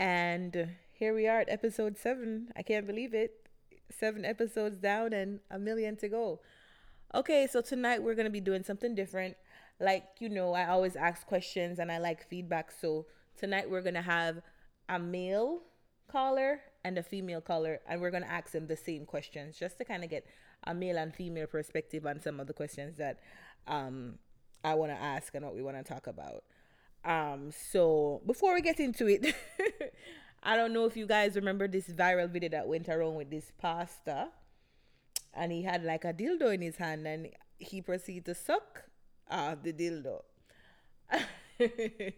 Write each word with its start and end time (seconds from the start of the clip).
And 0.00 0.70
here 0.92 1.14
we 1.14 1.28
are 1.28 1.40
at 1.40 1.50
episode 1.50 1.98
7. 1.98 2.52
I 2.56 2.62
can't 2.62 2.86
believe 2.86 3.12
it. 3.12 3.32
7 3.90 4.24
episodes 4.24 4.78
down 4.78 5.12
and 5.12 5.40
a 5.50 5.58
million 5.58 5.94
to 5.96 6.08
go. 6.08 6.40
Okay, 7.14 7.46
so 7.46 7.60
tonight 7.60 8.02
we're 8.02 8.14
going 8.14 8.24
to 8.24 8.30
be 8.30 8.40
doing 8.40 8.64
something 8.64 8.94
different. 8.94 9.36
Like, 9.78 10.04
you 10.18 10.30
know, 10.30 10.54
I 10.54 10.68
always 10.68 10.96
ask 10.96 11.26
questions 11.26 11.78
and 11.78 11.92
I 11.92 11.98
like 11.98 12.26
feedback. 12.26 12.72
So 12.72 13.04
tonight 13.36 13.68
we're 13.68 13.82
going 13.82 13.94
to 13.94 14.00
have 14.00 14.40
a 14.88 14.98
male 14.98 15.60
caller 16.10 16.62
and 16.82 16.96
a 16.96 17.02
female 17.02 17.42
caller 17.42 17.80
and 17.86 18.00
we're 18.00 18.10
going 18.10 18.22
to 18.22 18.32
ask 18.32 18.52
them 18.52 18.68
the 18.68 18.76
same 18.76 19.04
questions 19.04 19.58
just 19.58 19.76
to 19.78 19.84
kind 19.84 20.02
of 20.02 20.08
get 20.08 20.24
a 20.64 20.72
male 20.72 20.96
and 20.96 21.14
female 21.14 21.46
perspective 21.46 22.06
on 22.06 22.20
some 22.20 22.40
of 22.40 22.46
the 22.46 22.52
questions 22.52 22.96
that 22.96 23.20
um 23.66 24.18
I 24.64 24.74
want 24.74 24.92
to 24.92 24.98
ask 25.00 25.34
and 25.34 25.44
what 25.44 25.54
we 25.54 25.62
want 25.62 25.76
to 25.76 25.84
talk 25.84 26.06
about. 26.06 26.42
Um, 27.04 27.50
so 27.72 28.20
before 28.26 28.54
we 28.54 28.60
get 28.60 28.78
into 28.80 29.06
it, 29.06 29.34
I 30.42 30.56
don't 30.56 30.72
know 30.72 30.86
if 30.86 30.96
you 30.96 31.06
guys 31.06 31.36
remember 31.36 31.68
this 31.68 31.88
viral 31.88 32.30
video 32.30 32.50
that 32.50 32.66
went 32.66 32.88
around 32.88 33.14
with 33.14 33.30
this 33.30 33.52
pastor, 33.58 34.28
and 35.34 35.52
he 35.52 35.62
had 35.62 35.84
like 35.84 36.04
a 36.04 36.12
dildo 36.12 36.54
in 36.54 36.62
his 36.62 36.76
hand, 36.76 37.06
and 37.06 37.28
he 37.58 37.80
proceeded 37.82 38.24
to 38.26 38.34
suck 38.34 38.84
off 39.30 39.62
the 39.62 39.72
dildo. 39.72 40.22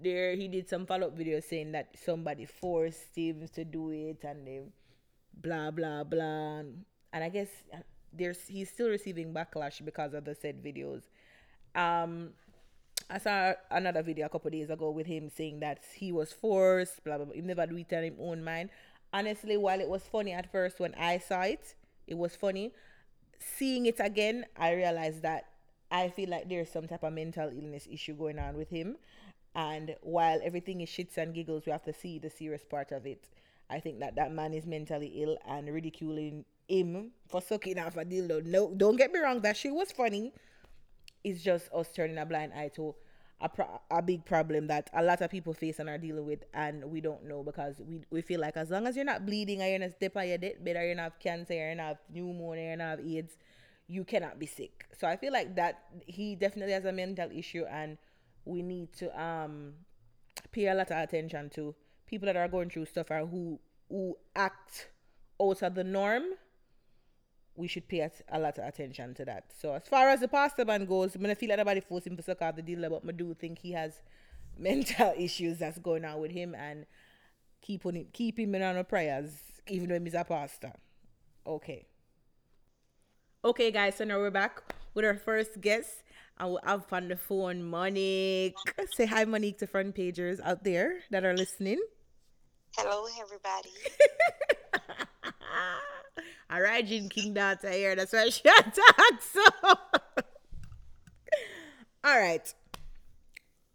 there, 0.00 0.34
he 0.34 0.48
did 0.48 0.68
some 0.68 0.86
follow 0.86 1.08
up 1.08 1.16
video 1.16 1.40
saying 1.40 1.72
that 1.72 1.94
somebody 2.02 2.44
forced 2.46 3.14
him 3.14 3.46
to 3.54 3.64
do 3.64 3.90
it, 3.90 4.24
and 4.24 4.46
they 4.46 4.60
blah 5.34 5.70
blah 5.70 6.04
blah, 6.04 6.60
and 7.12 7.24
I 7.24 7.28
guess 7.28 7.48
uh, 7.72 7.78
there's 8.12 8.46
he's 8.48 8.70
still 8.70 8.88
receiving 8.88 9.32
backlash 9.32 9.84
because 9.84 10.14
of 10.14 10.24
the 10.24 10.34
said 10.34 10.62
videos. 10.62 11.02
Um, 11.74 12.30
I 13.12 13.18
saw 13.18 13.54
another 13.72 14.02
video 14.02 14.26
a 14.26 14.28
couple 14.28 14.50
days 14.52 14.70
ago 14.70 14.90
with 14.90 15.06
him 15.06 15.28
saying 15.28 15.58
that 15.60 15.80
he 15.96 16.12
was 16.12 16.32
forced, 16.32 17.02
blah 17.02 17.16
blah 17.16 17.26
blah. 17.26 17.34
He 17.34 17.40
never 17.40 17.66
do 17.66 17.74
on 17.74 18.02
his 18.04 18.12
own 18.20 18.44
mind. 18.44 18.70
Honestly, 19.12 19.56
while 19.56 19.80
it 19.80 19.88
was 19.88 20.02
funny 20.02 20.32
at 20.32 20.50
first 20.52 20.78
when 20.78 20.94
I 20.94 21.18
saw 21.18 21.42
it, 21.42 21.74
it 22.06 22.16
was 22.16 22.36
funny. 22.36 22.72
Seeing 23.40 23.86
it 23.86 23.96
again, 23.98 24.46
I 24.56 24.74
realized 24.74 25.22
that 25.22 25.46
I 25.90 26.08
feel 26.08 26.28
like 26.28 26.48
there's 26.48 26.70
some 26.70 26.86
type 26.86 27.02
of 27.02 27.12
mental 27.12 27.48
illness 27.48 27.88
issue 27.90 28.14
going 28.14 28.38
on 28.38 28.56
with 28.56 28.70
him. 28.70 28.96
And 29.56 29.96
while 30.02 30.38
everything 30.44 30.80
is 30.80 30.88
shits 30.88 31.16
and 31.16 31.34
giggles, 31.34 31.66
we 31.66 31.72
have 31.72 31.82
to 31.84 31.92
see 31.92 32.20
the 32.20 32.30
serious 32.30 32.62
part 32.62 32.92
of 32.92 33.06
it. 33.06 33.28
I 33.68 33.80
think 33.80 33.98
that 33.98 34.14
that 34.14 34.32
man 34.32 34.54
is 34.54 34.66
mentally 34.66 35.12
ill 35.16 35.36
and 35.48 35.68
ridiculing 35.68 36.44
him 36.68 37.10
for 37.28 37.42
sucking 37.42 37.80
off 37.80 37.96
a 37.96 38.04
dildo. 38.04 38.44
No, 38.44 38.72
don't 38.76 38.96
get 38.96 39.10
me 39.10 39.18
wrong, 39.18 39.40
that 39.40 39.56
shit 39.56 39.74
was 39.74 39.90
funny. 39.90 40.32
It's 41.22 41.42
just 41.42 41.68
us 41.72 41.88
turning 41.94 42.18
a 42.18 42.26
blind 42.26 42.52
eye 42.52 42.70
to 42.76 42.94
a, 43.40 43.48
pro- 43.48 43.80
a 43.90 44.02
big 44.02 44.24
problem 44.24 44.66
that 44.66 44.90
a 44.92 45.02
lot 45.02 45.20
of 45.22 45.30
people 45.30 45.54
face 45.54 45.78
and 45.78 45.88
are 45.88 45.98
dealing 45.98 46.26
with, 46.26 46.44
and 46.52 46.84
we 46.84 47.00
don't 47.00 47.26
know 47.26 47.42
because 47.42 47.80
we, 47.80 48.02
we 48.10 48.20
feel 48.20 48.40
like 48.40 48.56
as 48.56 48.70
long 48.70 48.86
as 48.86 48.96
you're 48.96 49.04
not 49.04 49.24
bleeding 49.24 49.62
or 49.62 49.66
you're 49.66 49.78
not 49.78 49.92
step 49.92 50.16
on 50.16 50.28
your 50.28 50.38
deathbed 50.38 50.76
or 50.76 50.86
you 50.86 50.94
don't 50.94 51.04
have 51.04 51.18
cancer 51.18 51.54
or 51.54 51.70
you 51.70 51.76
don't 51.76 51.78
have 51.78 51.98
pneumonia 52.12 52.64
or 52.64 52.70
you 52.70 52.76
don't 52.76 52.86
have 52.86 53.00
AIDS, 53.00 53.36
you 53.86 54.04
cannot 54.04 54.38
be 54.38 54.46
sick. 54.46 54.86
So 54.98 55.08
I 55.08 55.16
feel 55.16 55.32
like 55.32 55.56
that 55.56 55.84
he 56.06 56.36
definitely 56.36 56.74
has 56.74 56.84
a 56.84 56.92
mental 56.92 57.30
issue, 57.30 57.64
and 57.64 57.98
we 58.44 58.62
need 58.62 58.92
to 58.94 59.22
um 59.22 59.72
pay 60.52 60.68
a 60.68 60.74
lot 60.74 60.90
of 60.90 60.96
attention 60.98 61.50
to 61.50 61.74
people 62.06 62.26
that 62.26 62.36
are 62.36 62.48
going 62.48 62.70
through 62.70 62.86
stuff 62.86 63.10
or 63.10 63.26
who 63.26 63.58
who 63.88 64.16
act 64.36 64.88
out 65.40 65.62
of 65.62 65.74
the 65.74 65.84
norm 65.84 66.24
we 67.56 67.68
should 67.68 67.88
pay 67.88 68.00
at- 68.02 68.22
a 68.28 68.38
lot 68.38 68.58
of 68.58 68.64
attention 68.64 69.14
to 69.14 69.24
that. 69.24 69.52
So 69.60 69.74
as 69.74 69.86
far 69.86 70.08
as 70.08 70.20
the 70.20 70.28
pastor 70.28 70.64
man 70.64 70.86
goes, 70.86 71.16
I 71.16 71.18
mean, 71.18 71.30
I 71.30 71.34
feel 71.34 71.48
like 71.48 71.58
nobody 71.58 71.80
forced 71.80 72.06
him 72.06 72.16
to 72.16 72.22
suck 72.22 72.42
off 72.42 72.56
the 72.56 72.62
dealer, 72.62 72.88
but 72.90 73.02
I 73.06 73.12
do 73.12 73.34
think 73.34 73.58
he 73.58 73.72
has 73.72 74.00
mental 74.58 75.12
issues 75.16 75.58
that's 75.58 75.78
going 75.78 76.04
on 76.04 76.20
with 76.20 76.30
him 76.30 76.54
and 76.54 76.86
keep 77.60 77.84
on 77.86 77.96
it, 77.96 78.12
keep 78.12 78.38
him 78.38 78.54
in 78.54 78.62
our 78.62 78.82
prayers, 78.84 79.30
even 79.68 79.88
though 79.88 80.00
he's 80.00 80.14
a 80.14 80.24
pastor. 80.24 80.72
Okay. 81.46 81.86
Okay, 83.44 83.70
guys, 83.70 83.96
so 83.96 84.04
now 84.04 84.18
we're 84.18 84.30
back 84.30 84.62
with 84.94 85.04
our 85.04 85.14
first 85.16 85.60
guest. 85.60 86.02
And 86.38 86.50
we'll 86.50 86.60
have 86.64 86.90
on 86.92 87.08
the 87.08 87.16
phone 87.16 87.62
Monique. 87.62 88.54
Say 88.92 89.04
hi, 89.04 89.24
Monique, 89.24 89.58
to 89.58 89.66
front 89.66 89.94
pagers 89.94 90.40
out 90.42 90.64
there 90.64 91.00
that 91.10 91.22
are 91.24 91.36
listening. 91.36 91.78
Hello, 92.76 93.04
everybody. 93.20 93.70
Right, 96.58 96.86
Jean 96.86 97.08
King 97.08 97.34
daughter 97.34 97.70
here. 97.70 97.94
That's 97.94 98.12
why 98.12 98.28
she 98.30 98.48
attacked. 98.48 99.22
So, 99.22 99.40
all 102.02 102.18
right. 102.20 102.52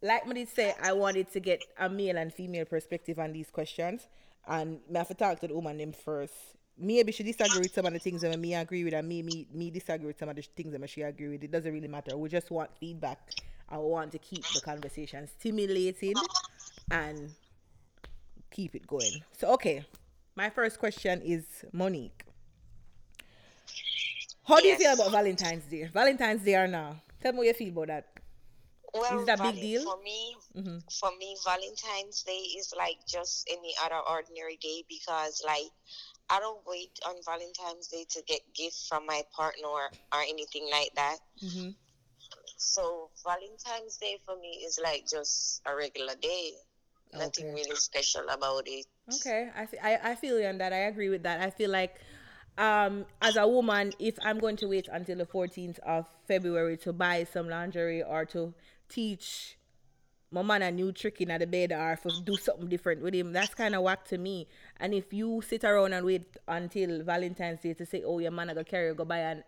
Like 0.01 0.27
me 0.27 0.35
did 0.35 0.49
say, 0.49 0.73
I 0.81 0.93
wanted 0.93 1.31
to 1.31 1.39
get 1.39 1.63
a 1.79 1.89
male 1.89 2.17
and 2.17 2.33
female 2.33 2.65
perspective 2.65 3.17
on 3.17 3.31
these 3.31 3.49
questions, 3.49 4.07
and 4.47 4.79
me 4.89 4.97
have 4.97 5.07
to 5.07 5.13
talk 5.13 5.39
to 5.39 5.47
the 5.47 5.55
woman 5.55 5.77
them 5.77 5.93
first. 5.93 6.33
Maybe 6.77 7.13
she 7.13 7.23
disagree 7.23 7.61
with 7.61 7.73
some 7.73 7.85
of 7.85 7.93
the 7.93 7.99
things 7.99 8.21
that 8.21 8.37
me 8.37 8.53
agree 8.53 8.83
with, 8.83 8.93
and 8.93 9.07
me 9.07 9.23
me 9.23 9.47
me 9.53 9.71
disagree 9.71 10.07
with 10.07 10.19
some 10.19 10.27
of 10.27 10.35
the 10.35 10.41
things 10.41 10.77
that 10.77 10.89
she 10.89 11.01
agree 11.01 11.29
with. 11.29 11.43
It 11.43 11.51
doesn't 11.51 11.71
really 11.71 11.87
matter. 11.87 12.17
We 12.17 12.27
just 12.27 12.51
want 12.51 12.69
feedback. 12.77 13.31
I 13.69 13.77
want 13.77 14.11
to 14.11 14.19
keep 14.19 14.43
the 14.53 14.59
conversation 14.61 15.27
stimulating 15.39 16.13
and 16.91 17.31
keep 18.51 18.75
it 18.75 18.85
going. 18.85 19.23
So, 19.37 19.53
okay, 19.53 19.85
my 20.35 20.49
first 20.49 20.77
question 20.77 21.21
is 21.21 21.45
Monique. 21.71 22.24
How 24.47 24.59
do 24.59 24.67
you 24.67 24.77
feel 24.77 24.93
about 24.93 25.11
Valentine's 25.11 25.65
Day? 25.65 25.85
Valentine's 25.85 26.43
Day 26.43 26.55
are 26.55 26.67
now. 26.67 27.01
Tell 27.21 27.31
me 27.33 27.39
what 27.39 27.47
you 27.47 27.53
feel 27.53 27.69
about 27.69 27.87
that. 27.87 28.05
Well, 28.93 29.19
Is 29.19 29.25
that 29.25 29.39
a 29.39 29.43
big 29.43 29.55
deal? 29.59 29.83
for 29.83 30.01
me? 30.03 30.35
Mhm. 30.55 30.83
For 30.99 31.11
me, 31.17 31.35
Valentine's 31.43 32.23
Day 32.23 32.43
is 32.57 32.73
like 32.77 32.97
just 33.07 33.47
any 33.51 33.73
other 33.83 33.99
ordinary 34.07 34.57
day 34.57 34.85
because, 34.87 35.41
like, 35.45 35.71
I 36.29 36.39
don't 36.39 36.65
wait 36.65 36.97
on 37.05 37.15
Valentine's 37.25 37.87
Day 37.87 38.05
to 38.09 38.21
get 38.23 38.41
gifts 38.53 38.87
from 38.87 39.05
my 39.05 39.23
partner 39.35 39.67
or, 39.67 39.89
or 40.13 40.21
anything 40.21 40.69
like 40.71 40.93
that. 40.95 41.17
Mm-hmm. 41.43 41.69
So 42.57 43.09
Valentine's 43.23 43.97
Day 43.97 44.17
for 44.25 44.37
me 44.37 44.63
is 44.65 44.79
like 44.81 45.07
just 45.09 45.61
a 45.65 45.75
regular 45.75 46.15
day. 46.15 46.53
Nothing 47.13 47.45
Okay. 47.47 47.53
really 47.53 47.75
special 47.75 48.27
about 48.29 48.63
it. 48.67 48.85
Okay, 49.13 49.49
I, 49.55 49.65
fe- 49.67 49.77
I 49.83 50.11
I 50.11 50.15
feel 50.15 50.39
you 50.39 50.47
on 50.47 50.57
that. 50.57 50.73
I 50.73 50.87
agree 50.89 51.09
with 51.09 51.23
that. 51.23 51.41
I 51.41 51.49
feel 51.51 51.69
like, 51.69 51.95
um, 52.57 53.05
as 53.21 53.35
a 53.35 53.47
woman, 53.47 53.93
if 53.99 54.17
I'm 54.21 54.39
going 54.39 54.55
to 54.57 54.67
wait 54.67 54.87
until 54.91 55.17
the 55.17 55.25
14th 55.25 55.79
of 55.79 56.05
February 56.27 56.77
to 56.77 56.93
buy 56.93 57.25
some 57.25 57.49
lingerie 57.49 58.03
or 58.03 58.25
to 58.25 58.53
teach 58.87 59.57
my 60.31 60.41
man 60.41 60.61
a 60.61 60.71
new 60.71 60.91
trick 60.91 61.21
in 61.21 61.37
the 61.37 61.47
bed 61.47 61.71
or 61.71 61.97
for 61.97 62.11
do 62.23 62.35
something 62.35 62.67
different 62.67 63.01
with 63.01 63.13
him, 63.13 63.33
that's 63.33 63.53
kind 63.53 63.75
of 63.75 63.83
whack 63.83 64.05
to 64.05 64.17
me. 64.17 64.47
And 64.79 64.93
if 64.93 65.13
you 65.13 65.41
sit 65.47 65.63
around 65.63 65.93
and 65.93 66.05
wait 66.05 66.37
until 66.47 67.03
Valentine's 67.03 67.61
Day 67.61 67.73
to 67.73 67.85
say, 67.85 68.03
oh, 68.05 68.19
your 68.19 68.31
man 68.31 68.49
I 68.49 68.53
go 68.53 68.63
carry 68.63 68.93
go 68.93 69.05
buy 69.05 69.19
an, 69.19 69.43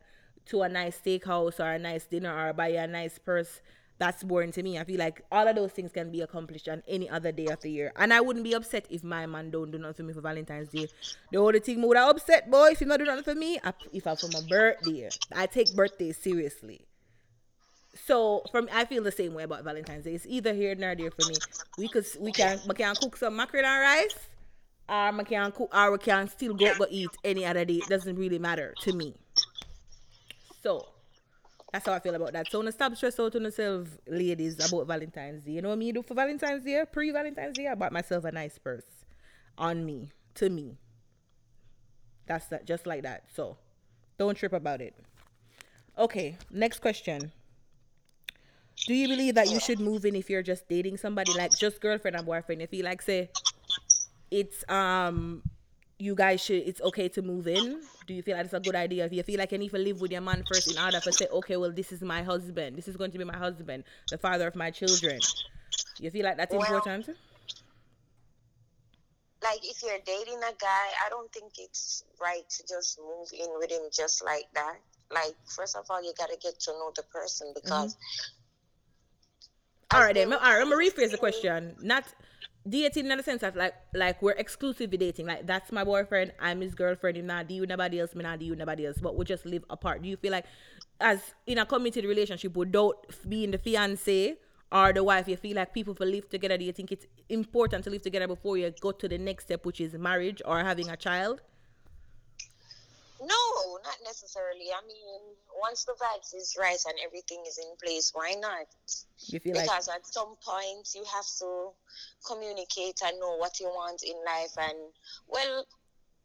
to 0.47 0.61
a 0.61 0.69
nice 0.69 0.99
steakhouse 0.99 1.59
or 1.59 1.73
a 1.73 1.79
nice 1.79 2.05
dinner 2.05 2.33
or 2.33 2.53
buy 2.53 2.69
a 2.69 2.87
nice 2.87 3.19
purse, 3.19 3.61
that's 3.99 4.23
boring 4.23 4.51
to 4.51 4.61
me. 4.63 4.77
I 4.77 4.83
feel 4.83 4.99
like 4.99 5.21
all 5.31 5.47
of 5.47 5.55
those 5.55 5.71
things 5.71 5.91
can 5.91 6.11
be 6.11 6.21
accomplished 6.21 6.67
on 6.67 6.83
any 6.87 7.09
other 7.09 7.31
day 7.31 7.47
of 7.47 7.61
the 7.61 7.71
year. 7.71 7.91
And 7.95 8.13
I 8.13 8.21
wouldn't 8.21 8.43
be 8.43 8.53
upset 8.53 8.85
if 8.89 9.03
my 9.03 9.25
man 9.25 9.49
don't 9.49 9.71
do 9.71 9.77
nothing 9.79 9.95
for 9.95 10.03
me 10.03 10.13
for 10.13 10.21
Valentine's 10.21 10.69
Day. 10.69 10.87
The 11.31 11.39
only 11.39 11.59
thing 11.59 11.81
would 11.81 11.97
have 11.97 12.09
upset, 12.09 12.49
boy, 12.51 12.69
if 12.71 12.79
he 12.79 12.85
not 12.85 12.99
do 12.99 13.05
nothing 13.05 13.23
for 13.23 13.35
me, 13.35 13.59
I- 13.63 13.73
if 13.91 14.05
I 14.05 14.15
for 14.15 14.27
my 14.27 14.41
birthday. 14.47 15.09
I 15.35 15.47
take 15.47 15.75
birthdays 15.75 16.17
seriously. 16.17 16.81
So 18.05 18.43
from 18.51 18.69
I 18.71 18.85
feel 18.85 19.01
the 19.01 19.11
same 19.11 19.33
way 19.33 19.43
about 19.43 19.63
Valentine's 19.63 20.03
Day. 20.05 20.13
It's 20.13 20.25
either 20.27 20.53
here 20.53 20.75
nor 20.75 20.93
there 20.95 21.09
for 21.09 21.25
me. 21.27 21.35
We 21.79 21.87
could 21.87 22.05
we 22.19 22.31
can 22.31 22.59
we 22.67 22.75
can 22.75 22.93
cook 22.95 23.17
some 23.17 23.35
mackerel 23.35 23.65
and 23.65 23.81
rice, 23.81 24.15
or 24.87 25.17
we 25.17 25.23
can 25.23 25.51
cook 25.51 25.75
or 25.75 25.91
we 25.91 25.97
can 25.97 26.27
still 26.27 26.53
go 26.53 26.75
go 26.77 26.85
eat 26.91 27.09
any 27.23 27.43
other 27.45 27.65
day. 27.65 27.77
It 27.77 27.89
doesn't 27.89 28.15
really 28.15 28.37
matter 28.37 28.75
to 28.81 28.93
me. 28.93 29.15
So 30.61 30.87
that's 31.71 31.85
how 31.85 31.93
I 31.93 31.99
feel 31.99 32.15
about 32.15 32.33
that. 32.33 32.49
So 32.49 32.61
don't 32.61 32.71
stop 32.71 32.95
stress 32.95 33.19
out 33.19 33.35
on 33.35 33.43
yourself, 33.43 33.87
ladies, 34.07 34.55
about 34.71 34.87
Valentine's 34.87 35.43
Day. 35.43 35.51
You 35.51 35.61
know 35.61 35.69
what 35.69 35.77
me 35.77 35.91
do 35.91 36.01
for 36.01 36.13
Valentine's 36.13 36.63
Day? 36.63 36.83
Pre 36.91 37.11
Valentine's 37.11 37.57
Day, 37.57 37.67
I 37.67 37.75
bought 37.75 37.91
myself 37.91 38.23
a 38.23 38.31
nice 38.31 38.57
purse 38.57 38.85
on 39.57 39.85
me, 39.85 40.09
to 40.35 40.49
me. 40.49 40.77
That's 42.25 42.45
that, 42.47 42.65
just 42.65 42.87
like 42.87 43.03
that. 43.03 43.25
So 43.33 43.57
don't 44.17 44.37
trip 44.37 44.53
about 44.53 44.81
it. 44.81 44.95
Okay, 45.97 46.37
next 46.51 46.79
question. 46.79 47.31
Do 48.85 48.93
you 48.93 49.07
believe 49.07 49.35
that 49.35 49.49
you 49.49 49.59
should 49.59 49.79
move 49.79 50.05
in 50.05 50.15
if 50.15 50.29
you're 50.29 50.43
just 50.43 50.69
dating 50.69 50.97
somebody 50.97 51.33
like 51.33 51.57
just 51.57 51.81
girlfriend 51.81 52.15
and 52.15 52.25
boyfriend? 52.25 52.61
If 52.61 52.73
you 52.73 52.83
like 52.83 53.01
say 53.01 53.29
it's 54.29 54.63
um 54.69 55.41
you 55.99 56.15
guys 56.15 56.41
should 56.41 56.67
it's 56.67 56.81
okay 56.81 57.09
to 57.09 57.21
move 57.21 57.47
in? 57.47 57.81
Do 58.05 58.13
you 58.13 58.21
feel 58.21 58.37
like 58.37 58.45
it's 58.45 58.53
a 58.53 58.59
good 58.59 58.75
idea? 58.75 59.05
If 59.05 59.13
you 59.13 59.23
feel 59.23 59.39
like 59.39 59.51
you 59.51 59.57
need 59.57 59.71
to 59.71 59.77
live 59.77 59.99
with 59.99 60.11
your 60.11 60.21
man 60.21 60.43
first 60.47 60.71
in 60.71 60.81
order 60.81 60.99
to 60.99 61.11
say, 61.11 61.27
okay, 61.31 61.57
well 61.57 61.71
this 61.71 61.91
is 61.91 62.01
my 62.01 62.23
husband, 62.23 62.77
this 62.77 62.87
is 62.87 62.95
going 62.95 63.11
to 63.11 63.17
be 63.17 63.23
my 63.23 63.37
husband, 63.37 63.83
the 64.09 64.17
father 64.17 64.47
of 64.47 64.55
my 64.55 64.71
children. 64.71 65.19
You 65.99 66.11
feel 66.11 66.23
like 66.23 66.37
that's 66.37 66.53
Well, 66.53 66.61
important? 66.61 67.17
like 69.43 69.59
if 69.63 69.81
you're 69.83 69.99
dating 70.05 70.39
a 70.39 70.53
guy, 70.59 70.87
I 71.05 71.09
don't 71.09 71.31
think 71.31 71.53
it's 71.57 72.03
right 72.21 72.47
to 72.49 72.63
just 72.67 72.99
move 72.99 73.29
in 73.33 73.47
with 73.59 73.71
him 73.71 73.81
just 73.93 74.23
like 74.23 74.45
that. 74.53 74.77
Like 75.11 75.35
first 75.55 75.75
of 75.75 75.85
all, 75.89 76.03
you 76.03 76.13
gotta 76.17 76.37
get 76.41 76.59
to 76.61 76.71
know 76.71 76.91
the 76.95 77.03
person 77.03 77.47
mm-hmm. 77.47 77.61
because. 77.63 77.95
All 79.91 80.01
as 80.01 80.05
right, 80.05 80.15
then. 80.15 80.33
All 80.33 80.39
right, 80.39 80.61
I'm 80.61 80.69
gonna 80.69 80.83
rephrase 80.83 81.11
the 81.11 81.17
question. 81.17 81.75
Not 81.81 82.03
dating 82.69 83.09
in 83.09 83.17
the 83.17 83.23
sense 83.23 83.43
of 83.43 83.55
like 83.55 83.73
like 83.93 84.21
we're 84.21 84.31
exclusively 84.31 84.97
dating. 84.97 85.27
Like 85.27 85.47
that's 85.47 85.71
my 85.71 85.83
boyfriend, 85.83 86.33
I'm 86.39 86.61
his 86.61 86.75
girlfriend. 86.75 87.17
Him 87.17 87.27
not 87.27 87.49
with 87.49 87.69
nobody 87.69 87.99
else, 87.99 88.15
me 88.15 88.23
not 88.23 88.39
with 88.39 88.57
nobody 88.57 88.85
else. 88.85 88.97
But 89.01 89.15
we 89.15 89.25
just 89.25 89.45
live 89.45 89.63
apart. 89.69 90.01
Do 90.01 90.09
you 90.09 90.17
feel 90.17 90.31
like, 90.31 90.45
as 90.99 91.19
in 91.45 91.57
a 91.57 91.65
committed 91.65 92.05
relationship, 92.05 92.55
without 92.55 93.05
being 93.27 93.51
the 93.51 93.57
fiance 93.57 94.35
or 94.71 94.93
the 94.93 95.03
wife, 95.03 95.27
you 95.27 95.37
feel 95.37 95.55
like 95.55 95.73
people 95.73 95.93
for 95.93 96.05
live 96.05 96.29
together? 96.29 96.57
Do 96.57 96.65
you 96.65 96.73
think 96.73 96.91
it's 96.91 97.05
important 97.29 97.83
to 97.85 97.89
live 97.89 98.01
together 98.01 98.27
before 98.27 98.57
you 98.57 98.73
go 98.81 98.91
to 98.91 99.07
the 99.07 99.17
next 99.17 99.45
step, 99.45 99.65
which 99.65 99.79
is 99.81 99.93
marriage 99.93 100.41
or 100.45 100.59
having 100.59 100.89
a 100.89 100.97
child? 100.97 101.41
No, 103.19 103.79
not 103.83 103.97
necessarily. 104.03 104.71
I 104.71 104.85
mean, 104.85 105.21
once 105.61 105.85
the 105.85 105.93
vibes 105.93 106.35
is 106.35 106.55
right 106.59 106.77
and 106.87 106.97
everything 107.05 107.43
is 107.47 107.57
in 107.57 107.75
place, 107.83 108.11
why 108.13 108.33
not? 108.39 108.67
You 109.27 109.39
feel 109.39 109.55
like 109.55 109.65
because 109.65 109.87
at 109.89 110.05
some 110.05 110.35
point 110.45 110.87
you 110.95 111.03
have 111.03 111.25
to 111.39 111.71
communicate 112.25 112.99
and 113.05 113.19
know 113.19 113.35
what 113.37 113.59
you 113.59 113.67
want 113.67 114.03
in 114.03 114.15
life 114.25 114.53
and 114.57 114.77
well 115.27 115.65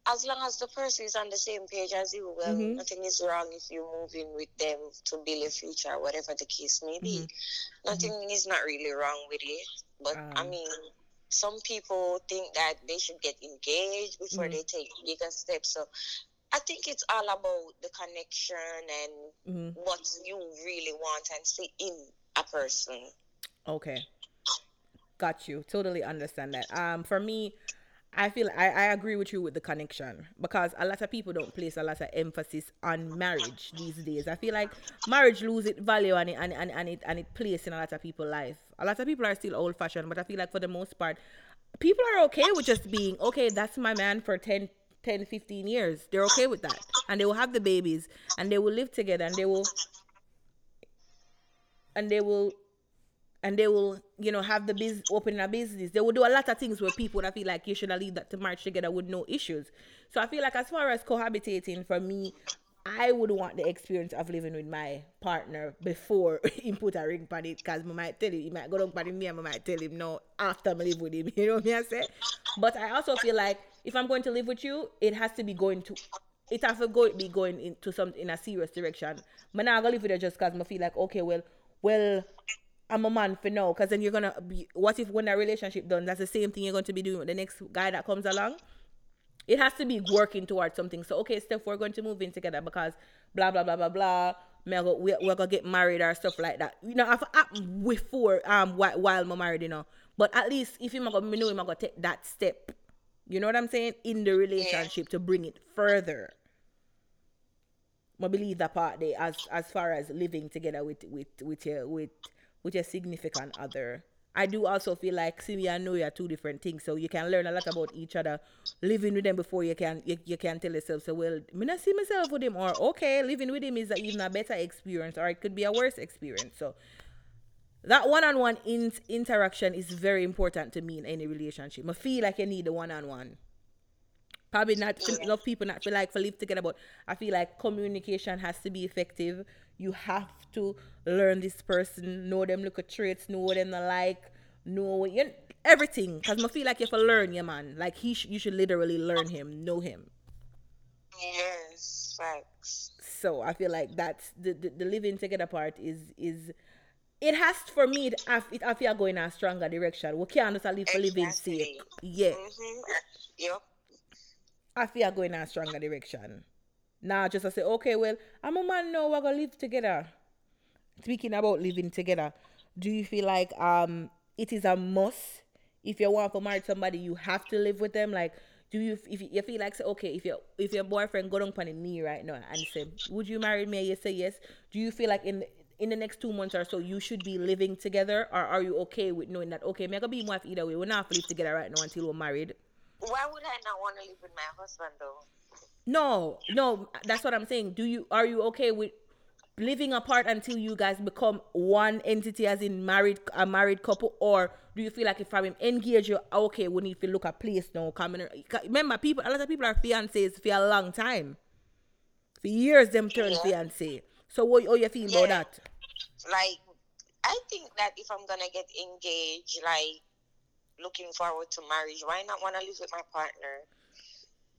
as 0.08 0.26
long 0.26 0.38
as 0.46 0.58
the 0.58 0.66
person 0.68 1.06
is 1.06 1.14
on 1.16 1.28
the 1.30 1.36
same 1.36 1.66
page 1.66 1.92
as 1.92 2.12
you 2.12 2.34
well 2.36 2.56
Mhm. 2.56 2.76
nothing 2.76 3.04
is 3.04 3.22
wrong 3.26 3.48
if 3.52 3.70
you 3.70 3.86
move 4.00 4.10
in 4.14 4.32
with 4.34 4.48
them 4.58 4.78
to 5.04 5.18
build 5.24 5.46
a 5.46 5.50
future 5.50 5.98
whatever 6.00 6.34
the 6.38 6.46
case 6.46 6.82
may 6.84 6.98
be 7.02 7.26
nothing 7.86 8.28
is 8.30 8.46
not 8.46 8.60
really 8.66 8.92
wrong 8.92 9.26
with 9.30 9.40
it 9.42 9.68
but 10.02 10.16
i 10.36 10.42
Mm-hmm. 10.42 10.42
Um, 10.42 10.50
mean 10.50 10.68
some 11.30 11.58
people 11.64 12.20
think 12.28 12.52
that 12.54 12.74
they 12.86 12.98
should 12.98 13.20
get 13.22 13.34
engaged 13.42 14.18
before 14.18 14.48
Mhm. 14.48 14.50
they 14.50 14.62
take 14.62 14.88
bigger 15.04 15.30
steps 15.30 15.70
so 15.74 15.84
i 16.52 16.58
think 16.60 16.86
it's 16.86 17.04
all 17.12 17.24
about 17.24 17.72
the 17.82 17.90
connection 17.98 18.56
and 19.02 19.12
Mhm. 19.56 19.84
what 19.84 20.00
you 20.24 20.36
really 20.64 20.92
want 20.92 21.28
and 21.36 21.46
see 21.46 21.70
in 21.78 22.06
a 22.36 22.42
person 22.44 23.00
Okay. 23.66 24.04
Got 25.18 25.46
you. 25.46 25.64
Totally 25.68 26.02
understand 26.02 26.54
that. 26.54 26.76
Um, 26.76 27.04
for 27.04 27.20
me, 27.20 27.54
I 28.14 28.28
feel 28.28 28.48
I, 28.56 28.68
I 28.68 28.82
agree 28.92 29.16
with 29.16 29.32
you 29.32 29.40
with 29.40 29.54
the 29.54 29.60
connection 29.60 30.26
because 30.40 30.74
a 30.78 30.84
lot 30.84 31.00
of 31.00 31.10
people 31.10 31.32
don't 31.32 31.54
place 31.54 31.76
a 31.76 31.82
lot 31.82 32.00
of 32.00 32.08
emphasis 32.12 32.72
on 32.82 33.16
marriage 33.16 33.72
these 33.76 33.96
days. 33.96 34.26
I 34.26 34.34
feel 34.34 34.52
like 34.52 34.72
marriage 35.06 35.42
lose 35.42 35.64
its 35.66 35.80
value 35.80 36.14
and 36.14 36.28
it 36.28 36.36
and, 36.38 36.52
and, 36.52 36.70
and 36.70 36.88
it 36.88 37.02
and 37.06 37.18
it 37.20 37.32
place 37.34 37.66
in 37.66 37.72
a 37.72 37.76
lot 37.76 37.92
of 37.92 38.02
people's 38.02 38.30
life. 38.30 38.56
A 38.78 38.84
lot 38.84 38.98
of 38.98 39.06
people 39.06 39.24
are 39.24 39.34
still 39.34 39.54
old 39.54 39.76
fashioned, 39.76 40.08
but 40.08 40.18
I 40.18 40.24
feel 40.24 40.38
like 40.38 40.50
for 40.50 40.60
the 40.60 40.68
most 40.68 40.98
part, 40.98 41.18
people 41.78 42.04
are 42.16 42.24
okay 42.24 42.50
with 42.52 42.66
just 42.66 42.90
being 42.90 43.16
okay, 43.20 43.48
that's 43.48 43.78
my 43.78 43.94
man 43.94 44.20
for 44.20 44.36
10, 44.36 44.68
10 45.02 45.24
15 45.26 45.66
years. 45.66 46.06
They're 46.10 46.24
okay 46.24 46.46
with 46.46 46.62
that. 46.62 46.78
And 47.08 47.20
they 47.20 47.24
will 47.24 47.32
have 47.34 47.52
the 47.52 47.60
babies 47.60 48.08
and 48.38 48.50
they 48.50 48.58
will 48.58 48.72
live 48.72 48.90
together 48.92 49.24
and 49.24 49.34
they 49.34 49.44
will 49.44 49.64
and 51.94 52.10
they 52.10 52.20
will 52.20 52.52
and 53.42 53.58
they 53.58 53.66
will, 53.66 53.98
you 54.18 54.30
know, 54.30 54.40
have 54.40 54.66
the 54.66 54.74
business, 54.74 55.02
open 55.10 55.40
a 55.40 55.48
business. 55.48 55.90
They 55.90 56.00
will 56.00 56.12
do 56.12 56.24
a 56.24 56.30
lot 56.30 56.48
of 56.48 56.58
things 56.58 56.80
where 56.80 56.92
people 56.92 57.22
that 57.22 57.34
feel 57.34 57.46
like 57.46 57.66
you 57.66 57.74
should 57.74 57.90
leave 57.90 58.14
that 58.14 58.30
to 58.30 58.36
march 58.36 58.62
together 58.62 58.90
with 58.90 59.08
no 59.08 59.24
issues. 59.26 59.66
So 60.12 60.20
I 60.20 60.28
feel 60.28 60.42
like 60.42 60.54
as 60.54 60.68
far 60.68 60.90
as 60.90 61.02
cohabitating, 61.02 61.86
for 61.86 61.98
me, 61.98 62.34
I 62.84 63.12
would 63.12 63.30
want 63.30 63.56
the 63.56 63.68
experience 63.68 64.12
of 64.12 64.28
living 64.28 64.54
with 64.54 64.66
my 64.66 65.02
partner 65.20 65.74
before 65.82 66.40
he 66.52 66.72
put 66.72 66.94
a 66.94 67.06
ring 67.06 67.26
on 67.30 67.44
it, 67.44 67.58
because 67.58 67.82
I 67.82 67.92
might 67.92 68.20
tell 68.20 68.30
him, 68.30 68.40
he 68.40 68.50
might 68.50 68.70
go 68.70 68.78
down 68.78 68.92
on 68.94 69.18
me 69.18 69.26
and 69.26 69.38
I 69.38 69.42
might 69.42 69.64
tell 69.64 69.78
him 69.78 69.98
no 69.98 70.20
after 70.38 70.70
I 70.70 70.74
live 70.74 71.00
with 71.00 71.12
him. 71.12 71.30
You 71.36 71.46
know 71.46 71.54
what 71.54 71.66
I 71.66 71.82
say? 71.82 72.02
But 72.58 72.76
I 72.76 72.90
also 72.90 73.16
feel 73.16 73.34
like 73.34 73.58
if 73.84 73.96
I'm 73.96 74.06
going 74.06 74.22
to 74.22 74.30
live 74.30 74.46
with 74.46 74.64
you, 74.64 74.90
it 75.00 75.14
has 75.14 75.32
to 75.32 75.44
be 75.44 75.54
going 75.54 75.82
to 75.82 75.94
it 76.50 76.62
has 76.64 76.78
to 76.78 76.88
go 76.88 77.10
be 77.12 77.28
going 77.28 77.60
into 77.60 77.92
some 77.92 78.12
in 78.14 78.30
a 78.30 78.36
serious 78.36 78.70
direction. 78.70 79.16
But 79.54 79.64
now 79.64 79.76
I'm 79.76 79.82
gonna 79.82 79.92
live 79.94 80.02
with 80.02 80.10
her 80.10 80.18
just 80.18 80.38
cause 80.38 80.52
I 80.58 80.64
feel 80.64 80.80
like 80.80 80.96
okay, 80.96 81.22
well, 81.22 81.42
well, 81.80 82.24
I'm 82.90 83.04
a 83.04 83.10
man 83.10 83.38
for 83.40 83.48
now. 83.50 83.72
Cause 83.72 83.88
then 83.88 84.02
you're 84.02 84.12
gonna 84.12 84.34
be. 84.46 84.68
What 84.74 84.98
if 84.98 85.08
when 85.08 85.24
that 85.26 85.38
relationship 85.38 85.88
done, 85.88 86.04
that's 86.04 86.18
the 86.18 86.26
same 86.26 86.52
thing 86.52 86.64
you're 86.64 86.72
going 86.72 86.84
to 86.84 86.92
be 86.92 87.02
doing 87.02 87.18
with 87.20 87.28
the 87.28 87.34
next 87.34 87.62
guy 87.72 87.90
that 87.90 88.04
comes 88.04 88.26
along? 88.26 88.56
It 89.48 89.58
has 89.58 89.72
to 89.74 89.86
be 89.86 90.00
working 90.12 90.46
towards 90.46 90.76
something. 90.76 91.02
So 91.04 91.16
okay, 91.20 91.40
Steph, 91.40 91.62
we're 91.64 91.76
going 91.76 91.92
to 91.94 92.02
move 92.02 92.20
in 92.22 92.32
together 92.32 92.60
because 92.60 92.92
blah 93.34 93.50
blah 93.50 93.64
blah 93.64 93.76
blah 93.76 93.88
blah. 93.88 94.34
Go, 94.68 94.96
we, 94.96 95.16
we're 95.22 95.34
gonna 95.34 95.48
get 95.48 95.64
married 95.64 96.00
or 96.00 96.14
stuff 96.14 96.38
like 96.38 96.58
that. 96.58 96.76
You 96.82 96.94
know, 96.94 97.08
I've 97.08 97.24
happened 97.34 97.84
before 97.84 98.40
um 98.44 98.76
while, 98.76 99.00
while 99.00 99.22
I'm 99.22 99.38
married, 99.38 99.62
you 99.62 99.68
know. 99.68 99.86
But 100.16 100.36
at 100.36 100.48
least 100.50 100.76
if 100.80 100.94
I 100.94 100.98
go, 100.98 101.20
me 101.20 101.38
know 101.38 101.48
him 101.48 101.58
I 101.60 101.64
go 101.64 101.74
take 101.74 102.00
that 102.00 102.26
step. 102.26 102.72
You 103.32 103.40
know 103.40 103.46
what 103.46 103.56
I'm 103.56 103.68
saying? 103.68 103.94
In 104.04 104.24
the 104.24 104.36
relationship 104.36 105.08
to 105.08 105.18
bring 105.18 105.44
it 105.44 105.58
further. 105.74 106.34
I 108.22 108.28
believe 108.28 108.58
that 108.58 108.74
part 108.74 109.00
there 109.00 109.14
as 109.18 109.36
as 109.50 109.70
far 109.72 109.92
as 109.92 110.10
living 110.10 110.48
together 110.48 110.84
with 110.84 111.02
with 111.04 111.26
with 111.40 111.66
your 111.66 111.88
with 111.88 112.10
with 112.62 112.74
your 112.74 112.84
significant 112.84 113.58
other. 113.58 114.04
I 114.34 114.46
do 114.46 114.64
also 114.66 114.94
feel 114.94 115.14
like 115.14 115.46
me 115.48 115.68
and 115.68 115.84
know 115.84 115.92
you 115.92 116.04
are 116.04 116.10
two 116.10 116.26
different 116.28 116.62
things, 116.62 116.84
so 116.84 116.94
you 116.94 117.08
can 117.08 117.30
learn 117.30 117.46
a 117.46 117.52
lot 117.52 117.66
about 117.66 117.90
each 117.94 118.16
other. 118.16 118.40
Living 118.80 119.12
with 119.12 119.24
them 119.24 119.36
before 119.36 119.64
you 119.64 119.74
can 119.74 120.02
you, 120.06 120.16
you 120.24 120.36
can 120.38 120.58
tell 120.58 120.72
yourself, 120.72 121.02
so 121.02 121.12
well, 121.14 121.40
me 121.52 121.66
not 121.66 121.80
see 121.80 121.92
myself 121.92 122.30
with 122.30 122.42
him, 122.42 122.56
or 122.56 122.74
okay, 122.90 123.22
living 123.22 123.50
with 123.50 123.62
him 123.62 123.76
is 123.76 123.90
a, 123.90 123.96
even 123.96 124.20
a 124.20 124.30
better 124.30 124.54
experience, 124.54 125.18
or 125.18 125.28
it 125.28 125.40
could 125.40 125.54
be 125.54 125.64
a 125.64 125.72
worse 125.72 125.98
experience. 125.98 126.56
So 126.58 126.74
that 127.84 128.08
one-on-one 128.08 128.58
in- 128.64 128.92
interaction 129.08 129.74
is 129.74 129.90
very 129.90 130.24
important 130.24 130.72
to 130.74 130.82
me 130.82 130.98
in 130.98 131.06
any 131.06 131.26
relationship. 131.26 131.88
I 131.88 131.92
feel 131.92 132.22
like 132.22 132.40
I 132.40 132.44
need 132.44 132.66
the 132.66 132.72
one-on-one. 132.72 133.36
Probably 134.50 134.74
not 134.76 135.00
enough 135.08 135.42
people 135.44 135.66
not 135.66 135.82
feel 135.82 135.94
like 135.94 136.12
for 136.12 136.20
live 136.20 136.36
together 136.38 136.60
but 136.62 136.76
i 137.08 137.14
feel 137.14 137.32
like 137.32 137.58
communication 137.58 138.38
has 138.38 138.58
to 138.60 138.70
be 138.70 138.84
effective. 138.84 139.44
You 139.78 139.92
have 139.92 140.30
to 140.52 140.76
learn 141.06 141.40
this 141.40 141.60
person 141.62 142.28
know 142.28 142.44
them 142.44 142.62
look 142.62 142.78
at 142.78 142.88
traits 142.88 143.28
know 143.28 143.38
what 143.40 143.56
them 143.56 143.70
like 143.70 144.22
know 144.66 145.06
you, 145.06 145.30
everything. 145.64 146.18
Because 146.18 146.44
i 146.44 146.48
feel 146.48 146.66
like 146.66 146.80
you 146.80 146.84
have 146.84 146.90
to 147.00 147.04
learn 147.12 147.32
your 147.32 147.44
man 147.44 147.74
like 147.78 147.96
he 147.96 148.12
sh- 148.14 148.26
you 148.26 148.38
should 148.38 148.54
literally 148.54 148.98
learn 148.98 149.28
him 149.28 149.64
know 149.64 149.80
him. 149.80 150.10
Yes, 151.20 152.14
facts. 152.18 152.90
so 153.00 153.42
i 153.42 153.52
feel 153.52 153.70
like 153.70 153.94
that's 153.96 154.30
the, 154.40 154.52
the, 154.52 154.68
the 154.70 154.84
living 154.84 155.18
together 155.18 155.46
part 155.46 155.74
is 155.78 155.98
is 156.16 156.50
it 157.22 157.34
has 157.34 157.56
for 157.74 157.86
me 157.86 158.08
it, 158.08 158.22
I, 158.26 158.42
it, 158.50 158.62
I 158.62 158.74
feel 158.74 158.94
go 158.94 159.06
in 159.06 159.16
a 159.18 159.30
stronger 159.30 159.68
direction 159.68 160.18
we 160.18 160.26
can't 160.26 160.54
just 160.54 160.64
live 160.76 160.88
for 160.88 160.98
living 160.98 161.30
sake 161.30 161.80
yeah 162.02 162.32
Mm-hmm. 162.32 162.80
Yep. 163.38 163.62
I 164.76 164.86
feel 164.86 165.10
go 165.10 165.22
in 165.22 165.34
a 165.34 165.46
stronger 165.46 165.78
direction. 165.78 166.44
Now 167.02 167.28
just 167.28 167.42
to 167.44 167.50
say, 167.50 167.62
okay, 167.62 167.96
well, 167.96 168.16
I'm 168.42 168.56
a 168.56 168.64
man 168.64 168.92
now, 168.92 169.08
we're 169.10 169.20
gonna 169.20 169.36
live 169.36 169.58
together. 169.58 170.06
Speaking 171.02 171.34
about 171.34 171.60
living 171.60 171.90
together, 171.90 172.32
do 172.78 172.90
you 172.90 173.04
feel 173.04 173.26
like 173.26 173.52
um 173.60 174.10
it 174.38 174.52
is 174.52 174.64
a 174.64 174.76
must 174.76 175.42
if 175.84 175.98
you 176.00 176.10
want 176.10 176.32
to 176.32 176.40
marry 176.40 176.62
somebody, 176.64 176.98
you 176.98 177.14
have 177.16 177.44
to 177.46 177.58
live 177.58 177.80
with 177.80 177.92
them? 177.92 178.12
Like, 178.12 178.32
do 178.70 178.78
you 178.78 178.98
if 179.10 179.20
you, 179.20 179.28
you 179.32 179.42
feel 179.42 179.60
like 179.60 179.74
say, 179.74 179.84
okay, 179.84 180.14
if 180.14 180.24
your 180.24 180.38
if 180.58 180.72
your 180.72 180.84
boyfriend 180.84 181.30
go 181.30 181.40
down 181.40 181.52
on 181.56 181.66
the 181.66 181.72
knee 181.72 182.02
right 182.02 182.24
now 182.24 182.34
and 182.34 182.66
say, 182.72 182.86
Would 183.10 183.28
you 183.28 183.40
marry 183.40 183.66
me? 183.66 183.82
You 183.82 183.96
say 183.96 184.12
yes. 184.12 184.34
Do 184.70 184.78
you 184.78 184.92
feel 184.92 185.08
like 185.08 185.24
in 185.24 185.44
in 185.78 185.88
the 185.90 185.96
next 185.96 186.20
two 186.20 186.32
months 186.32 186.54
or 186.54 186.64
so 186.64 186.78
you 186.78 187.00
should 187.00 187.24
be 187.24 187.38
living 187.38 187.76
together 187.76 188.28
or 188.32 188.40
are 188.40 188.62
you 188.62 188.78
okay 188.78 189.12
with 189.12 189.28
knowing 189.28 189.50
that 189.50 189.62
okay, 189.64 189.86
me 189.86 189.96
I 189.96 190.00
gonna 190.00 190.10
be 190.10 190.22
wife 190.22 190.42
either 190.44 190.66
way. 190.66 190.76
We're 190.76 190.84
not 190.86 191.08
to 191.10 191.16
live 191.16 191.26
together 191.26 191.54
right 191.54 191.70
now 191.70 191.82
until 191.82 192.06
we're 192.06 192.12
married. 192.14 192.54
Why 193.00 193.26
would 193.32 193.42
I 193.42 193.58
not 193.64 193.80
want 193.80 193.96
to 194.00 194.08
live 194.08 194.18
with 194.22 194.32
my 194.36 194.42
husband 194.58 194.90
though? 195.00 195.24
No, 195.84 196.38
no, 196.50 196.88
that's 197.04 197.24
what 197.24 197.34
I'm 197.34 197.46
saying. 197.46 197.72
Do 197.72 197.84
you 197.84 198.06
are 198.10 198.24
you 198.24 198.42
okay 198.44 198.70
with 198.70 198.92
living 199.58 199.92
apart 199.92 200.26
until 200.26 200.56
you 200.56 200.74
guys 200.76 200.98
become 200.98 201.40
one 201.52 202.00
entity 202.04 202.46
as 202.46 202.62
in 202.62 202.84
married 202.84 203.20
a 203.34 203.44
married 203.44 203.82
couple 203.82 204.14
or 204.18 204.50
do 204.74 204.82
you 204.82 204.88
feel 204.88 205.04
like 205.04 205.20
if 205.20 205.32
I'm 205.34 205.54
engaged 205.60 206.08
you're 206.08 206.22
okay 206.32 206.68
we 206.68 206.82
need 206.82 207.00
to 207.02 207.06
look 207.08 207.26
at 207.26 207.38
place 207.38 207.68
now 207.74 207.90
coming 207.90 208.26
remember 208.64 208.96
people 208.96 209.22
a 209.26 209.28
lot 209.30 209.40
of 209.42 209.48
people 209.48 209.66
are 209.66 209.74
fiancés 209.74 210.42
for 210.42 210.48
a 210.48 210.66
long 210.68 210.90
time 210.90 211.36
for 212.40 212.48
years 212.48 212.88
them 212.88 213.10
turn 213.10 213.32
Yeah. 213.32 213.38
fiancé 213.44 214.02
so 214.32 214.44
what 214.44 214.64
how 214.64 214.74
you 214.74 214.88
feel 214.88 215.08
about 215.10 215.28
that 215.28 215.58
Like, 216.30 216.58
I 217.24 217.38
think 217.50 217.68
that 217.76 217.90
if 217.96 218.10
I'm 218.10 218.26
gonna 218.26 218.48
get 218.52 218.66
engaged, 218.80 219.60
like 219.64 220.00
looking 220.80 221.12
forward 221.12 221.50
to 221.52 221.60
marriage, 221.68 222.02
why 222.04 222.22
not 222.26 222.40
want 222.42 222.56
to 222.56 222.64
live 222.64 222.76
with 222.80 222.90
my 222.92 223.02
partner? 223.12 223.54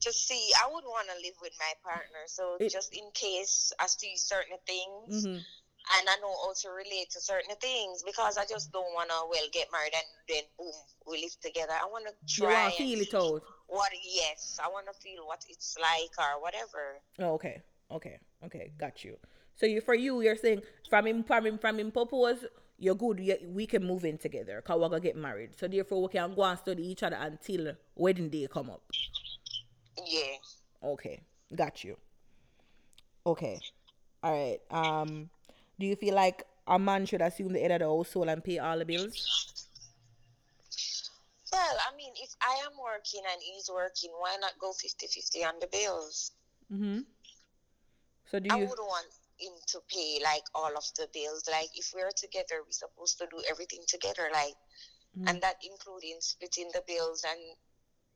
To 0.02 0.12
see, 0.12 0.50
I 0.62 0.68
would 0.72 0.84
want 0.84 1.08
to 1.08 1.16
live 1.22 1.34
with 1.42 1.52
my 1.58 1.72
partner. 1.82 2.22
So 2.26 2.56
It- 2.60 2.70
just 2.70 2.94
in 2.94 3.10
case 3.12 3.72
I 3.80 3.86
see 3.86 4.16
certain 4.16 4.58
things, 4.66 5.24
Mhm. 5.24 5.44
and 5.96 6.08
I 6.08 6.16
know 6.20 6.34
how 6.44 6.52
to 6.52 6.68
relate 6.70 7.10
to 7.10 7.20
certain 7.20 7.56
things 7.56 8.02
because 8.02 8.36
I 8.38 8.44
just 8.46 8.70
don't 8.72 8.92
wanna 8.94 9.26
well 9.26 9.48
get 9.52 9.70
married 9.72 9.94
and 9.94 10.06
then 10.28 10.44
boom 10.58 10.72
we 11.06 11.22
live 11.22 11.38
together. 11.40 11.72
I 11.72 11.86
wanna 11.86 12.10
You 12.12 12.28
try 12.28 12.62
want 12.64 12.76
to 12.76 12.82
and 12.82 12.92
feel 12.92 13.02
it 13.02 13.14
out. 13.14 13.42
what 13.66 13.92
yes, 14.04 14.58
I 14.62 14.68
wanna 14.68 14.92
feel 14.94 15.26
what 15.26 15.44
it's 15.48 15.76
like 15.78 16.12
or 16.18 16.40
whatever. 16.40 17.00
Oh, 17.18 17.32
okay, 17.34 17.62
okay, 17.90 18.18
okay, 18.44 18.68
got 18.78 19.04
you. 19.04 19.18
So 19.56 19.66
you 19.66 19.80
for 19.80 19.94
you, 19.94 20.20
you're 20.20 20.36
saying 20.36 20.62
from 20.88 21.06
him, 21.06 21.24
from 21.24 21.46
him, 21.46 21.58
from 21.58 21.78
him 21.78 21.92
you're 22.78 22.94
good. 22.94 23.20
You, 23.20 23.36
we 23.46 23.66
can 23.66 23.84
move 23.84 24.04
in 24.04 24.18
together, 24.18 24.60
cause 24.60 24.80
we're 24.80 24.88
gonna 24.88 25.00
get 25.00 25.16
married. 25.16 25.50
So 25.58 25.68
therefore, 25.68 26.02
we 26.02 26.08
can 26.08 26.34
go 26.34 26.42
and 26.42 26.58
study 26.58 26.86
each 26.86 27.02
other 27.02 27.16
until 27.20 27.74
wedding 27.94 28.30
day 28.30 28.48
come 28.52 28.70
up. 28.70 28.82
Yeah. 30.06 30.36
Okay, 30.82 31.20
got 31.54 31.84
you. 31.84 31.96
Okay, 33.26 33.58
all 34.22 34.32
right. 34.32 34.60
Um, 34.70 35.30
do 35.78 35.86
you 35.86 35.96
feel 35.96 36.14
like 36.14 36.44
a 36.66 36.78
man 36.78 37.06
should 37.06 37.22
assume 37.22 37.52
the 37.52 37.60
head 37.60 37.72
of 37.72 37.80
the 37.80 37.86
household 37.86 38.28
and 38.28 38.42
pay 38.42 38.58
all 38.58 38.78
the 38.78 38.84
bills? 38.84 39.68
Well, 41.52 41.76
I 41.88 41.96
mean, 41.96 42.12
if 42.16 42.34
I 42.42 42.66
am 42.66 42.72
working 42.82 43.22
and 43.30 43.40
he's 43.40 43.70
working, 43.72 44.10
why 44.18 44.36
not 44.40 44.58
go 44.58 44.72
50-50 44.72 45.46
on 45.46 45.54
the 45.60 45.68
bills? 45.68 46.32
Mm-hmm. 46.72 47.00
So 48.28 48.40
do 48.40 48.48
I 48.50 48.58
you? 48.58 48.66
would 48.66 48.78
want 48.78 49.06
him 49.38 49.52
to 49.68 49.80
pay 49.88 50.18
like 50.22 50.42
all 50.54 50.76
of 50.76 50.84
the 50.96 51.08
bills. 51.12 51.44
Like 51.50 51.68
if 51.74 51.92
we're 51.94 52.10
together, 52.16 52.62
we're 52.64 52.70
supposed 52.70 53.18
to 53.18 53.26
do 53.30 53.42
everything 53.50 53.80
together. 53.88 54.28
Like, 54.32 54.54
Mm-hmm. 55.16 55.28
and 55.28 55.40
that 55.42 55.54
including 55.62 56.16
splitting 56.18 56.70
the 56.74 56.82
bills 56.88 57.22
and 57.22 57.38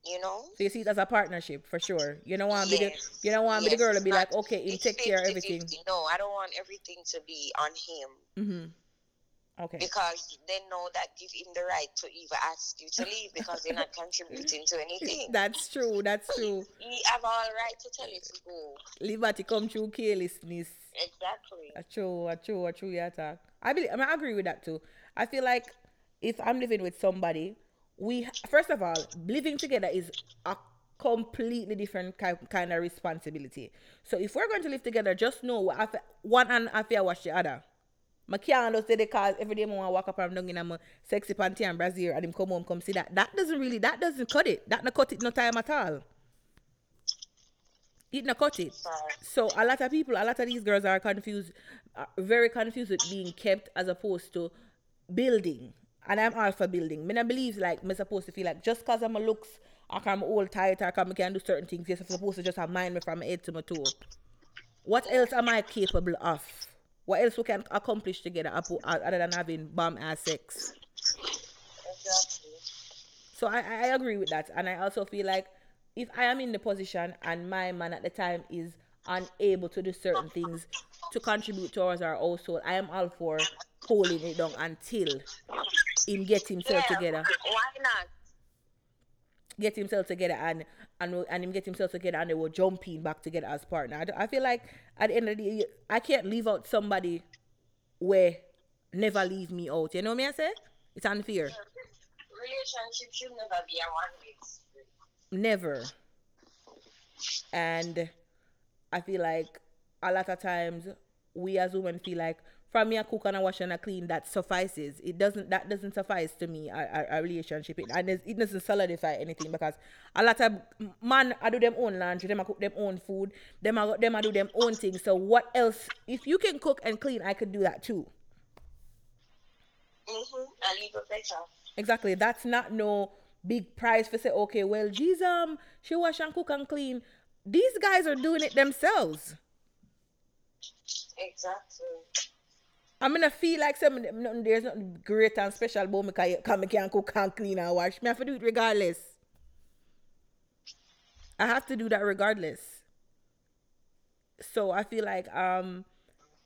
you 0.04 0.20
know. 0.20 0.42
So 0.56 0.64
you 0.64 0.68
see 0.68 0.80
it 0.80 0.88
as 0.88 0.98
a 0.98 1.06
partnership 1.06 1.64
for 1.70 1.78
sure. 1.78 2.18
You 2.24 2.36
don't 2.36 2.48
want 2.48 2.68
be 2.70 2.76
the 2.76 2.92
you 3.22 3.30
don't 3.30 3.44
want 3.44 3.62
be 3.64 3.70
the 3.70 3.76
girl 3.76 3.94
to 3.94 4.00
be 4.00 4.10
like, 4.10 4.34
okay, 4.34 4.56
it's 4.64 4.82
take 4.82 4.98
care 4.98 5.18
of 5.18 5.26
50-50. 5.26 5.28
everything. 5.30 5.78
No, 5.86 6.02
I 6.12 6.16
don't 6.16 6.32
want 6.32 6.50
everything 6.58 6.96
to 7.12 7.20
be 7.24 7.52
on 7.56 7.70
him 7.70 8.44
Mm-hmm. 8.44 9.64
Okay. 9.64 9.78
because 9.78 10.38
they 10.46 10.58
know 10.70 10.88
that 10.94 11.08
give 11.20 11.30
him 11.32 11.46
the 11.54 11.62
right 11.62 11.86
to 11.96 12.06
even 12.08 12.38
ask 12.44 12.80
you 12.80 12.88
to 12.92 13.02
leave 13.04 13.32
because 13.34 13.62
they're 13.62 13.74
not 13.74 13.92
contributing 13.96 14.62
to 14.66 14.80
anything. 14.80 15.28
That's 15.30 15.68
true. 15.68 16.00
That's 16.02 16.34
true. 16.36 16.64
He 16.80 17.00
have 17.12 17.20
all 17.24 17.30
right 17.30 17.78
to 17.80 17.90
tell 17.96 18.08
you 18.08 18.20
to 18.20 18.32
go. 18.44 18.74
Liberty 19.00 19.42
come 19.44 19.68
true 19.68 19.88
carelessness. 19.88 20.68
Exactly. 21.00 21.72
A 21.76 21.82
true, 21.82 22.28
a 22.28 22.36
true, 22.36 22.66
a 22.66 22.72
true 22.72 22.98
attack. 23.00 23.38
I 23.62 23.72
believe. 23.72 23.90
I 23.92 23.96
mean, 23.96 24.08
I 24.08 24.14
agree 24.14 24.34
with 24.34 24.44
that 24.46 24.64
too. 24.64 24.80
I 25.16 25.26
feel 25.26 25.44
like 25.44 25.66
if 26.20 26.40
I'm 26.40 26.60
living 26.60 26.82
with 26.82 26.98
somebody, 26.98 27.56
we 27.96 28.28
first 28.48 28.70
of 28.70 28.82
all 28.82 28.94
living 29.26 29.58
together 29.58 29.88
is 29.92 30.10
a 30.44 30.56
completely 30.98 31.74
different 31.74 32.18
ki- 32.18 32.46
kind 32.50 32.72
of 32.72 32.80
responsibility. 32.82 33.70
So 34.02 34.18
if 34.18 34.34
we're 34.34 34.48
going 34.48 34.62
to 34.62 34.68
live 34.68 34.82
together, 34.82 35.14
just 35.14 35.42
know 35.44 35.68
have- 35.70 35.94
one 36.22 36.48
hand 36.48 36.70
have 36.72 36.88
to 36.88 37.00
wash 37.02 37.22
the 37.22 37.30
other. 37.36 37.62
I 38.30 38.36
can't 38.38 38.74
just 38.74 38.86
say 38.88 38.96
the 38.96 39.06
cause 39.06 39.34
every 39.40 39.54
day 39.54 39.62
I 39.64 39.88
walk 39.88 40.08
up 40.08 40.18
and 40.18 40.34
down 40.34 40.48
in 40.48 40.66
my 40.66 40.78
sexy 41.02 41.34
panty 41.34 41.62
and 41.62 41.78
brassiere 41.78 42.14
and 42.14 42.24
him 42.24 42.32
come 42.32 42.48
home 42.48 42.64
come 42.64 42.80
see 42.80 42.92
that. 42.92 43.14
That 43.14 43.34
doesn't 43.36 43.58
really 43.58 43.78
that 43.78 44.00
doesn't 44.00 44.30
cut 44.30 44.46
it. 44.46 44.68
That 44.68 44.84
not 44.84 44.94
cut 44.94 45.12
it 45.12 45.22
no 45.22 45.30
time 45.30 45.56
at 45.56 45.70
all. 45.70 46.00
It 48.12 48.24
not 48.24 48.38
cut 48.38 48.58
it. 48.60 48.72
So 49.20 49.52
a 49.56 49.64
lot 49.64 49.80
of 49.80 49.90
people, 49.90 50.14
a 50.14 50.24
lot 50.24 50.38
of 50.38 50.46
these 50.46 50.62
girls 50.62 50.84
are 50.84 51.00
confused, 51.00 51.52
are 51.96 52.08
very 52.18 52.48
confused 52.48 52.90
with 52.90 53.08
being 53.08 53.32
kept 53.32 53.68
as 53.76 53.88
opposed 53.88 54.32
to 54.34 54.50
building. 55.14 55.72
And 56.06 56.20
I'm 56.20 56.34
all 56.34 56.52
for 56.52 56.66
building. 56.66 57.06
Me 57.06 57.14
not 57.14 57.28
believe 57.28 57.58
like 57.58 57.84
me 57.84 57.94
supposed 57.94 58.26
to 58.26 58.32
feel 58.32 58.46
like 58.46 58.62
just 58.62 58.84
cause 58.86 59.02
I'm 59.02 59.16
a 59.16 59.20
looks 59.20 59.48
I'm 59.90 60.22
old 60.22 60.50
tight 60.52 60.82
I 60.82 60.90
can 60.90 61.32
do 61.32 61.40
certain 61.40 61.66
things, 61.66 61.88
yes, 61.88 62.00
I'm 62.00 62.06
supposed 62.06 62.36
to 62.36 62.42
just 62.42 62.56
have 62.58 62.70
mind 62.70 62.94
me 62.94 63.00
from 63.00 63.20
my 63.20 63.26
head 63.26 63.42
to 63.44 63.52
my 63.52 63.60
toe. 63.62 63.94
What 64.82 65.06
else 65.10 65.32
am 65.32 65.48
I 65.48 65.62
capable 65.62 66.14
of? 66.20 66.42
What 67.04 67.22
else 67.22 67.36
we 67.38 67.44
can 67.44 67.64
accomplish 67.70 68.20
together 68.22 68.50
apo- 68.50 68.80
uh, 68.84 68.98
other 69.04 69.18
than 69.18 69.32
having 69.32 69.68
bomb 69.68 69.98
ass 69.98 70.20
sex? 70.20 70.74
Exactly. 71.84 72.50
So 73.32 73.46
I, 73.46 73.60
I 73.60 73.86
agree 73.94 74.16
with 74.16 74.30
that. 74.30 74.50
And 74.54 74.68
I 74.68 74.76
also 74.76 75.04
feel 75.04 75.26
like 75.26 75.46
if 75.96 76.08
I 76.16 76.24
am 76.24 76.40
in 76.40 76.52
the 76.52 76.58
position 76.58 77.14
and 77.22 77.48
my 77.50 77.72
man 77.72 77.92
at 77.92 78.02
the 78.02 78.10
time 78.10 78.44
is 78.50 78.72
unable 79.06 79.68
to 79.70 79.82
do 79.82 79.92
certain 79.92 80.30
things 80.30 80.66
to 81.12 81.20
contribute 81.20 81.72
towards 81.72 82.02
our 82.02 82.16
household, 82.16 82.60
I 82.64 82.74
am 82.74 82.88
all 82.90 83.08
for 83.08 83.38
holding 83.86 84.20
it 84.22 84.36
down 84.36 84.52
until 84.58 85.08
him 86.06 86.24
get 86.24 86.46
himself 86.46 86.84
Yeah, 86.88 86.96
together. 86.96 87.24
Why 87.44 87.82
not? 87.82 88.06
Get 89.60 89.74
himself 89.76 90.06
together 90.06 90.34
and 90.34 90.64
and 91.00 91.24
and 91.28 91.44
him 91.44 91.52
get 91.52 91.64
himself 91.64 91.90
together 91.90 92.18
and 92.18 92.30
they 92.30 92.34
will 92.34 92.48
jump 92.48 92.86
in 92.86 93.02
back 93.02 93.22
together 93.22 93.48
as 93.48 93.64
partner. 93.64 94.04
I, 94.16 94.24
I 94.24 94.26
feel 94.28 94.42
like 94.42 94.62
at 94.98 95.08
the 95.10 95.16
end 95.16 95.28
of 95.28 95.36
the 95.36 95.42
day, 95.42 95.64
I 95.90 95.98
can't 96.00 96.26
leave 96.26 96.46
out 96.46 96.66
somebody 96.66 97.22
where 97.98 98.36
never 98.92 99.24
leave 99.24 99.50
me 99.50 99.68
out. 99.68 99.94
You 99.94 100.02
know 100.02 100.14
what 100.14 100.22
I 100.22 100.32
say? 100.32 100.50
It's 100.94 101.06
unfair. 101.06 101.50
Relationship 102.30 103.12
should 103.12 103.30
never 103.30 103.62
be 103.66 103.78
a 103.78 103.86
one 103.90 104.14
way. 104.20 104.34
Never 105.30 105.82
and 107.52 108.08
i 108.92 109.00
feel 109.00 109.22
like 109.22 109.60
a 110.02 110.12
lot 110.12 110.28
of 110.28 110.40
times 110.40 110.86
we 111.34 111.58
as 111.58 111.72
women 111.72 111.98
feel 112.04 112.18
like 112.18 112.38
from 112.70 112.90
me 112.90 112.98
a 112.98 113.04
cook 113.04 113.22
and 113.24 113.36
a 113.36 113.40
wash 113.40 113.60
and 113.60 113.72
a 113.72 113.78
clean 113.78 114.06
that 114.06 114.26
suffices 114.26 115.00
it 115.02 115.18
doesn't 115.18 115.48
that 115.50 115.68
doesn't 115.68 115.94
suffice 115.94 116.32
to 116.32 116.46
me 116.46 116.68
a, 116.68 117.20
relationship 117.22 117.78
it, 117.78 117.86
and 117.94 118.08
it 118.08 118.38
doesn't 118.38 118.60
solidify 118.60 119.14
anything 119.14 119.50
because 119.50 119.74
a 120.14 120.22
lot 120.22 120.40
of 120.40 120.52
man 121.02 121.34
I 121.40 121.50
do 121.50 121.58
them 121.58 121.74
own 121.78 121.98
laundry 121.98 122.28
them 122.28 122.40
I 122.40 122.44
cook 122.44 122.60
them 122.60 122.72
own 122.76 122.98
food 122.98 123.32
them 123.62 123.78
I, 123.78 123.96
them 123.98 124.14
I 124.14 124.20
do 124.20 124.32
them 124.32 124.50
own 124.54 124.74
things 124.74 125.02
so 125.02 125.14
what 125.14 125.46
else 125.54 125.88
if 126.06 126.26
you 126.26 126.36
can 126.38 126.58
cook 126.58 126.80
and 126.82 127.00
clean 127.00 127.22
I 127.22 127.32
could 127.32 127.52
do 127.52 127.60
that 127.60 127.82
too 127.82 128.06
Mm-hmm. 130.08 130.40
And 130.40 130.80
leave 130.80 130.90
it 130.94 131.08
better. 131.08 131.40
Exactly. 131.76 132.14
That's 132.14 132.44
not 132.44 132.72
no 132.72 133.12
big 133.46 133.76
prize 133.76 134.08
for 134.08 134.18
say, 134.18 134.30
okay, 134.30 134.64
well, 134.64 134.88
geez, 134.90 135.22
um, 135.22 135.58
she 135.82 135.94
wash 135.94 136.20
and 136.20 136.34
cook 136.34 136.50
and 136.50 136.68
clean. 136.68 137.02
These 137.44 137.78
guys 137.80 138.06
are 138.06 138.14
doing 138.16 138.42
it 138.42 138.54
themselves. 138.54 139.34
Exactly. 141.18 141.86
I'm 143.00 143.12
gonna 143.12 143.30
feel 143.30 143.60
like 143.60 143.76
some 143.76 144.02
nothing 144.02 144.42
there's 144.44 144.64
nothing 144.64 144.98
great 145.04 145.36
and 145.38 145.52
special 145.54 145.82
about 145.84 146.04
me 146.04 146.12
cause 146.12 146.36
cause 146.44 146.58
me 146.58 146.66
can 146.66 146.88
cook 146.90 147.10
and 147.14 147.34
clean 147.34 147.58
and 147.58 147.74
wash. 147.74 148.00
Me 148.02 148.08
have 148.08 148.18
to 148.18 148.24
do 148.24 148.34
it 148.34 148.42
regardless. 148.42 148.98
I 151.38 151.46
have 151.46 151.66
to 151.66 151.76
do 151.76 151.88
that 151.88 152.04
regardless. 152.04 152.82
So 154.40 154.70
I 154.70 154.82
feel 154.84 155.04
like 155.04 155.32
um 155.34 155.84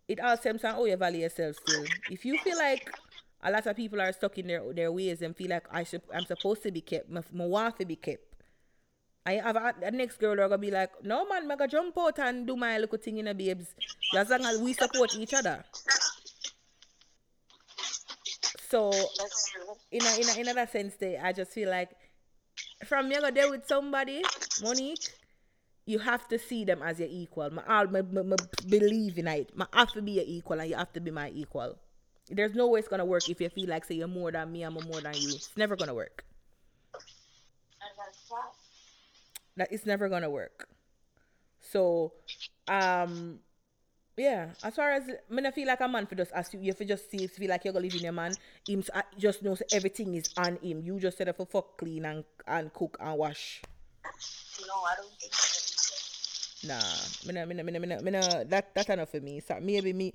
it 0.08 0.20
all 0.20 0.36
stems 0.36 0.64
on 0.64 0.74
how 0.74 0.84
you 0.84 0.96
value 0.96 1.20
yourself 1.22 1.56
still. 1.56 1.88
If 2.08 2.24
you 2.24 2.38
feel 2.38 2.58
like 2.58 2.90
a 3.42 3.50
lot 3.50 3.66
of 3.66 3.76
people 3.76 4.00
are 4.00 4.12
stuck 4.12 4.38
in 4.38 4.46
their 4.46 4.72
their 4.72 4.92
ways 4.92 5.22
and 5.22 5.36
feel 5.36 5.50
like 5.50 5.66
I 5.70 5.84
should 5.84 6.02
I'm 6.14 6.24
supposed 6.24 6.62
to 6.62 6.70
be 6.70 6.80
kept, 6.80 7.10
my, 7.10 7.22
want 7.32 7.78
to 7.78 7.84
be 7.84 7.96
kept. 7.96 8.24
I 9.24 9.34
have 9.34 9.56
a, 9.56 9.90
next 9.92 10.18
girl 10.18 10.32
are 10.40 10.48
gonna 10.48 10.58
be 10.58 10.70
like, 10.70 10.90
no 11.04 11.26
man, 11.28 11.50
I 11.50 11.56
gotta 11.56 11.70
jump 11.70 11.96
out 11.98 12.18
and 12.18 12.46
do 12.46 12.56
my 12.56 12.78
little 12.78 12.98
thing 12.98 13.18
in 13.18 13.26
the 13.26 13.34
babes. 13.34 13.74
As 14.16 14.30
long 14.30 14.44
as 14.44 14.60
we 14.60 14.72
support 14.72 15.14
each 15.16 15.34
other. 15.34 15.64
So 18.68 18.90
in 19.90 20.02
a, 20.02 20.20
in 20.20 20.28
a, 20.28 20.40
in 20.40 20.48
another 20.48 20.70
sense, 20.70 20.94
they, 20.96 21.18
I 21.18 21.32
just 21.32 21.52
feel 21.52 21.70
like 21.70 21.90
from 22.86 23.06
I 23.06 23.20
go 23.20 23.30
there 23.30 23.50
with 23.50 23.66
somebody, 23.66 24.22
Monique, 24.62 25.08
you 25.86 25.98
have 25.98 26.26
to 26.28 26.38
see 26.38 26.64
them 26.64 26.82
as 26.82 26.98
your 26.98 27.08
equal. 27.10 27.50
My 27.50 27.62
all 27.68 27.86
my, 27.86 28.02
my, 28.02 28.22
my 28.22 28.36
believe 28.68 29.18
in 29.18 29.28
it. 29.28 29.56
My 29.56 29.66
have 29.72 29.92
to 29.92 30.02
be 30.02 30.12
your 30.12 30.24
equal 30.26 30.60
and 30.60 30.70
you 30.70 30.76
have 30.76 30.92
to 30.94 31.00
be 31.00 31.10
my 31.10 31.30
equal. 31.30 31.78
There's 32.28 32.54
no 32.54 32.68
way 32.68 32.80
it's 32.80 32.88
gonna 32.88 33.04
work 33.04 33.28
if 33.28 33.40
you 33.40 33.48
feel 33.48 33.68
like 33.68 33.84
say 33.84 33.94
you're 33.96 34.08
more 34.08 34.32
than 34.32 34.50
me, 34.52 34.62
I'm 34.62 34.74
more 34.74 35.00
than 35.00 35.14
you. 35.14 35.30
It's 35.34 35.56
never 35.56 35.76
gonna 35.76 35.94
work. 35.94 36.24
That's 37.96 38.18
that 39.56 39.72
it's 39.72 39.86
never 39.86 40.08
gonna 40.08 40.30
work. 40.30 40.68
So, 41.60 42.12
um, 42.68 43.38
yeah. 44.16 44.50
As 44.62 44.76
far 44.76 44.92
as 44.92 45.04
I 45.08 45.34
mean, 45.34 45.46
I 45.46 45.50
feel 45.50 45.68
like 45.68 45.80
a 45.80 45.88
man 45.88 46.06
for 46.06 46.14
just 46.14 46.32
ask 46.32 46.52
you, 46.54 46.60
you 46.60 46.72
for 46.74 46.84
just 46.84 47.10
see, 47.10 47.26
feel 47.26 47.50
like 47.50 47.64
you're 47.64 47.72
gonna 47.72 47.84
live 47.86 47.94
in 47.94 48.02
your 48.02 48.12
man. 48.12 48.34
Him 48.66 48.84
uh, 48.94 49.02
just 49.18 49.42
knows 49.42 49.62
everything 49.72 50.14
is 50.14 50.30
on 50.36 50.58
him. 50.62 50.82
You 50.84 50.98
just 51.00 51.18
set 51.18 51.28
up 51.28 51.36
for 51.36 51.46
fuck 51.46 51.78
clean 51.78 52.04
and 52.04 52.24
and 52.46 52.72
cook 52.72 52.96
and 53.00 53.18
wash. 53.18 53.62
No, 54.66 54.74
I 54.84 54.94
don't 54.96 55.10
think 55.20 55.34
so. 55.34 56.68
Nah, 56.68 56.78
me 57.26 57.32
no, 57.34 57.46
me 57.46 57.54
no, 57.54 57.62
me 57.64 57.72
no, 57.72 57.80
me 57.80 57.86
no, 57.88 58.00
me 58.00 58.10
no, 58.12 58.44
that 58.44 58.74
that 58.74 58.88
enough 58.90 59.10
for 59.10 59.20
me. 59.20 59.40
So 59.40 59.58
maybe 59.60 59.92
me, 59.92 60.14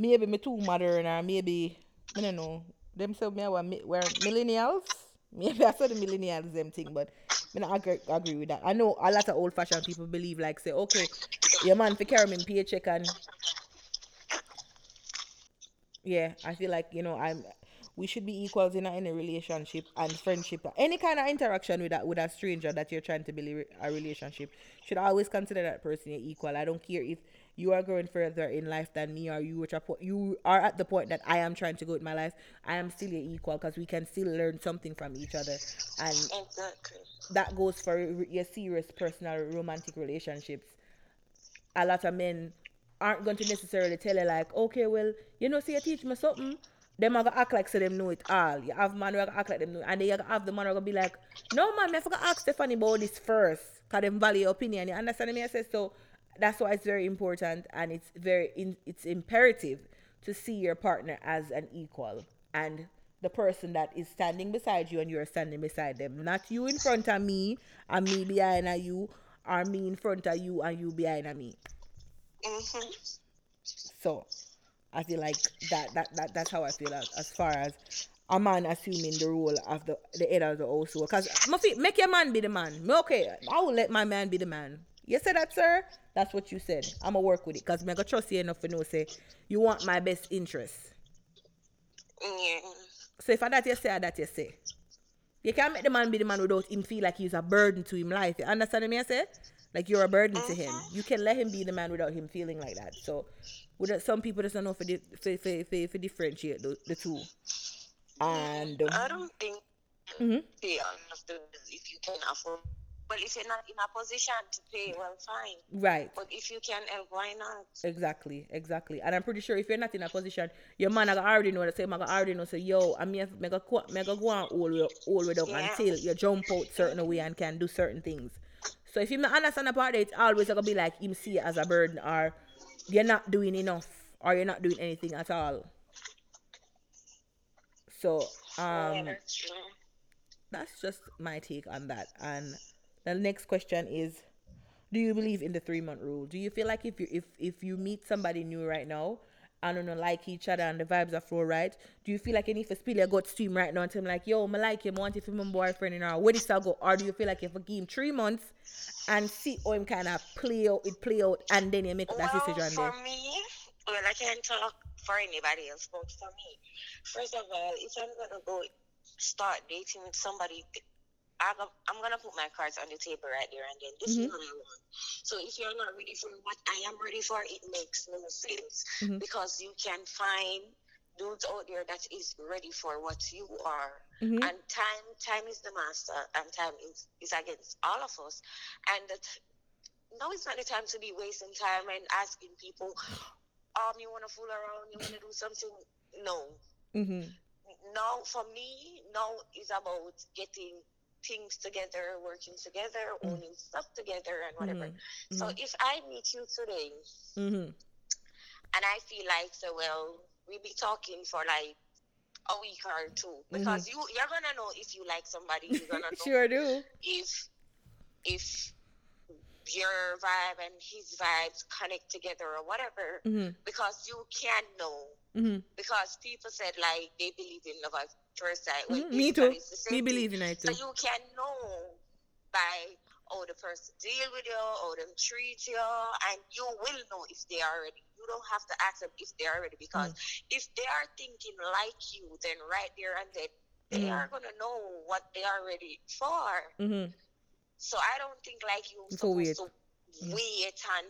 maybe 0.00 0.26
me 0.26 0.38
too 0.38 0.56
modern 0.56 1.06
or 1.06 1.22
maybe 1.22 1.78
I 2.16 2.20
don't 2.22 2.36
know. 2.36 2.64
Them 2.96 3.14
say 3.14 3.30
me 3.30 3.46
were 3.48 3.62
we're 3.84 4.10
millennials. 4.26 4.84
Maybe 5.32 5.64
I 5.64 5.72
saw 5.72 5.86
the 5.86 5.94
millennials 5.94 6.52
them 6.52 6.72
thing, 6.72 6.92
but 6.92 7.10
me 7.54 7.60
not 7.60 7.76
agree, 7.76 7.98
agree 8.08 8.36
with 8.36 8.48
that. 8.48 8.62
I 8.64 8.72
know 8.72 8.96
a 9.00 9.12
lot 9.12 9.28
of 9.28 9.36
old 9.36 9.54
fashioned 9.54 9.84
people 9.86 10.06
believe 10.08 10.40
like 10.40 10.58
say, 10.58 10.72
okay, 10.72 11.08
your 11.60 11.76
man 11.76 11.94
for 11.94 12.04
carry 12.04 12.26
me 12.26 12.38
paycheck 12.44 12.88
and 12.88 13.14
yeah, 16.02 16.32
I 16.44 16.54
feel 16.54 16.70
like 16.70 16.88
you 16.92 17.02
know 17.02 17.16
I'm. 17.16 17.44
We 17.96 18.06
should 18.06 18.24
be 18.24 18.44
equals 18.44 18.76
in 18.76 18.86
any 18.86 19.10
relationship 19.10 19.84
and 19.96 20.18
friendship, 20.20 20.66
any 20.78 20.96
kind 20.96 21.18
of 21.18 21.26
interaction 21.28 21.82
with 21.82 21.90
that 21.90 22.06
with 22.06 22.18
a 22.18 22.30
stranger 22.30 22.72
that 22.72 22.90
you're 22.90 23.02
trying 23.02 23.24
to 23.24 23.32
build 23.32 23.48
a 23.48 23.88
a 23.88 23.92
relationship. 23.92 24.52
Should 24.86 24.96
always 24.96 25.28
consider 25.28 25.62
that 25.62 25.82
person 25.82 26.12
your 26.12 26.20
equal. 26.22 26.56
I 26.56 26.64
don't 26.64 26.82
care 26.82 27.02
if 27.02 27.18
you 27.56 27.72
are 27.72 27.82
going 27.82 28.06
further 28.06 28.46
in 28.48 28.68
life 28.68 28.92
than 28.94 29.12
me, 29.14 29.28
or 29.30 29.40
you 29.40 29.58
which 29.58 29.74
are 29.74 29.80
po- 29.80 29.98
you 30.00 30.38
are 30.44 30.60
at 30.60 30.78
the 30.78 30.84
point 30.84 31.08
that 31.10 31.20
I 31.26 31.38
am 31.38 31.54
trying 31.54 31.76
to 31.76 31.84
go 31.84 31.94
in 31.94 32.02
my 32.04 32.14
life. 32.14 32.32
I 32.64 32.76
am 32.76 32.90
still 32.90 33.10
your 33.10 33.22
equal 33.22 33.58
because 33.58 33.76
we 33.76 33.86
can 33.86 34.06
still 34.06 34.28
learn 34.28 34.60
something 34.60 34.94
from 34.94 35.16
each 35.16 35.34
other, 35.34 35.60
and 35.98 36.30
Exactly. 36.32 36.98
that 37.30 37.54
goes 37.56 37.80
for 37.80 37.98
your 37.98 38.44
serious 38.44 38.86
personal 38.96 39.38
romantic 39.38 39.96
relationships. 39.96 40.66
A 41.76 41.84
lot 41.86 42.04
of 42.04 42.14
men 42.14 42.52
aren't 43.00 43.24
going 43.24 43.36
to 43.36 43.44
necessarily 43.44 43.96
tell 43.96 44.16
you 44.16 44.24
like, 44.24 44.54
okay, 44.54 44.86
well, 44.86 45.12
you 45.38 45.48
know, 45.48 45.60
see, 45.60 45.72
you 45.74 45.80
teach 45.80 46.04
me 46.04 46.14
something. 46.14 46.58
Them 46.98 47.16
are 47.16 47.24
gonna 47.24 47.36
act 47.36 47.52
like 47.52 47.68
so 47.68 47.78
them 47.78 47.96
know 47.96 48.10
it 48.10 48.22
all. 48.28 48.58
You 48.58 48.74
have 48.74 48.94
man 48.94 49.14
who 49.14 49.20
act 49.20 49.48
like 49.48 49.60
them 49.60 49.72
know, 49.72 49.82
and 49.86 50.00
then 50.00 50.08
you 50.08 50.16
have 50.28 50.44
the 50.44 50.52
man 50.52 50.66
who 50.66 50.72
gonna 50.74 50.84
be 50.84 50.92
like, 50.92 51.16
no 51.50 51.74
man, 51.76 51.90
me 51.90 51.98
I 51.98 52.00
forgot 52.00 52.22
ask 52.22 52.42
Stephanie 52.42 52.74
about 52.74 53.00
this 53.00 53.18
first, 53.18 53.62
cause 53.88 54.02
them 54.02 54.20
value 54.20 54.42
your 54.42 54.50
opinion. 54.50 54.88
You 54.88 54.94
understand 54.94 55.32
me? 55.32 55.42
I 55.42 55.46
said 55.46 55.66
so. 55.70 55.92
That's 56.38 56.60
why 56.60 56.72
it's 56.72 56.84
very 56.84 57.06
important, 57.06 57.66
and 57.72 57.92
it's 57.92 58.10
very 58.16 58.50
in, 58.56 58.76
it's 58.86 59.04
imperative 59.04 59.80
to 60.22 60.34
see 60.34 60.54
your 60.54 60.74
partner 60.74 61.18
as 61.22 61.50
an 61.50 61.68
equal 61.72 62.24
and 62.54 62.86
the 63.22 63.30
person 63.30 63.72
that 63.74 63.90
is 63.96 64.08
standing 64.08 64.50
beside 64.52 64.90
you 64.90 65.00
and 65.00 65.10
you're 65.10 65.26
standing 65.26 65.60
beside 65.60 65.98
them. 65.98 66.22
Not 66.24 66.50
you 66.50 66.66
in 66.66 66.78
front 66.78 67.08
of 67.08 67.20
me 67.22 67.58
and 67.88 68.08
me 68.08 68.24
behind 68.24 68.68
of 68.68 68.78
you, 68.78 69.08
or 69.46 69.64
me 69.64 69.86
in 69.88 69.96
front 69.96 70.26
of 70.26 70.36
you 70.38 70.62
and 70.62 70.78
you 70.78 70.92
behind 70.92 71.26
of 71.26 71.36
me. 71.36 71.54
hmm 72.44 72.90
So 74.02 74.26
I 74.92 75.02
feel 75.04 75.20
like 75.20 75.38
that, 75.70 75.94
that, 75.94 76.08
that 76.16 76.34
that's 76.34 76.50
how 76.50 76.64
I 76.64 76.72
feel 76.72 76.94
as, 76.94 77.08
as 77.16 77.30
far 77.32 77.50
as 77.50 77.72
a 78.30 78.38
man 78.40 78.66
assuming 78.66 79.18
the 79.18 79.28
role 79.28 79.54
of 79.66 79.84
the 79.86 79.98
the 80.14 80.26
head 80.26 80.42
of 80.42 80.58
the 80.58 80.66
household. 80.66 81.08
Cause 81.10 81.28
my 81.46 81.58
feet, 81.58 81.78
make 81.78 81.98
your 81.98 82.08
man 82.10 82.32
be 82.32 82.40
the 82.40 82.48
man. 82.48 82.88
Okay, 82.90 83.28
I 83.48 83.60
will 83.60 83.74
let 83.74 83.90
my 83.90 84.04
man 84.04 84.28
be 84.28 84.38
the 84.38 84.46
man. 84.46 84.80
You 85.10 85.18
said 85.18 85.34
that, 85.34 85.52
sir? 85.52 85.82
That's 86.14 86.32
what 86.32 86.52
you 86.52 86.60
said. 86.60 86.86
I'ma 87.02 87.18
work 87.18 87.44
with 87.44 87.56
it. 87.56 87.66
Cause 87.66 87.84
me 87.84 87.90
I 87.90 87.96
gonna 87.96 88.04
trust 88.04 88.30
you 88.30 88.38
enough 88.38 88.60
to 88.60 88.68
know 88.68 88.84
say 88.84 89.08
you 89.48 89.58
want 89.58 89.84
my 89.84 89.98
best 89.98 90.28
interest. 90.30 90.76
Yeah. 92.22 92.60
So 93.20 93.32
if 93.32 93.42
I 93.42 93.48
that 93.48 93.66
you 93.66 93.74
say, 93.74 93.90
I 93.90 93.98
that 93.98 94.16
you 94.20 94.26
say. 94.26 94.54
You 95.42 95.52
can't 95.52 95.72
make 95.72 95.82
the 95.82 95.90
man 95.90 96.12
be 96.12 96.18
the 96.18 96.24
man 96.24 96.40
without 96.40 96.64
him 96.66 96.84
feel 96.84 97.02
like 97.02 97.16
he's 97.16 97.34
a 97.34 97.42
burden 97.42 97.82
to 97.84 97.96
him 97.96 98.10
life. 98.10 98.36
You 98.38 98.44
understand 98.44 98.88
me? 98.88 99.00
I 99.00 99.02
say? 99.02 99.24
Like 99.74 99.88
you're 99.88 100.04
a 100.04 100.08
burden 100.08 100.40
to 100.46 100.54
him. 100.54 100.72
You 100.92 101.02
can 101.02 101.24
let 101.24 101.36
him 101.36 101.50
be 101.50 101.64
the 101.64 101.72
man 101.72 101.90
without 101.90 102.12
him 102.12 102.28
feeling 102.28 102.60
like 102.60 102.76
that. 102.76 102.94
So 102.94 103.26
with 103.78 104.00
some 104.04 104.22
people 104.22 104.44
just 104.44 104.54
don't 104.54 104.62
know 104.62 104.74
for, 104.74 104.84
di- 104.84 105.00
for, 105.20 105.36
for, 105.38 105.64
for, 105.64 105.88
for 105.88 105.98
differentiate 105.98 106.62
the, 106.62 106.76
the 106.86 106.94
two. 106.94 107.18
And 108.20 108.80
I 108.92 109.04
um, 109.06 109.08
don't 109.08 109.32
think 109.40 109.58
Mhm. 110.20 110.42
enough 110.62 111.24
if 111.68 111.92
you 111.92 111.98
can 112.00 112.16
afford. 112.30 112.60
But 113.10 113.18
if 113.20 113.34
you're 113.34 113.48
not 113.48 113.64
in 113.68 113.74
a 113.74 113.98
position 113.98 114.34
to 114.52 114.60
pay, 114.72 114.94
well, 114.96 115.16
fine. 115.26 115.82
right. 115.82 116.10
But 116.14 116.28
if 116.30 116.48
you 116.48 116.60
can 116.62 116.82
help, 116.86 117.08
why 117.10 117.34
not? 117.36 117.66
Exactly, 117.82 118.46
exactly. 118.50 119.02
And 119.02 119.16
I'm 119.16 119.24
pretty 119.24 119.40
sure 119.40 119.56
if 119.56 119.68
you're 119.68 119.78
not 119.78 119.92
in 119.96 120.04
a 120.04 120.08
position, 120.08 120.48
your 120.78 120.90
man 120.90 121.08
I 121.08 121.16
already 121.16 121.50
know 121.50 121.64
that 121.64 121.76
say, 121.76 121.82
I 121.82 121.86
already 121.88 122.34
know 122.34 122.44
say, 122.44 122.58
yo, 122.58 122.94
I'm 123.00 123.12
here, 123.12 123.28
mega 123.40 123.60
go, 123.68 123.82
mega 123.90 124.14
go 124.14 124.28
on 124.28 124.44
all 124.44 124.70
way, 124.70 124.88
all 125.06 125.24
way 125.26 125.34
down 125.34 125.48
Yeah. 125.48 125.70
until 125.70 125.98
you 125.98 126.14
jump 126.14 126.44
out 126.52 126.68
certain 126.72 127.04
way 127.04 127.18
and 127.18 127.36
can 127.36 127.58
do 127.58 127.66
certain 127.66 128.00
things. 128.00 128.30
So 128.94 129.00
if 129.00 129.10
you 129.10 129.18
not 129.18 129.34
understand 129.34 129.66
about 129.66 129.96
it, 129.96 130.02
it's 130.02 130.12
always 130.16 130.46
gonna 130.46 130.62
be 130.62 130.74
like 130.74 130.96
him 131.00 131.12
see 131.14 131.38
it 131.38 131.44
as 131.44 131.56
a 131.56 131.64
burden 131.66 131.98
or 131.98 132.32
you're 132.88 133.02
not 133.02 133.28
doing 133.28 133.56
enough 133.56 133.88
or 134.20 134.34
you're 134.34 134.44
not 134.44 134.62
doing 134.62 134.78
anything 134.78 135.14
at 135.14 135.32
all. 135.32 135.66
So 138.00 138.28
yeah, 138.56 139.00
um 139.00 139.06
that's 139.06 139.50
that's 140.52 140.80
just 140.80 141.00
my 141.18 141.38
take 141.40 141.66
on 141.66 141.88
that. 141.88 142.08
And 142.20 142.54
the 143.04 143.14
next 143.14 143.46
question 143.46 143.86
is 143.86 144.22
do 144.92 144.98
you 144.98 145.14
believe 145.14 145.42
in 145.42 145.52
the 145.52 145.60
three 145.60 145.80
month 145.80 146.02
rule? 146.02 146.26
Do 146.26 146.38
you 146.38 146.50
feel 146.50 146.66
like 146.66 146.84
if 146.84 146.98
you 147.00 147.06
if 147.10 147.24
if 147.38 147.62
you 147.62 147.76
meet 147.76 148.06
somebody 148.06 148.42
new 148.44 148.66
right 148.66 148.86
now 148.88 149.18
and 149.62 149.76
you 149.76 149.82
know 149.82 149.94
like 149.94 150.28
each 150.28 150.48
other 150.48 150.64
and 150.64 150.80
the 150.80 150.84
vibes 150.84 151.12
are 151.12 151.20
flow 151.20 151.42
right, 151.42 151.76
do 152.04 152.10
you 152.12 152.18
feel 152.18 152.34
like 152.34 152.48
need 152.48 152.66
to 152.68 152.74
spill 152.76 153.06
gut 153.06 153.28
stream 153.28 153.56
right 153.56 153.72
now 153.72 153.82
and 153.82 153.90
tell 153.90 154.00
him 154.00 154.06
like, 154.08 154.26
yo, 154.26 154.46
I 154.46 154.58
like 154.58 154.82
him, 154.82 154.96
I 154.98 155.00
want 155.00 155.14
him 155.16 155.36
my 155.36 155.44
boyfriend 155.44 155.94
and 155.94 156.04
all 156.04 156.20
where 156.20 156.32
this 156.32 156.48
will 156.48 156.60
go? 156.60 156.78
Or 156.80 156.96
do 156.96 157.04
you 157.04 157.12
feel 157.12 157.28
like 157.28 157.42
if 157.42 157.54
you 157.54 157.60
give 157.60 157.78
him 157.78 157.86
three 157.86 158.10
months 158.10 158.44
and 159.08 159.30
see 159.30 159.58
how 159.64 159.72
him 159.72 159.84
kind 159.84 160.08
of 160.08 160.20
play 160.34 160.68
out 160.68 160.80
it 160.84 161.00
play 161.00 161.22
out 161.22 161.40
and 161.52 161.70
then 161.70 161.84
you 161.84 161.94
make 161.94 162.08
that 162.16 162.32
Well, 162.34 162.42
decision 162.46 162.70
for 162.70 162.90
there? 162.90 163.04
me, 163.04 163.30
well, 163.86 164.02
I 164.08 164.12
can't 164.14 164.42
talk 164.42 164.74
for 165.04 165.16
anybody 165.18 165.68
else, 165.70 165.88
but 165.92 166.10
for 166.18 166.28
me, 166.28 166.58
first 167.04 167.34
of 167.34 167.42
all, 167.54 167.72
if 167.76 167.92
I'm 167.96 168.08
gonna 168.18 168.42
go 168.44 168.60
start 169.18 169.60
dating 169.68 170.02
with 170.06 170.16
somebody, 170.16 170.64
I'm 171.40 172.00
gonna, 172.00 172.18
put 172.18 172.36
my 172.36 172.48
cards 172.56 172.78
on 172.78 172.88
the 172.88 172.98
table 172.98 173.28
right 173.32 173.48
there 173.52 173.64
and 173.64 173.78
then. 173.80 173.94
This 174.00 174.16
Mhm. 174.16 174.24
is 174.24 174.32
what 174.32 174.40
I 174.40 174.52
want. 174.52 174.82
So 175.24 175.38
if 175.40 175.58
you're 175.58 175.76
not 175.76 175.96
ready 175.96 176.14
for 176.14 176.30
what 176.42 176.56
I 176.68 176.84
am 176.86 176.96
ready 177.02 177.22
for, 177.22 177.42
it 177.42 177.62
makes 177.70 178.08
no 178.08 178.20
sense 178.28 178.84
Mhm. 179.00 179.18
because 179.20 179.60
you 179.60 179.74
can 179.82 180.04
find 180.06 180.62
dudes 181.18 181.44
out 181.48 181.66
there 181.66 181.84
that 181.84 182.06
is 182.12 182.34
ready 182.38 182.70
for 182.70 183.00
what 183.00 183.32
you 183.32 183.48
are. 183.64 183.92
Mhm. 184.22 184.42
And 184.42 184.56
time, 184.68 185.06
time 185.24 185.46
is 185.48 185.60
the 185.60 185.72
master, 185.72 186.16
and 186.34 186.52
time 186.52 186.74
is, 186.90 187.06
is 187.20 187.32
against 187.32 187.76
all 187.82 188.02
of 188.02 188.12
us. 188.26 188.40
And 188.92 189.08
that 189.08 189.24
now 190.18 190.30
it's 190.30 190.46
not 190.46 190.56
the 190.56 190.64
time 190.64 190.86
to 190.86 190.98
be 190.98 191.12
wasting 191.16 191.52
time 191.54 191.88
and 191.88 192.04
asking 192.20 192.50
people, 192.60 192.92
um, 193.76 193.94
you 193.98 194.10
want 194.10 194.26
to 194.26 194.34
fool 194.34 194.48
around, 194.50 194.92
you 194.92 194.98
want 195.00 195.14
to 195.14 195.20
do 195.20 195.32
something. 195.32 195.70
No, 196.24 196.58
Mhm. 196.94 197.32
now 197.94 198.22
for 198.24 198.44
me, 198.52 199.02
now 199.14 199.30
is 199.54 199.70
about 199.70 200.14
getting 200.34 200.82
things 201.26 201.56
together, 201.58 202.18
working 202.22 202.54
together, 202.62 203.16
Mm. 203.22 203.32
owning 203.32 203.54
stuff 203.54 203.86
together, 203.94 204.42
and 204.48 204.56
whatever. 204.56 204.90
Mhm. 204.90 205.38
So 205.38 205.48
if 205.56 205.74
I 205.80 206.00
meet 206.08 206.32
you 206.34 206.46
today 206.46 206.92
Mhm. 207.36 207.74
and 208.74 208.84
I 208.84 208.98
feel 209.00 209.26
like, 209.26 209.54
so 209.54 209.74
well, 209.74 210.18
we 210.48 210.58
be 210.58 210.74
talking 210.74 211.24
for 211.24 211.44
like 211.46 211.76
a 212.50 212.58
week 212.60 212.84
or 212.86 213.10
two 213.14 213.44
because 213.52 213.86
you 213.88 213.98
you're 214.14 214.26
gonna 214.26 214.54
know 214.54 214.72
if 214.74 214.94
you 214.94 215.04
like 215.06 215.26
somebody. 215.26 215.68
You're 215.68 215.86
gonna 215.88 216.10
know 216.18 216.24
Sure 216.24 216.48
do. 216.48 216.82
if 217.02 217.48
if 218.24 218.72
your 219.72 220.18
vibe 220.18 220.58
and 220.64 220.74
his 220.80 221.14
vibes 221.20 221.64
connect 221.78 222.10
together 222.10 222.56
or 222.56 222.64
whatever 222.66 223.20
Mhm. 223.24 223.54
because 223.64 224.08
you 224.08 224.26
can 224.34 224.64
know 224.78 225.14
because 225.76 226.16
people 226.22 226.50
said 226.50 226.74
like 226.78 227.12
they 227.18 227.30
believe 227.36 227.64
in 227.66 227.80
love 227.82 227.94
at 227.94 228.08
first 228.40 228.64
sight. 228.64 228.84
Well, 228.88 229.04
Mhm. 229.04 229.12
Me 229.12 229.32
too. 229.32 229.52
it's 229.52 229.68
the 229.70 229.76
same 229.76 229.92
Me 229.96 230.00
believe 230.00 230.32
in 230.32 230.42
it 230.42 230.60
So 230.64 230.72
you 230.72 230.90
can 230.96 231.20
know 231.36 231.60
by 232.52 232.96
how 233.30 233.44
the 233.46 233.54
person 233.54 233.94
deal 234.02 234.28
with 234.32 234.46
you, 234.48 234.58
how 234.82 234.94
them 234.96 235.12
treat 235.16 235.60
you, 235.68 235.78
and 236.32 236.38
you 236.56 236.66
will 236.82 237.00
know 237.12 237.22
if 237.28 237.40
they 237.52 237.60
are 237.60 237.78
ready. 237.86 238.02
You 238.18 238.24
don't 238.26 238.48
have 238.50 238.64
to 238.66 238.74
ask 238.82 239.00
them 239.04 239.12
if 239.18 239.30
they 239.38 239.46
are 239.46 239.60
ready 239.60 239.76
because 239.78 240.10
Mm. 240.12 240.56
if 240.58 240.64
they 240.74 240.88
are 240.96 241.06
thinking 241.16 241.56
like 241.78 242.00
you, 242.12 242.26
then 242.42 242.56
right 242.66 242.90
there 242.98 243.14
and 243.20 243.30
then 243.34 243.50
they 243.90 244.06
Mhm. 244.08 244.16
are 244.16 244.28
gonna 244.28 244.52
know 244.58 244.76
what 245.06 245.22
they 245.34 245.44
are 245.44 245.62
ready 245.64 246.00
for. 246.18 246.74
Mhm. 246.80 247.14
So 247.78 247.96
I 247.98 248.18
don't 248.18 248.42
think 248.44 248.62
like 248.62 248.90
you 248.90 249.06
So 249.16 249.30
wait. 249.30 249.56
to 249.56 249.70
Mm. 250.10 250.34
wait 250.34 250.80
and 250.98 251.06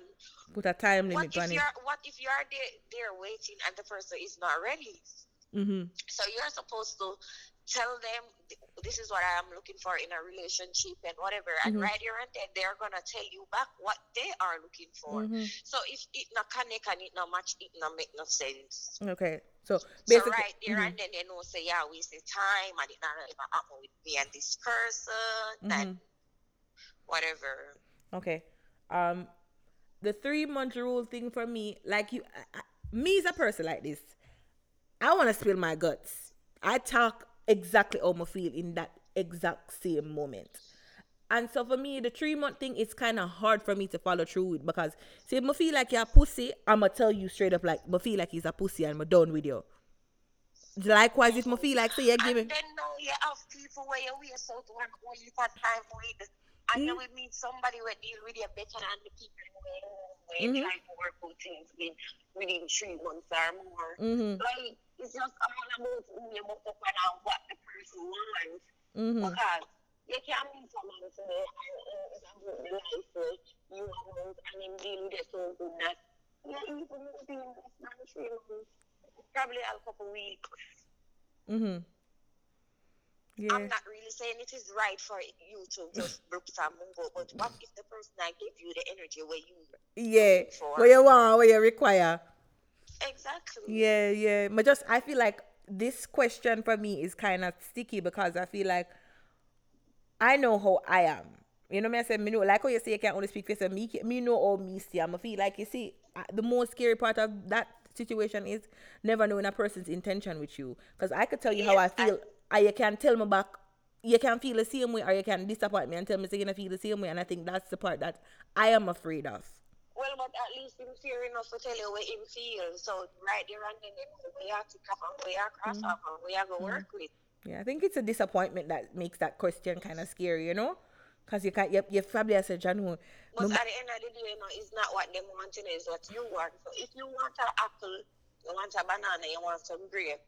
Put 0.52 0.66
a 0.66 0.74
time 0.74 1.08
what 1.08 1.22
limit 1.24 1.36
if 1.36 1.42
on 1.42 1.50
it. 1.50 1.54
you're 1.54 1.72
what 1.84 1.98
if 2.04 2.20
you're 2.20 2.44
there, 2.50 2.70
there 2.92 3.14
waiting 3.14 3.56
and 3.66 3.74
the 3.76 3.84
person 3.84 4.18
is 4.20 4.36
not 4.38 4.60
ready? 4.60 5.02
Mhm. 5.54 5.90
So 6.08 6.22
you're 6.30 6.50
supposed 6.50 6.98
to 6.98 7.14
tell 7.66 7.98
them 8.00 8.22
this 8.82 8.98
is 8.98 9.10
what 9.10 9.22
I 9.22 9.38
am 9.38 9.50
looking 9.54 9.76
for 9.78 9.96
in 9.96 10.10
a 10.10 10.22
relationship 10.22 10.98
and 11.04 11.14
whatever. 11.18 11.50
And 11.64 11.76
Mhm. 11.76 11.82
right 11.82 12.00
here 12.00 12.16
and 12.20 12.30
then 12.34 12.48
they're 12.54 12.74
gonna 12.80 13.02
tell 13.06 13.24
you 13.30 13.46
back 13.50 13.68
what 13.78 13.98
they 14.14 14.30
are 14.40 14.58
looking 14.60 14.90
for. 14.94 15.22
Mhm. 15.26 15.46
So 15.64 15.78
if 15.88 16.06
it 16.14 16.26
not 16.34 16.50
connect 16.50 16.86
and 16.88 17.02
it 17.02 17.14
not 17.14 17.30
match, 17.30 17.56
it 17.60 17.70
not 17.76 17.94
make 17.96 18.10
no 18.16 18.24
sense. 18.24 18.98
Okay. 19.02 19.40
So 19.64 19.78
So 19.78 19.86
basically, 20.06 20.30
right 20.32 20.54
there 20.66 20.76
mhm. 20.78 20.86
and 20.86 20.98
then 20.98 21.10
they 21.12 21.22
know 21.24 21.42
say 21.42 21.64
yeah, 21.64 21.84
waste 21.86 22.10
the 22.10 22.20
time 22.22 22.74
and 22.78 22.90
it 22.90 22.98
not 23.02 23.16
even 23.28 23.36
happen 23.52 23.76
with 23.80 23.90
me 24.04 24.16
and 24.18 24.30
this 24.32 24.56
person 24.56 25.70
and 25.70 25.96
Mhm. 25.96 26.00
whatever. 27.06 27.76
Okay. 28.12 28.42
Um, 28.90 29.28
the 30.02 30.12
three 30.12 30.46
month 30.46 30.74
rule 30.76 31.04
thing 31.04 31.30
for 31.30 31.46
me, 31.46 31.78
like 31.84 32.12
you, 32.12 32.24
I, 32.34 32.58
I- 32.58 32.62
me 32.92 33.18
as 33.18 33.24
a 33.26 33.32
person 33.32 33.66
like 33.66 33.82
this, 33.84 34.00
I 35.00 35.14
want 35.14 35.28
to 35.28 35.34
spill 35.34 35.56
my 35.56 35.74
guts. 35.74 36.32
I 36.62 36.78
talk 36.78 37.26
exactly 37.48 38.00
how 38.00 38.14
I 38.20 38.24
feel 38.24 38.52
in 38.52 38.74
that 38.74 38.90
exact 39.16 39.82
same 39.82 40.14
moment. 40.14 40.58
And 41.30 41.48
so 41.48 41.64
for 41.64 41.76
me, 41.76 42.00
the 42.00 42.10
three 42.10 42.34
month 42.34 42.58
thing 42.58 42.76
is 42.76 42.92
kind 42.92 43.18
of 43.18 43.28
hard 43.28 43.62
for 43.62 43.76
me 43.76 43.86
to 43.88 43.98
follow 43.98 44.24
through 44.24 44.44
with 44.46 44.66
because 44.66 44.92
see, 45.26 45.36
if 45.36 45.44
I 45.44 45.52
feel 45.52 45.74
like 45.74 45.92
you're 45.92 46.02
a 46.02 46.06
pussy, 46.06 46.52
I'ma 46.66 46.88
tell 46.88 47.12
you 47.12 47.28
straight 47.28 47.54
up 47.54 47.64
like 47.64 47.80
I 47.92 47.98
feel 47.98 48.18
like 48.18 48.32
he's 48.32 48.44
a 48.44 48.52
pussy 48.52 48.84
and 48.84 49.00
I'm 49.00 49.08
done 49.08 49.32
with 49.32 49.46
you. 49.46 49.62
Likewise, 50.84 51.36
if 51.36 51.46
I 51.46 51.56
feel 51.56 51.76
like 51.76 51.92
say 51.92 52.06
you 52.06 52.16
give 52.18 52.34
me 52.34 52.40
And 52.42 52.50
then 52.50 52.64
now 52.76 52.90
you 52.98 53.10
have 53.20 53.38
people 53.48 53.84
where 53.86 54.00
you 54.00 54.12
waste 54.20 54.50
out 54.50 54.64
one 54.68 55.16
heap 55.16 55.32
of 55.38 55.62
time 55.62 55.82
with, 55.94 56.28
and 56.74 56.84
you 56.84 56.94
Mm. 56.94 56.98
will 56.98 57.14
meet 57.14 57.32
somebody 57.34 57.78
who 57.78 57.90
deal 58.00 58.20
with 58.24 58.36
you 58.36 58.46
better 58.54 58.78
than 58.78 58.98
the 59.04 59.10
people 59.10 59.48
where 60.30 60.40
Mhm. 60.40 60.62
try 60.62 60.76
to 60.78 60.92
work 60.98 61.16
out 61.24 61.36
things 61.42 61.68
with 61.78 61.96
within 62.34 62.68
three 62.68 62.96
months 63.02 63.26
or 63.30 63.52
more. 63.52 63.96
Mhm. 63.98 64.38
Like 64.40 64.76
it's 64.98 65.12
just 65.12 65.34
all 65.42 65.64
about 65.76 66.04
who 66.06 66.34
you 66.34 66.42
must 66.44 66.66
up 66.66 66.78
and 66.86 67.24
what 67.24 67.40
the 67.48 67.56
person 67.66 68.00
wants. 68.10 68.64
Mhm. 68.94 69.22
Because 69.30 69.64
you 70.06 70.20
can 70.26 70.44
meet 70.54 70.70
someone 70.70 71.10
today 71.10 71.44
and 71.44 71.78
uh, 71.90 72.06
it's 72.06 72.20
about 72.22 72.56
the 72.62 73.20
life 73.20 73.40
you 73.70 73.84
want 74.06 74.38
and 74.52 74.62
him 74.62 74.76
deal 74.78 75.02
with 75.04 75.14
it 75.14 75.26
so 75.32 75.52
good 75.58 75.72
that 75.80 75.96
Yeah, 76.42 76.56
even 76.72 76.86
moving 76.88 77.36
less 77.36 77.74
than 77.80 78.06
three 78.08 78.30
months. 78.30 78.70
Probably 79.34 79.58
a 79.60 79.78
couple 79.84 80.10
weeks. 80.10 80.48
Mhm. 81.48 81.84
Yeah. 83.40 83.54
I'm 83.54 83.68
not 83.68 83.80
really 83.88 84.10
saying 84.10 84.34
it 84.38 84.52
is 84.52 84.70
right 84.76 85.00
for 85.00 85.16
you 85.20 85.64
to 85.76 85.82
just 85.98 86.28
brook 86.28 86.42
some 86.52 86.74
mungo, 86.78 87.08
but 87.14 87.32
what 87.36 87.52
if 87.62 87.74
the 87.74 87.82
person 87.84 88.12
that 88.18 88.32
give 88.38 88.52
you 88.60 88.72
the 88.74 88.84
energy 88.92 89.22
where 89.22 89.38
you 89.38 89.56
Yeah. 89.96 90.42
for- 90.58 90.76
What 90.76 90.88
you 90.90 91.02
want, 91.02 91.38
what 91.38 91.48
you 91.48 91.58
require. 91.58 92.20
exactly? 93.08 93.62
Yeah, 93.66 94.10
yeah. 94.10 94.48
But 94.48 94.66
just 94.66 94.82
I 94.88 95.00
feel 95.00 95.16
like 95.18 95.40
this 95.66 96.04
question 96.04 96.62
for 96.62 96.76
me 96.76 97.02
is 97.02 97.14
kind 97.14 97.44
of 97.44 97.54
sticky 97.70 98.00
because 98.00 98.36
I 98.36 98.44
feel 98.44 98.66
like 98.66 98.88
I 100.20 100.36
know 100.36 100.58
how 100.58 100.80
I 100.86 101.02
am. 101.02 101.24
You 101.70 101.80
know 101.80 101.88
me 101.88 101.98
I 101.98 102.02
say 102.02 102.16
me 102.18 102.30
know 102.30 102.40
like 102.40 102.62
how 102.62 102.68
you 102.68 102.80
say 102.80 102.92
you 102.92 102.98
can 102.98 103.14
only 103.14 103.28
speak 103.28 103.46
for 103.46 103.52
yourself. 103.52 103.72
Me 103.72 103.88
me 104.04 104.20
know 104.20 104.36
how 104.50 104.62
me 104.62 104.78
see. 104.80 104.98
I'm 104.98 105.16
feel 105.18 105.38
like 105.38 105.58
you 105.58 105.64
see 105.64 105.94
the 106.32 106.42
most 106.42 106.72
scary 106.72 106.96
part 106.96 107.16
of 107.16 107.48
that 107.48 107.68
situation 107.94 108.46
is 108.46 108.62
never 109.02 109.26
knowing 109.26 109.46
a 109.46 109.52
person's 109.52 109.88
intention 109.88 110.38
with 110.40 110.58
you. 110.58 110.76
Because 110.96 111.12
I 111.12 111.24
could 111.26 111.40
tell 111.40 111.52
you 111.52 111.64
how 111.64 111.76
I 111.76 111.84
Yes, 111.84 111.92
I- 111.98 112.06
feel, 112.06 112.18
and 112.50 112.66
you 112.66 112.72
can 112.72 112.96
tell 112.96 113.16
me 113.16 113.26
back. 113.26 113.46
You 114.02 114.18
can 114.18 114.38
feel 114.38 114.56
the 114.56 114.64
same 114.64 114.92
way, 114.92 115.02
or 115.02 115.12
you 115.12 115.22
can 115.22 115.46
disappoint 115.46 115.88
me 115.90 115.96
and 115.96 116.06
tell 116.06 116.16
me 116.18 116.26
you're 116.30 116.38
gonna 116.38 116.54
feel 116.54 116.70
the 116.70 116.78
same 116.78 117.00
way. 117.00 117.08
And 117.08 117.20
I 117.20 117.24
think 117.24 117.44
that's 117.44 117.68
the 117.68 117.76
part 117.76 118.00
that 118.00 118.22
I 118.56 118.68
am 118.68 118.88
afraid 118.88 119.26
of. 119.26 119.44
Well, 119.94 120.08
but 120.16 120.32
at 120.32 120.56
least 120.56 120.80
him 120.80 120.88
fear 121.02 121.28
enough 121.30 121.50
to 121.50 121.58
tell 121.60 121.76
you 121.76 121.92
what 121.92 122.02
him 122.02 122.24
feel. 122.24 122.72
So 122.76 123.04
right 123.20 123.44
there 123.48 123.60
and 123.68 123.76
then, 123.84 123.92
we 124.40 124.48
have 124.48 124.66
to 124.68 124.78
come 124.88 124.96
and 125.04 125.20
we 125.28 125.36
are 125.36 125.52
cross 125.52 125.76
off 125.84 126.00
and 126.08 126.24
we 126.24 126.32
have 126.32 126.48
to 126.48 126.56
work 126.56 126.88
with. 126.94 127.10
Yeah, 127.44 127.60
I 127.60 127.64
think 127.64 127.82
it's 127.82 127.96
a 127.96 128.02
disappointment 128.02 128.68
that 128.68 128.96
makes 128.96 129.18
that 129.18 129.36
question 129.36 129.80
kind 129.80 130.00
of 130.00 130.08
scary, 130.08 130.46
you 130.46 130.54
know? 130.54 130.76
Because 131.24 131.44
you 131.44 131.52
can't, 131.52 131.70
you, 131.72 131.84
you 131.90 132.00
probably 132.00 132.34
as 132.34 132.48
a 132.48 132.56
John 132.56 132.78
who, 132.78 132.96
But 133.36 133.48
no- 133.48 133.54
at 133.54 133.64
the 133.64 133.76
end 133.76 133.88
of 133.92 134.00
the 134.00 134.08
day, 134.08 134.24
you 134.32 134.40
know, 134.40 134.48
it's 134.56 134.72
not 134.72 134.88
what 134.94 135.12
them 135.12 135.24
want, 135.36 135.54
you 135.56 135.62
it's 135.66 135.86
what 135.88 136.00
you 136.12 136.24
want. 136.32 136.52
So 136.64 136.70
if 136.80 136.88
you 136.96 137.04
want 137.04 137.34
an 137.38 137.52
apple, 137.60 137.96
you 138.44 138.52
want 138.56 138.72
a 138.72 138.82
banana, 138.84 139.26
you 139.28 139.40
want 139.42 139.60
some 139.66 139.84
grape. 139.92 140.20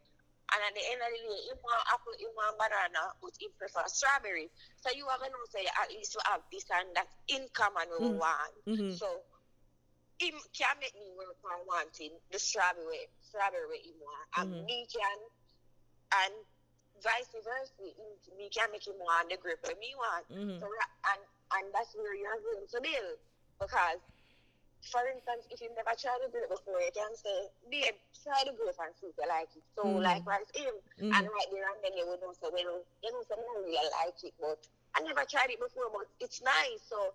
And 0.52 0.60
at 0.68 0.74
the 0.76 0.84
end 0.92 1.00
of 1.00 1.08
the 1.08 1.20
day, 1.32 1.40
you 1.48 1.56
want 1.64 1.80
apple, 1.88 2.12
you 2.20 2.28
want 2.36 2.60
banana, 2.60 3.16
but 3.24 3.32
you 3.40 3.48
prefer 3.56 3.88
strawberry. 3.88 4.52
So 4.84 4.92
you 4.92 5.08
are 5.08 5.16
going 5.16 5.32
to 5.32 5.44
say 5.48 5.64
at 5.64 5.88
least 5.88 6.12
you 6.12 6.20
have 6.28 6.44
this 6.52 6.68
and 6.68 6.92
that 6.94 7.08
in 7.28 7.48
common 7.56 7.88
we 7.96 8.12
want. 8.20 8.52
Mhm. 8.68 8.92
So 8.98 9.24
him 10.20 10.36
can 10.52 10.76
make 10.78 10.94
me 10.94 11.08
work 11.16 11.40
on 11.48 11.64
wanting 11.66 12.12
the 12.30 12.38
strawberry, 12.38 13.08
strawberry 13.24 13.80
he 13.80 13.92
want. 13.96 14.28
And 14.36 14.48
Mhm. 14.52 14.64
me 14.68 14.86
can, 14.92 15.18
and 16.20 16.34
vice 17.00 17.32
versa, 17.32 17.72
him- 17.80 18.36
me 18.36 18.50
can 18.52 18.70
make 18.70 18.86
him 18.86 18.98
want 19.00 19.30
the 19.30 19.38
grape 19.38 19.62
that 19.62 19.78
me 19.78 19.94
want. 19.96 20.28
Mhm. 20.28 20.60
So, 20.60 20.68
and, 21.16 21.20
and 21.56 21.74
that's 21.74 21.94
where 21.96 22.14
you're 22.14 22.40
going 22.40 22.68
to 22.68 22.80
build. 22.80 23.18
Because, 23.58 24.00
for 24.90 25.00
instance, 25.06 25.46
if 25.50 25.60
you 25.62 25.70
never 25.78 25.94
tried 25.94 26.18
the 26.26 26.30
grape 26.30 26.50
before, 26.50 26.80
you 26.82 26.90
can 26.90 27.14
say, 27.14 27.38
babe, 27.70 27.94
try 28.22 28.42
the 28.42 28.50
grape 28.58 28.74
and 28.82 28.92
see 28.98 29.06
if 29.06 29.16
you 29.16 29.26
like 29.30 29.48
it. 29.54 29.62
So, 29.78 29.84
Mhm. 29.86 30.02
likewise, 30.02 30.48
him. 30.54 30.74
Mhm. 30.98 31.14
And 31.14 31.24
right 31.30 31.48
there 31.50 31.70
and 31.70 31.78
then 31.84 31.94
you 31.96 32.06
would 32.08 32.20
know, 32.20 32.32
say, 32.34 32.48
well, 32.50 32.82
you 33.02 33.12
know, 33.12 33.22
say, 33.22 33.34
I 33.38 33.54
really 33.62 33.90
like 34.02 34.18
it, 34.24 34.34
but 34.40 34.58
I 34.94 35.00
never 35.02 35.24
tried 35.24 35.50
it 35.50 35.60
before, 35.60 35.88
but 35.90 36.08
it's 36.20 36.42
nice. 36.42 36.82
So, 36.82 37.14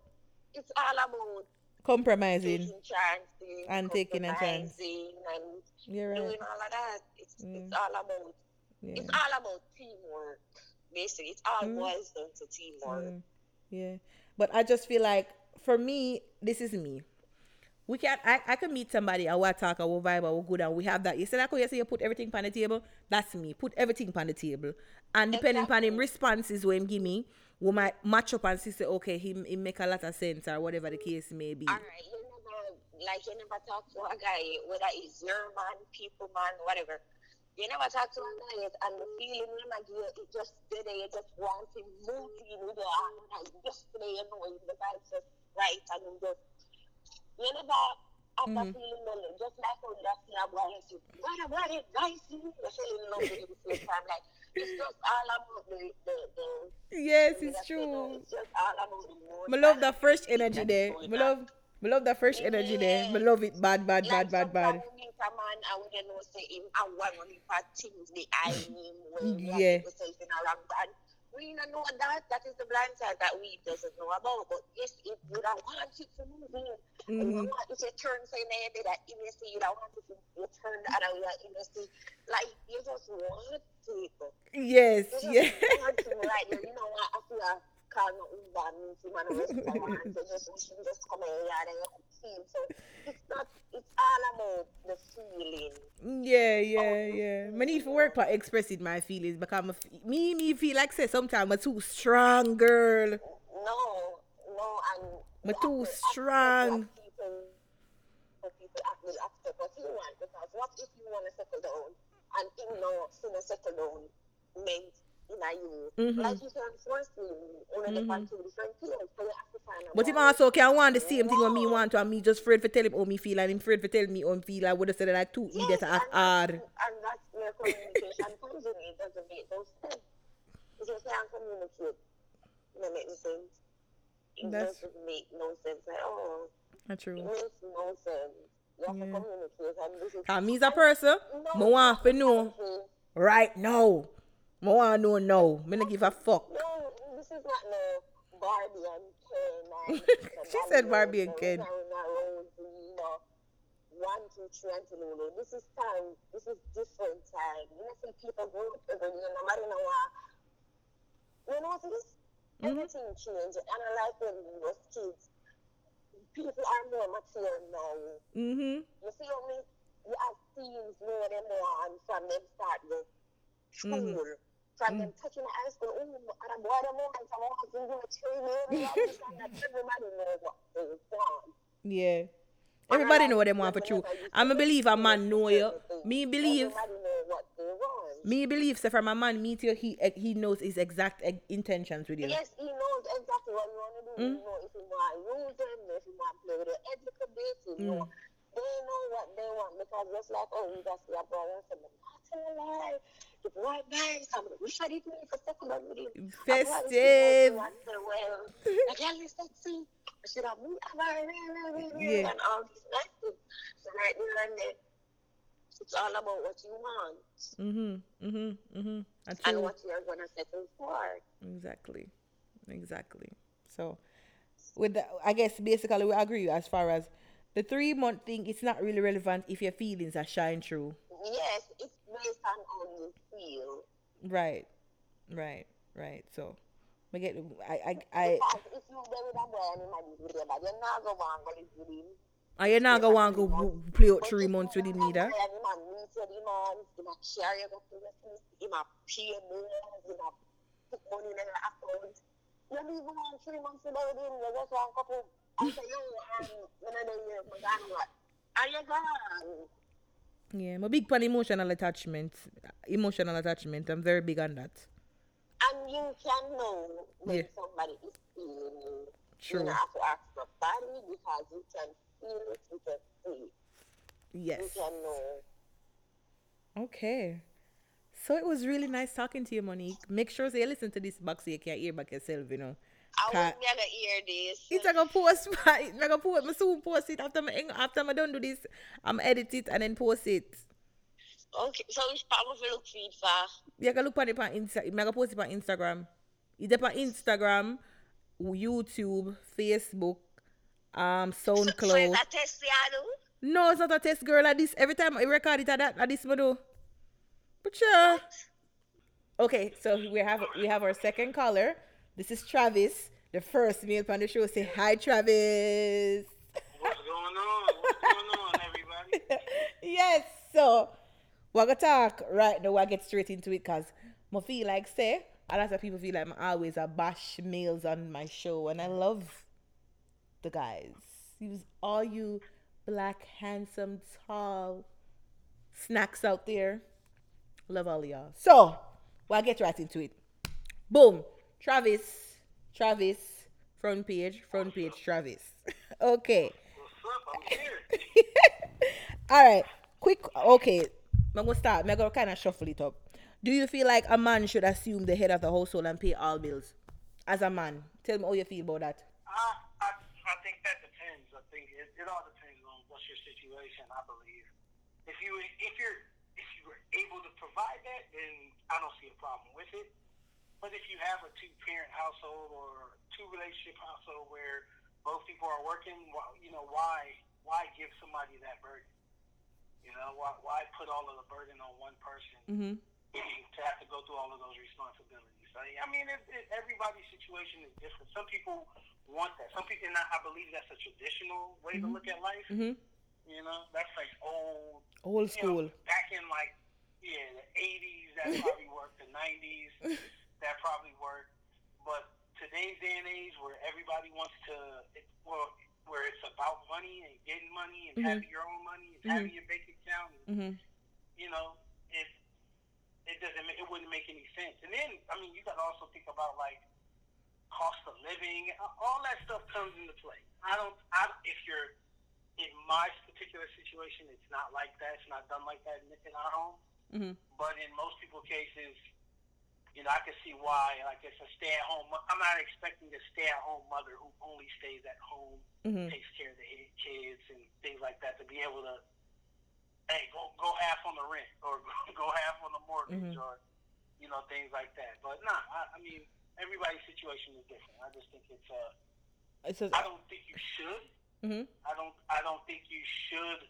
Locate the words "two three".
154.33-154.73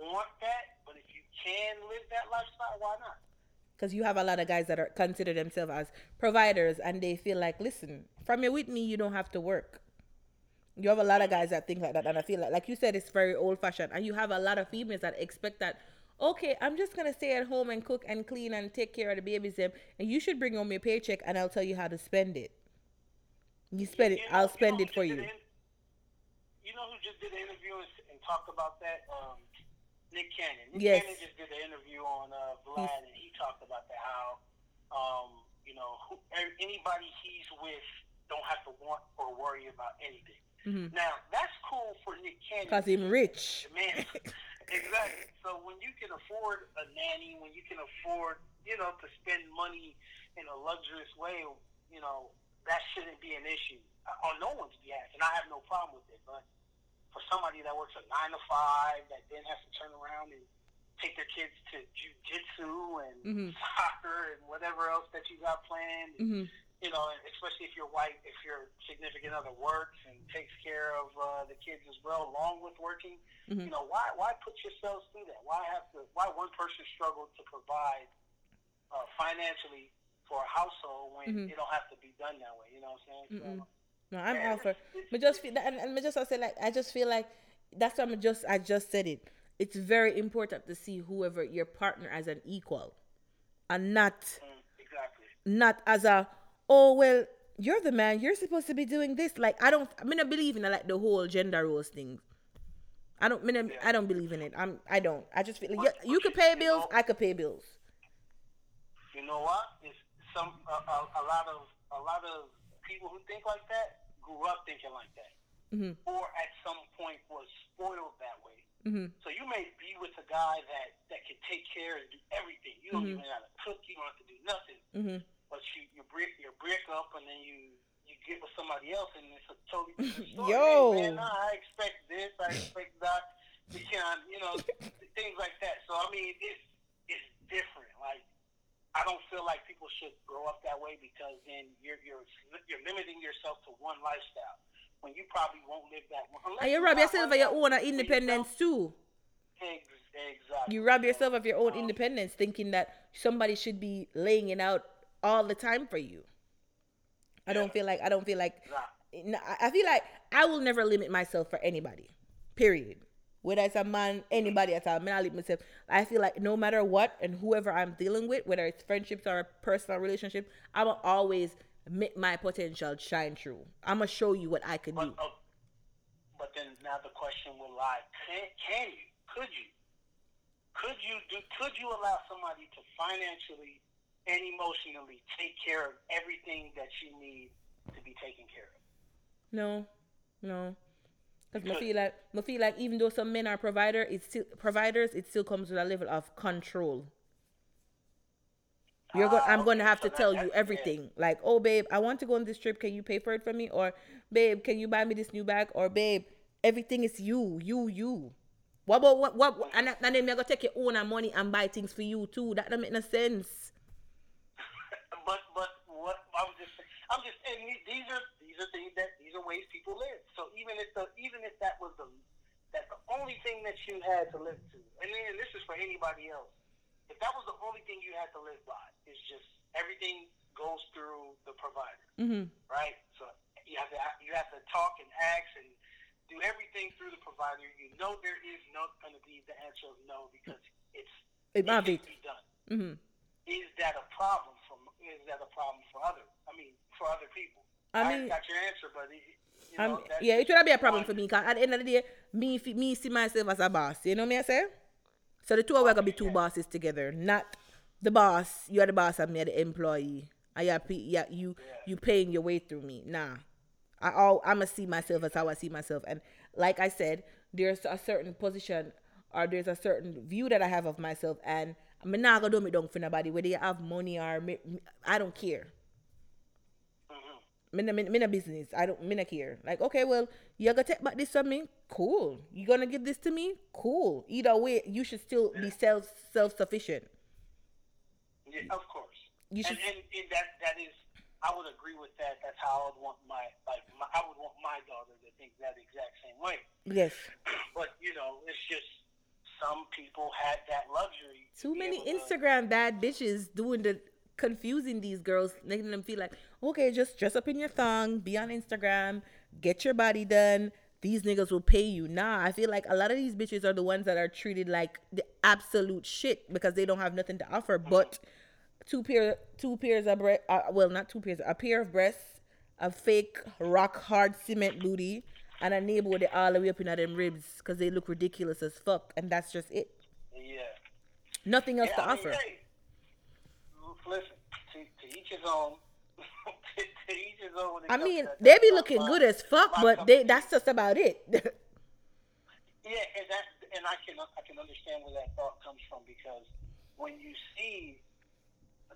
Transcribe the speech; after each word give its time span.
want 0.00 0.32
that. 0.40 0.80
But 0.88 0.96
if 0.96 1.04
you 1.12 1.20
can 1.36 1.76
live 1.92 2.04
that 2.16 2.32
lifestyle, 2.32 2.80
why 2.80 2.96
not? 3.04 3.20
Because 3.76 3.92
you 3.92 4.04
have 4.04 4.16
a 4.16 4.24
lot 4.24 4.40
of 4.40 4.48
guys 4.48 4.66
that 4.68 4.78
are 4.78 4.90
consider 4.96 5.34
themselves 5.34 5.70
as 5.70 5.86
providers, 6.18 6.78
and 6.78 7.02
they 7.02 7.14
feel 7.16 7.38
like, 7.38 7.60
listen, 7.60 8.04
from 8.24 8.42
you 8.42 8.50
with 8.52 8.68
me, 8.68 8.80
you 8.84 8.96
don't 8.96 9.12
have 9.12 9.30
to 9.32 9.40
work. 9.40 9.82
You 10.76 10.88
have 10.88 10.98
a 10.98 11.04
lot 11.04 11.20
of 11.22 11.28
guys 11.30 11.50
that 11.50 11.66
think 11.66 11.80
like 11.82 11.92
that, 11.92 12.06
and 12.06 12.16
I 12.18 12.22
feel 12.22 12.40
like, 12.40 12.52
like 12.52 12.68
you 12.68 12.76
said, 12.76 12.96
it's 12.96 13.10
very 13.10 13.34
old 13.34 13.58
fashioned. 13.60 13.92
And 13.94 14.04
you 14.04 14.14
have 14.14 14.30
a 14.30 14.38
lot 14.38 14.56
of 14.58 14.68
females 14.68 15.02
that 15.02 15.14
expect 15.20 15.60
that, 15.60 15.78
okay, 16.20 16.56
I'm 16.60 16.76
just 16.76 16.96
gonna 16.96 17.12
stay 17.12 17.36
at 17.36 17.46
home 17.46 17.68
and 17.70 17.84
cook 17.84 18.04
and 18.08 18.26
clean 18.26 18.54
and 18.54 18.72
take 18.72 18.94
care 18.94 19.10
of 19.10 19.16
the 19.16 19.22
babies, 19.22 19.56
them, 19.56 19.72
and 19.98 20.10
you 20.10 20.20
should 20.20 20.38
bring 20.38 20.54
home 20.54 20.70
your 20.70 20.80
paycheck, 20.80 21.20
and 21.26 21.36
I'll 21.38 21.48
tell 21.50 21.62
you 21.62 21.76
how 21.76 21.88
to 21.88 21.98
spend 21.98 22.36
it. 22.36 22.52
You 23.70 23.84
spend 23.86 24.14
it, 24.14 24.20
You 24.20 24.30
know- 24.30 24.36
I'll 24.38 24.42
you 24.44 24.52
spend 24.54 24.78
know 24.78 24.84
it 24.84 24.94
for 24.94 25.04
you. 25.04 25.16
you 26.64 26.72
know 26.74 26.86
who 26.90 26.96
just 27.04 27.20
did 27.20 27.32
an 27.32 27.38
interview 27.38 27.74
and, 27.76 27.92
and 28.12 28.18
talked 28.22 28.48
about 28.48 28.80
that? 28.80 29.04
Um, 29.12 29.36
Nick 30.16 30.32
Cannon. 30.32 30.72
Nick 30.72 30.80
Yes. 30.82 31.04
Cannon 31.04 31.18
just 31.20 31.36
did 31.36 31.52
an 31.52 31.60
interview 31.68 32.00
on 32.00 32.32
uh, 32.32 32.56
Vlad, 32.64 32.88
and 33.04 33.12
he 33.12 33.28
talked 33.36 33.60
about 33.60 33.84
that 33.92 34.00
how, 34.00 34.26
um, 34.88 35.30
you 35.68 35.76
know, 35.76 36.00
who, 36.08 36.16
anybody 36.56 37.12
he's 37.20 37.44
with 37.60 37.84
don't 38.32 38.42
have 38.48 38.64
to 38.64 38.72
want 38.80 39.04
or 39.20 39.36
worry 39.36 39.68
about 39.68 40.00
anything. 40.00 40.40
Mhm. 40.66 40.90
Now 40.96 41.20
that's 41.30 41.52
cool 41.62 41.94
for 42.02 42.16
Nick 42.24 42.40
Cannon. 42.42 42.66
Cause 42.72 42.88
him 42.88 43.06
rich. 43.06 43.68
Man, 43.70 44.02
exactly. 44.72 45.30
So 45.44 45.62
when 45.62 45.78
you 45.84 45.94
can 45.94 46.10
afford 46.10 46.66
a 46.74 46.84
nanny, 46.96 47.38
when 47.38 47.54
you 47.54 47.62
can 47.62 47.78
afford, 47.78 48.42
you 48.66 48.74
know, 48.74 48.90
to 48.98 49.06
spend 49.22 49.46
money 49.54 49.94
in 50.34 50.42
a 50.50 50.56
luxurious 50.58 51.12
way, 51.14 51.46
you 51.92 52.00
know, 52.02 52.34
that 52.66 52.82
shouldn't 52.96 53.20
be 53.22 53.38
an 53.38 53.46
issue 53.46 53.78
uh, 54.10 54.26
on 54.26 54.40
no 54.42 54.50
one's 54.58 54.74
behalf, 54.82 55.06
and 55.14 55.22
I 55.22 55.30
have 55.38 55.46
no 55.46 55.62
problem 55.70 56.02
with 56.02 56.08
it. 56.10 56.18
But 56.26 56.42
for 57.16 57.24
somebody 57.32 57.64
that 57.64 57.72
works 57.72 57.96
a 57.96 58.04
nine 58.12 58.28
to 58.36 58.40
five, 58.44 59.00
that 59.08 59.24
then 59.32 59.40
has 59.48 59.56
to 59.64 59.70
turn 59.80 59.88
around 59.96 60.28
and 60.36 60.44
take 61.00 61.16
their 61.16 61.28
kids 61.32 61.56
to 61.72 61.80
jujitsu 61.96 62.68
and 63.08 63.16
Mhm. 63.24 63.48
soccer 63.56 64.36
and 64.36 64.44
whatever 64.44 64.92
else 64.92 65.08
that 65.16 65.24
you 65.32 65.40
got 65.40 65.64
planned, 65.64 66.12
hmm 66.20 66.44
you 66.84 66.90
know, 66.92 67.08
especially 67.32 67.64
if 67.64 67.72
you're 67.72 67.88
white, 67.88 68.20
if 68.28 68.36
your 68.44 68.68
significant 68.84 69.32
other 69.32 69.50
works 69.56 69.96
and 70.04 70.28
takes 70.28 70.52
care 70.60 70.92
of 71.00 71.08
uh, 71.16 71.44
the 71.48 71.56
kids 71.64 71.80
as 71.88 71.96
well, 72.04 72.28
along 72.28 72.60
with 72.60 72.76
working, 72.78 73.16
Mhm. 73.48 73.64
you 73.64 73.70
know, 73.72 73.88
why 73.88 74.12
why 74.20 74.34
put 74.44 74.52
yourselves 74.62 75.06
through 75.10 75.24
that? 75.24 75.40
Why 75.42 75.64
have 75.72 75.90
to? 75.96 76.04
Why 76.12 76.28
one 76.28 76.50
person 76.52 76.84
struggle 76.92 77.32
to 77.32 77.42
provide 77.44 78.08
uh, 78.92 79.06
financially 79.16 79.90
for 80.28 80.44
a 80.44 80.46
household 80.48 81.14
when 81.16 81.32
Mhm. 81.32 81.48
it 81.50 81.56
don't 81.56 81.72
have 81.72 81.88
to 81.88 81.96
be 81.96 82.12
done 82.20 82.38
that 82.40 82.56
way? 82.60 82.68
You 82.72 82.80
know 82.80 82.92
what 82.92 83.00
I'm 83.00 83.06
saying? 83.08 83.28
Mm-mm. 83.40 83.58
So, 83.64 83.68
No, 84.12 84.18
I'm 84.18 84.36
Yeah, 84.36 84.50
all 84.52 84.56
for. 84.58 84.74
But 85.10 85.20
just 85.20 85.40
feel 85.40 85.54
that, 85.54 85.66
and, 85.66 85.76
and 85.76 86.02
just 86.02 86.18
say 86.28 86.38
like 86.38 86.54
I 86.62 86.70
just 86.70 86.92
feel 86.92 87.08
like 87.08 87.26
that's 87.76 87.98
what 87.98 88.08
I'm 88.08 88.20
just 88.20 88.44
I 88.48 88.58
just 88.58 88.90
said 88.90 89.06
it. 89.06 89.30
It's 89.58 89.76
very 89.76 90.18
important 90.18 90.66
to 90.66 90.74
see 90.74 90.98
whoever 90.98 91.42
your 91.42 91.64
partner 91.64 92.08
as 92.08 92.28
an 92.28 92.40
equal, 92.44 92.94
and 93.70 93.92
not 93.94 94.20
mm, 94.20 94.60
exactly. 94.78 95.26
not 95.44 95.78
as 95.86 96.04
a 96.04 96.28
oh 96.68 96.92
well 96.94 97.24
you're 97.58 97.80
the 97.80 97.92
man 97.92 98.20
you're 98.20 98.34
supposed 98.34 98.66
to 98.66 98.74
be 98.74 98.84
doing 98.84 99.14
this 99.16 99.38
like 99.38 99.60
I 99.62 99.70
don't 99.70 99.88
I 100.00 100.04
mean 100.04 100.20
I 100.20 100.24
believe 100.24 100.56
in 100.56 100.62
like 100.62 100.86
the 100.86 100.98
whole 100.98 101.26
gender 101.26 101.66
roles 101.66 101.88
thing. 101.88 102.18
I 103.20 103.28
don't 103.28 103.44
mean 103.44 103.72
I 103.82 103.92
don't 103.92 104.06
believe 104.06 104.32
in 104.32 104.42
it. 104.42 104.52
I'm 104.56 104.78
I 104.90 105.00
don't. 105.00 105.24
I 105.34 105.42
just 105.42 105.58
feel 105.58 105.70
like 105.70 105.78
But- 105.78 106.04
you, 106.06 106.12
you 106.12 106.20
could 106.20 106.34
pay 106.34 106.50
you 106.50 106.56
bills. 106.56 106.84
know- 106.90 106.96
I 106.98 107.02
could 107.02 107.18
pay 107.18 107.32
bills. 107.32 107.62
You 109.14 109.24
know 109.26 109.40
what? 109.40 109.72
It's 109.82 109.96
some 110.36 110.52
a, 110.68 110.76
a, 110.76 110.96
a 111.16 111.22
lot 111.24 111.46
of 111.48 111.66
a 111.90 112.00
lot 112.02 112.22
of 112.24 112.44
people 112.86 113.10
who 113.10 113.18
think 113.26 113.42
like 113.44 113.62
that 113.68 114.06
grew 114.22 114.46
up 114.46 114.62
thinking 114.66 114.90
like 114.94 115.10
that, 115.18 115.32
hmm 115.74 115.92
or 116.06 116.22
at 116.38 116.50
some 116.62 116.78
point 116.94 117.18
was 117.28 117.46
spoiled 117.74 118.14
that 118.22 118.38
way. 118.46 118.58
hmm 118.86 119.06
So 119.22 119.30
you 119.34 119.42
may 119.50 119.66
be 119.82 119.90
with 119.98 120.14
a 120.22 120.26
guy 120.30 120.62
that 120.70 120.88
that 121.10 121.20
can 121.26 121.38
take 121.50 121.66
care 121.74 121.98
and 121.98 122.06
do 122.14 122.18
everything. 122.34 122.78
You 122.82 122.94
don't 122.94 123.06
Mhm. 123.06 123.18
even 123.18 123.26
have 123.30 123.42
to 123.46 123.52
cook. 123.62 123.82
You 123.90 123.94
don't 123.98 124.06
have 124.06 124.20
to 124.22 124.28
do 124.30 124.38
nothing. 124.46 124.80
hmm 124.94 125.18
But 125.50 125.62
you 125.74 125.86
you 125.94 126.02
break 126.14 126.30
you 126.38 126.50
break 126.62 126.82
up 126.90 127.10
and 127.18 127.26
then 127.26 127.40
you 127.42 127.74
you 128.06 128.14
get 128.22 128.38
with 128.42 128.54
somebody 128.54 128.94
else 128.94 129.10
and 129.18 129.26
it's 129.34 129.50
a 129.50 129.58
totally 129.70 129.94
different 129.98 130.30
story. 130.34 130.50
Yo. 130.54 130.62
Hey, 130.94 131.10
man, 131.10 131.14
nah, 131.18 131.26
I 131.50 131.58
expect 131.58 132.06
this. 132.06 132.30
I 132.38 132.54
expect 132.54 132.94
that. 133.02 133.22
You 133.74 133.82
can't, 133.90 134.22
you 134.30 134.38
know, 134.38 134.54
things 135.18 135.34
like 135.38 135.58
that. 135.62 135.82
So 135.90 135.94
I 135.98 136.06
mean, 136.14 136.34
it's 136.38 136.62
it's 137.10 137.28
different. 137.50 137.90
Like 137.98 138.22
I 138.96 139.04
don't 139.04 139.20
feel 139.28 139.44
like 139.44 139.60
people 139.68 139.88
should 140.00 140.16
grow 140.24 140.48
up 140.48 140.64
that 140.64 140.80
way 140.80 140.96
because 140.96 141.36
then 141.44 141.68
you're 141.84 142.00
you're 142.00 142.24
you're 142.64 142.80
limiting 142.88 143.20
yourself 143.20 143.60
to 143.68 143.76
one 143.78 144.00
lifestyle 144.00 144.56
when 145.04 145.12
you 145.12 145.28
probably 145.28 145.60
won't 145.68 145.84
live 145.92 146.08
that 146.08 146.24
one. 146.32 146.40
Unless 146.48 146.64
And 146.64 146.72
you 146.72 146.80
rob 146.80 146.96
yourself 146.98 147.28
of 147.30 147.36
your 147.36 147.52
own 147.52 147.72
independence 147.84 148.56
too. 148.56 148.96
yourself. 149.60 149.84
Exactly. 150.16 150.74
You 150.74 150.80
rob 150.82 151.04
yourself 151.04 151.34
of 151.34 151.44
your 151.44 151.58
own 151.58 151.72
Um, 151.72 151.78
independence, 151.78 152.32
thinking 152.32 152.70
that 152.72 152.88
somebody 153.12 153.54
should 153.54 153.78
be 153.78 154.08
laying 154.14 154.48
it 154.48 154.60
out 154.60 154.84
all 155.22 155.44
the 155.44 155.54
time 155.54 155.86
for 155.86 155.98
you. 155.98 156.24
I 157.46 157.52
don't 157.52 157.72
feel 157.72 157.84
like 157.86 158.00
I 158.02 158.08
don't 158.08 158.24
feel 158.24 158.38
like 158.38 158.56
Nah. 159.24 159.38
I 159.60 159.70
feel 159.70 159.86
like 159.86 160.02
I 160.32 160.44
will 160.44 160.60
never 160.60 160.84
limit 160.84 161.10
myself 161.10 161.48
for 161.48 161.58
anybody. 161.60 162.10
Period. 162.56 163.05
Whether 163.46 163.62
it's 163.62 163.76
a 163.76 163.84
man, 163.84 164.24
anybody 164.32 164.74
at 164.74 164.88
all, 164.88 164.96
I 164.96 164.98
mean, 164.98 165.14
I 165.14 165.22
limit 165.22 165.36
myself. 165.36 165.60
I 165.88 166.04
feel 166.04 166.20
like 166.20 166.42
no 166.42 166.56
matter 166.56 166.82
what 166.82 167.14
and 167.22 167.32
whoever 167.32 167.70
I'm 167.70 167.94
dealing 167.96 168.26
with, 168.26 168.44
whether 168.44 168.66
it's 168.66 168.82
friendships 168.82 169.24
or 169.24 169.38
a 169.38 169.44
personal 169.62 170.00
relationship, 170.00 170.50
I 170.74 170.82
will 170.82 170.98
always 171.04 171.54
make 171.88 172.16
my 172.16 172.34
potential 172.34 172.96
shine 172.98 173.36
through. 173.36 173.62
I'm 173.84 173.98
gonna 173.98 174.08
show 174.08 174.32
you 174.32 174.50
what 174.50 174.66
I 174.66 174.78
could 174.78 174.96
do. 174.96 175.14
uh, 175.14 175.30
but 176.36 176.50
then 176.56 176.74
now 176.82 176.98
the 177.04 177.14
question 177.14 177.52
will 177.56 177.70
lie: 177.70 178.02
Can, 178.26 178.50
can 178.66 178.90
you? 178.90 179.06
Could 179.32 179.46
you? 179.54 179.70
Could 180.74 180.98
you 181.06 181.14
do? 181.30 181.38
Could 181.62 181.78
you 181.78 181.86
allow 181.86 182.18
somebody 182.28 182.66
to 182.74 182.82
financially 182.98 183.78
and 184.26 184.42
emotionally 184.42 185.22
take 185.38 185.54
care 185.64 185.86
of 185.86 185.92
everything 186.10 186.72
that 186.74 186.90
you 186.98 187.14
need 187.22 187.50
to 187.94 188.02
be 188.02 188.10
taken 188.18 188.42
care 188.50 188.66
of? 188.74 188.80
No, 189.52 189.86
no. 190.42 190.74
Because 191.62 191.76
I 191.76 191.80
feel 191.80 191.96
like 191.96 192.14
I 192.36 192.40
feel 192.42 192.60
like 192.60 192.78
even 192.78 192.98
though 192.98 193.08
some 193.08 193.32
men 193.32 193.46
are 193.46 193.56
provider, 193.56 194.02
it's 194.02 194.26
still 194.26 194.44
providers. 194.58 195.10
It 195.14 195.28
still 195.28 195.44
comes 195.44 195.70
with 195.70 195.78
a 195.78 195.84
level 195.84 196.08
of 196.08 196.34
control. 196.36 197.06
You're 199.14 199.28
going. 199.28 199.42
Ah, 199.46 199.50
I'm 199.52 199.64
going 199.64 199.78
to 199.78 199.84
have 199.84 199.98
so 199.98 200.04
to 200.04 200.08
that- 200.10 200.16
tell 200.16 200.30
you 200.32 200.36
that's- 200.40 200.52
yeah. 200.54 200.60
everything. 200.60 201.10
Like, 201.16 201.38
oh 201.42 201.58
babe, 201.60 201.86
I 201.90 201.98
want 202.00 202.20
to 202.20 202.26
go 202.26 202.34
on 202.34 202.44
this 202.44 202.58
trip. 202.58 202.80
Can 202.80 202.92
you 202.92 203.02
pay 203.02 203.18
for 203.18 203.32
it 203.32 203.44
for 203.44 203.52
me? 203.52 203.70
Or, 203.70 203.94
babe, 204.32 204.62
can 204.64 204.78
you 204.78 204.88
buy 204.88 205.04
me 205.04 205.14
this 205.14 205.32
new 205.32 205.44
bag? 205.44 205.68
Or, 205.74 205.88
babe, 205.88 206.24
everything 206.62 207.04
is 207.04 207.18
you, 207.20 207.60
you, 207.62 207.88
you. 207.88 208.32
What 208.84 208.98
about 208.98 209.18
what? 209.18 209.36
What? 209.36 209.58
what- 209.58 209.70
And, 209.74 209.88
and 210.02 210.14
then 210.14 210.26
me 210.26 210.34
go 210.34 210.42
take 210.42 210.62
your 210.64 210.72
own 210.76 210.94
money 211.08 211.32
and 211.32 211.50
buy 211.50 211.68
things 211.68 211.92
for 211.92 212.02
you 212.02 212.26
too. 212.26 212.54
That 212.54 212.68
don't 212.70 212.80
make 212.82 212.92
no 212.92 213.00
sense. 213.00 213.48
But 215.26 215.40
but 215.54 215.70
what 215.88 216.16
I 216.38 216.42
was 216.44 216.54
just 216.58 216.70
I'm 217.10 217.18
just 217.24 217.38
and 217.50 217.66
the- 217.66 217.82
these 217.86 218.06
are 218.12 218.22
these 218.42 218.58
are 218.62 218.70
things 218.70 218.92
that 218.96 219.15
are 219.36 219.44
ways 219.44 219.64
people 219.70 219.94
live. 220.00 220.22
So 220.34 220.48
even 220.56 220.76
if 220.80 220.90
the 220.96 221.06
even 221.20 221.44
if 221.44 221.54
that 221.60 221.76
was 221.78 221.92
the 222.00 222.08
that's 222.74 222.88
the 222.90 223.00
only 223.12 223.38
thing 223.46 223.62
that 223.64 223.78
you 223.88 224.00
had 224.04 224.28
to 224.34 224.38
live 224.42 224.58
to, 224.74 224.78
and 225.00 225.08
then 225.08 225.36
this 225.38 225.48
is 225.56 225.62
for 225.64 225.76
anybody 225.78 226.28
else. 226.32 226.50
If 227.06 227.22
that 227.22 227.30
was 227.38 227.46
the 227.46 227.54
only 227.62 227.86
thing 227.86 228.02
you 228.02 228.12
had 228.18 228.28
to 228.34 228.42
live 228.42 228.58
by, 228.66 228.82
is 229.06 229.14
just 229.30 229.46
everything 229.78 230.26
goes 230.58 230.82
through 230.96 231.36
the 231.46 231.54
provider, 231.54 232.06
Mm-hmm. 232.18 232.50
right? 232.66 232.98
So 233.20 233.28
you 233.68 233.78
have 233.78 233.92
to 233.94 233.98
you 234.24 234.32
have 234.34 234.50
to 234.50 234.58
talk 234.72 234.98
and 234.98 235.08
ask 235.22 235.46
and 235.60 235.68
do 236.26 236.40
everything 236.42 236.90
through 236.98 237.14
the 237.14 237.22
provider. 237.22 237.62
You 237.78 237.94
know 238.00 238.18
there 238.24 238.40
is 238.42 238.62
not 238.74 238.96
going 239.04 239.14
to 239.14 239.22
be 239.22 239.44
the 239.46 239.54
answer 239.62 239.86
of 239.92 239.98
no 240.10 240.32
because 240.34 240.58
it's 240.96 241.12
It 241.54 241.62
it 241.62 241.66
might 241.68 241.84
be. 241.86 242.00
be 242.02 242.18
done 242.24 242.44
Mm-hmm. 242.66 242.94
is 243.46 243.66
that 243.78 243.94
a 243.94 244.02
problem 244.10 244.58
for 244.66 244.74
is 244.98 245.22
that 245.30 245.38
a 245.38 245.46
problem 245.54 245.78
for 245.94 246.02
other 246.02 246.26
I 246.50 246.52
mean 246.58 246.74
for 246.98 247.06
other 247.06 247.30
people? 247.30 247.62
I 247.96 248.02
I 248.02 248.18
mean- 248.18 248.28
got 248.28 248.48
your 248.48 248.58
answer, 248.58 248.86
it, 249.10 249.22
you 249.72 249.78
know, 249.78 250.02
yeah, 250.20 250.36
it 250.36 250.48
would 250.48 250.64
be 250.64 250.72
a 250.72 250.78
problem 250.78 251.04
for 251.04 251.14
me. 251.14 251.28
Cause 251.28 251.44
at 251.46 251.56
the 251.56 251.62
end 251.62 251.74
of 251.74 251.80
the 251.84 251.92
day, 251.92 252.02
me 252.32 252.60
me 252.74 252.94
see 252.94 253.08
myself 253.08 253.48
as 253.48 253.60
a 253.60 253.68
boss. 253.68 253.96
You 254.04 254.14
know 254.14 254.26
me 254.26 254.38
I 254.38 254.42
say? 254.42 254.64
So 255.44 255.56
the 255.56 255.62
two 255.62 255.74
of 255.76 255.82
oh, 255.82 255.86
us 255.86 255.94
gonna 255.94 256.04
be 256.04 256.12
two 256.12 256.30
bosses 256.30 256.66
together, 256.66 257.12
not 257.12 257.56
the 258.02 258.10
boss. 258.10 258.68
You 258.68 258.80
are 258.82 258.86
the 258.86 258.92
boss 258.92 259.18
and 259.18 259.32
me 259.32 259.40
are 259.40 259.44
the 259.44 259.60
employee. 259.60 260.28
I 260.56 260.62
yeah, 260.62 260.78
yeah, 260.88 261.24
you 261.30 261.56
you 261.86 261.96
paying 261.96 262.30
your 262.32 262.42
way 262.42 262.58
through 262.58 262.82
me. 262.82 263.02
Nah, 263.06 263.36
I 264.00 264.12
all 264.12 264.40
I'm 264.44 264.56
gonna 264.56 264.66
see 264.66 264.86
myself 264.86 265.22
as 265.24 265.34
how 265.34 265.48
I 265.48 265.54
see 265.54 265.68
myself. 265.68 266.02
And 266.08 266.20
like 266.56 266.80
I 266.80 266.88
said, 266.88 267.22
there's 267.52 267.84
a 267.84 267.98
certain 267.98 268.34
position 268.34 268.92
or 269.32 269.46
there's 269.46 269.68
a 269.68 269.76
certain 269.76 270.26
view 270.26 270.48
that 270.48 270.62
I 270.62 270.68
have 270.68 270.86
of 270.86 270.98
myself, 270.98 271.38
and 271.44 271.76
I'm 272.02 272.10
not 272.20 272.40
gonna 272.40 272.52
do 272.52 272.60
me 272.60 272.70
down 272.70 272.88
for 272.88 272.98
nobody. 272.98 273.30
Whether 273.30 273.48
you 273.48 273.58
have 273.58 273.80
money 273.80 274.18
or 274.18 274.40
me- 274.40 274.60
I 275.04 275.18
don't 275.18 275.34
care. 275.34 275.68
Me 277.76 277.82
no, 277.82 277.92
me, 277.92 278.02
me 278.04 278.18
no 278.18 278.26
business. 278.26 278.68
I 278.76 278.86
don't 278.86 279.02
me 279.04 279.14
no 279.14 279.24
care. 279.24 279.58
Like, 279.64 279.80
okay, 279.82 280.04
well, 280.04 280.26
you're 280.56 280.72
gonna 280.72 280.84
take 280.88 281.02
back 281.04 281.16
this 281.16 281.28
from 281.30 281.48
me? 281.48 281.64
Cool. 281.90 282.40
You're 282.52 282.66
gonna 282.66 282.86
give 282.86 283.04
this 283.04 283.18
to 283.18 283.30
me? 283.30 283.54
Cool. 283.74 284.24
Either 284.28 284.56
way, 284.56 284.80
you 284.86 285.04
should 285.04 285.20
still 285.20 285.52
be 285.60 285.68
self 285.70 286.08
self 286.32 286.56
sufficient. 286.56 287.04
Yeah, 288.50 288.62
of 288.70 288.88
course. 288.88 289.18
You 289.50 289.62
should- 289.62 289.76
and, 289.76 289.96
and, 289.96 290.04
and 290.16 290.26
that 290.32 290.46
that 290.64 290.80
is 290.80 290.88
I 291.42 291.52
would 291.54 291.66
agree 291.68 291.94
with 292.00 292.16
that. 292.16 292.40
That's 292.42 292.56
how 292.58 292.80
I 292.80 292.84
would 292.96 293.00
want 293.04 293.18
my 293.28 293.44
like 293.66 293.84
my, 294.00 294.06
I 294.14 294.24
would 294.26 294.38
want 294.40 294.54
my 294.64 294.80
daughter 294.88 295.12
to 295.20 295.28
think 295.38 295.52
that 295.60 295.76
exact 295.76 296.16
same 296.24 296.38
way. 296.40 296.56
Yes. 296.88 297.12
But 297.76 297.92
you 298.00 298.14
know, 298.14 298.40
it's 298.48 298.56
just 298.72 298.88
some 299.60 299.84
people 299.92 300.30
had 300.42 300.58
that 300.72 300.88
luxury. 300.92 301.44
Too 301.60 301.74
be 301.74 301.78
many 301.80 301.96
able 302.00 302.06
to- 302.06 302.34
Instagram 302.34 302.70
bad 302.70 303.02
bitches 303.02 303.52
doing 303.54 303.82
the 303.82 304.00
confusing 304.36 305.00
these 305.00 305.20
girls, 305.20 305.52
making 305.64 305.90
them 305.90 306.02
feel 306.02 306.18
like, 306.18 306.32
okay, 306.62 306.90
just 306.90 307.18
dress 307.18 307.36
up 307.36 307.48
in 307.48 307.58
your 307.58 307.68
thong, 307.68 308.18
be 308.18 308.36
on 308.36 308.48
Instagram, 308.48 309.22
get 309.60 309.84
your 309.84 309.94
body 309.94 310.24
done. 310.24 310.72
These 311.02 311.22
niggas 311.22 311.50
will 311.50 311.60
pay 311.60 311.82
you. 311.84 312.08
Nah, 312.08 312.42
I 312.42 312.52
feel 312.52 312.70
like 312.70 312.84
a 312.88 312.96
lot 312.96 313.10
of 313.10 313.16
these 313.16 313.34
bitches 313.34 313.64
are 313.64 313.72
the 313.72 313.82
ones 313.82 314.06
that 314.06 314.16
are 314.16 314.28
treated 314.28 314.68
like 314.68 314.98
the 315.12 315.24
absolute 315.44 316.04
shit 316.06 316.52
because 316.52 316.74
they 316.74 316.84
don't 316.86 316.98
have 316.98 317.14
nothing 317.14 317.38
to 317.38 317.48
offer. 317.54 317.78
But 317.78 318.18
two 318.86 319.02
pair, 319.02 319.36
two 319.58 319.76
pairs 319.76 320.06
of 320.06 320.18
breast, 320.18 320.42
uh, 320.48 320.62
well, 320.72 320.88
not 320.90 321.08
two 321.08 321.20
pairs, 321.20 321.40
a 321.46 321.54
pair 321.54 321.82
of 321.82 321.92
breasts, 321.92 322.40
a 322.80 322.90
fake 322.90 323.38
rock 323.60 324.02
hard 324.02 324.34
cement 324.44 324.80
booty, 324.80 325.22
and 325.60 325.72
a 325.74 325.80
neighbor 325.80 326.08
with 326.08 326.22
it 326.22 326.30
all 326.34 326.52
the 326.52 326.60
way 326.60 326.68
up 326.70 326.80
in 326.80 326.86
them 326.86 327.14
ribs 327.14 327.44
because 327.58 327.78
they 327.78 327.90
look 327.90 328.08
ridiculous 328.08 328.62
as 328.62 328.74
fuck, 328.78 329.12
and 329.16 329.30
that's 329.30 329.52
just 329.52 329.70
it. 329.70 329.90
Yeah. 330.34 330.60
Nothing 331.44 331.78
else 331.78 331.90
Yeah, 331.90 331.96
to 331.96 332.02
I 332.02 332.14
mean, 332.14 332.18
offer. 332.18 332.30
hey, 332.32 332.58
listen, 334.08 334.36
to, 334.72 334.78
to 334.82 335.06
each 335.18 335.28
his 335.30 335.44
own. 335.46 335.74
to 336.16 336.82
to 336.82 337.12
each 337.12 337.40
his 337.42 337.52
own 337.58 337.82
I 337.88 337.96
mean, 337.98 338.26
they 338.40 338.56
be 338.62 338.70
looking 338.72 338.98
good 339.04 339.22
as 339.22 339.42
fuck, 339.42 339.72
but 339.82 340.06
they 340.06 340.22
that's 340.24 340.50
just 340.50 340.68
about 340.68 340.96
it. 340.96 341.20
Yeah, 342.86 343.02
and 343.18 343.26
that 343.26 343.42
and 343.74 343.82
I 343.82 343.98
can 344.06 344.14
I 344.14 344.42
can 344.46 344.62
understand 344.62 345.02
where 345.02 345.10
that 345.18 345.34
thought 345.34 345.58
comes 345.58 345.82
from 345.90 346.06
because 346.06 346.46
when 346.94 347.18
you 347.18 347.34
see 347.58 347.98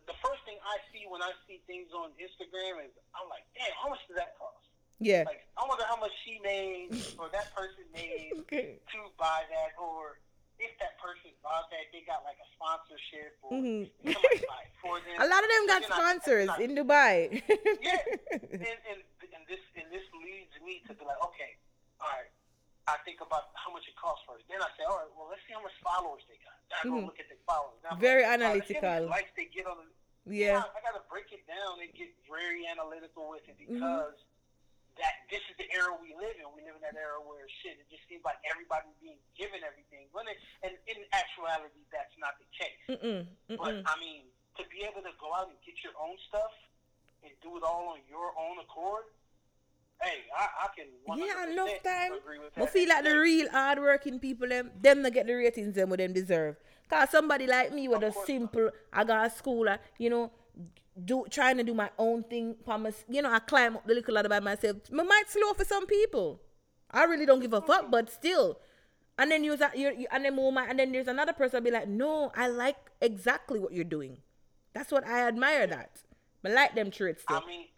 the 0.07 0.15
first 0.23 0.47
thing 0.47 0.63
I 0.63 0.79
see 0.95 1.11
when 1.11 1.19
I 1.27 1.35
see 1.51 1.59
things 1.67 1.91
on 1.91 2.15
Instagram 2.15 2.87
is 2.87 2.95
I'm 3.19 3.27
like, 3.27 3.43
damn, 3.59 3.75
how 3.83 3.91
much 3.91 3.99
does 4.07 4.15
that 4.15 4.39
cost? 4.39 4.63
yeah. 5.03 5.27
Like, 5.27 5.43
I 5.59 5.67
wonder 5.67 5.83
how 5.91 5.99
much 5.99 6.15
she 6.23 6.39
made 6.39 6.95
or 7.19 7.27
that 7.35 7.51
person 7.51 7.83
made 7.95 8.31
Okay. 8.47 8.79
to 8.95 8.99
buy 9.19 9.43
that, 9.51 9.75
or 9.75 10.23
if 10.61 10.73
that 10.79 10.95
person 11.01 11.33
bought 11.43 11.67
that, 11.73 11.89
they 11.93 12.05
got 12.05 12.21
like 12.29 12.37
a 12.41 12.49
sponsorship 12.57 13.37
or 13.43 13.57
Mhm. 13.57 13.89
somebody 14.05 14.45
buy 14.47 14.63
it 14.69 14.75
for 14.81 15.01
them. 15.01 15.17
A 15.25 15.27
lot 15.27 15.41
of 15.43 15.49
them 15.51 15.65
got 15.67 15.83
I- 15.85 15.89
sponsors 15.91 16.49
I- 16.53 16.61
in 16.63 16.71
Dubai. 16.77 17.41
yeah, 17.81 17.99
and, 18.37 18.79
and, 18.93 19.01
and 19.35 19.43
this 19.49 19.63
and 19.77 19.87
this 19.91 20.05
leads 20.21 20.53
me 20.65 20.85
to 20.87 20.93
be 20.95 21.03
like, 21.05 21.21
okay, 21.33 21.57
all 22.01 22.13
right. 22.13 22.31
I 22.89 22.97
think 23.07 23.21
about 23.23 23.55
how 23.55 23.71
much 23.71 23.87
it 23.87 23.95
costs 23.95 24.25
first. 24.27 24.43
Then 24.51 24.59
I 24.59 24.67
say, 24.75 24.83
all 24.89 24.99
right, 24.99 25.11
well, 25.15 25.29
let's 25.31 25.45
see 25.47 25.55
how 25.55 25.63
much 25.63 25.77
followers 25.85 26.25
they 26.27 26.41
got. 26.43 26.59
Then 26.69 26.77
I 26.77 26.83
go 26.91 26.97
Mhm. 26.99 27.07
look 27.13 27.21
at 27.23 27.29
the 27.31 27.39
followers. 27.47 27.79
I'm 27.87 28.01
Very 28.03 28.23
like, 28.27 28.33
all 28.35 28.39
right, 28.51 28.55
let's 28.59 28.67
see 28.67 28.75
how 28.75 28.89
analytical. 29.07 29.11
likes 29.15 29.31
they 29.39 29.47
get 29.47 29.67
on 29.71 29.77
the. 29.79 29.87
yeah. 30.27 30.59
I 30.65 30.81
got 30.83 30.99
to 30.99 31.05
break 31.09 31.31
it 31.31 31.47
down 31.47 31.79
and 31.81 31.89
get 31.95 32.11
very 32.29 32.67
analytical 32.67 33.31
with 33.31 33.47
it 33.49 33.57
Mm-hmm. 33.61 33.79
because 33.79 34.17
that 34.99 35.14
this 35.30 35.41
is 35.47 35.55
the 35.61 35.68
era 35.70 35.95
we 35.99 36.12
live 36.16 36.34
in. 36.41 36.47
We 36.57 36.66
live 36.66 36.74
in 36.76 36.84
that 36.84 36.99
era 36.99 37.20
where 37.22 37.47
shit. 37.62 37.78
It 37.78 37.86
just 37.93 38.03
seems 38.11 38.24
like 38.26 38.41
everybody's 38.49 38.97
being 38.99 39.20
given 39.38 39.62
everything. 39.62 40.11
When 40.11 40.26
it, 40.26 40.36
and 40.66 40.74
in 40.91 40.99
actuality, 41.14 41.86
that's 41.95 42.12
not 42.18 42.34
the 42.43 42.49
case. 42.51 42.82
Mm-mm. 42.91 43.20
But 43.57 43.80
Mm-mm. 43.80 43.86
I 43.86 43.95
mean, 44.03 44.26
to 44.59 44.62
be 44.68 44.82
able 44.84 45.01
to 45.07 45.14
go 45.22 45.30
out 45.36 45.49
and 45.49 45.59
get 45.62 45.78
your 45.86 45.95
own 46.01 46.18
stuff 46.26 46.53
and 47.22 47.30
do 47.45 47.57
it 47.57 47.62
all 47.62 47.95
on 47.95 48.03
your 48.11 48.32
own 48.36 48.59
accord, 48.61 49.07
hey, 50.03 50.26
I, 50.32 50.45
I 50.64 50.66
can 50.74 50.88
100% 51.07 51.20
Yeah, 51.20 51.53
enough 51.53 51.76
time. 51.84 52.12
agree 52.18 52.38
with 52.41 52.53
I 52.57 52.66
feel 52.66 52.88
like 52.88 53.05
the 53.05 53.16
real 53.16 53.49
hardworking 53.51 54.18
people 54.18 54.49
them 54.49 54.70
them 54.80 55.03
not 55.03 55.12
get 55.12 55.26
the 55.26 55.34
ratings 55.34 55.74
them 55.76 55.91
what 55.91 55.99
them 55.99 56.12
deserve. 56.12 56.57
Cause 56.88 57.11
somebody 57.11 57.47
like 57.47 57.72
me 57.72 57.86
with 57.86 58.03
a 58.03 58.12
simple, 58.26 58.70
I 58.93 59.05
got 59.05 59.26
a 59.26 59.30
school, 59.30 59.68
I, 59.68 59.78
you 59.99 60.11
know, 60.11 60.32
do 61.05 61.26
trying 61.30 61.57
to 61.59 61.64
do 61.64 61.74
my 61.74 61.90
own 61.98 62.22
thing. 62.24 62.57
Promise, 62.64 63.05
you 63.09 63.22
know, 63.22 63.32
I 63.32 63.38
climb 63.40 63.76
up 63.76 63.86
the 63.86 63.94
little 63.94 64.14
ladder 64.14 64.28
by 64.28 64.40
myself. 64.40 64.76
I 64.92 65.03
might 65.03 65.28
slow 65.28 65.53
for 65.55 65.64
some 65.64 65.86
people. 65.86 66.40
I 66.90 67.05
really 67.05 67.26
don't 67.26 67.40
give 67.40 67.53
a 67.53 67.61
fuck, 67.61 67.90
but 67.90 68.11
still. 68.11 68.59
And 69.18 69.30
then 69.30 69.44
you, 69.44 69.53
and 70.11 70.24
then 70.24 70.34
moment, 70.34 70.70
and 70.70 70.78
then 70.78 70.92
there's 70.92 71.07
another 71.07 71.32
person 71.32 71.57
I'll 71.57 71.62
be 71.62 71.70
like, 71.70 71.88
no, 71.88 72.32
I 72.34 72.48
like 72.48 72.78
exactly 73.01 73.61
what 73.61 73.72
you're 73.72 73.84
doing. 73.84 74.18
That's 74.72 74.90
what 74.90 75.07
I 75.07 75.28
admire. 75.28 75.66
That, 75.66 76.03
but 76.42 76.53
like 76.53 76.74
them 76.74 76.90
traits. 76.90 77.22
I 77.28 77.44
mean, 77.44 77.68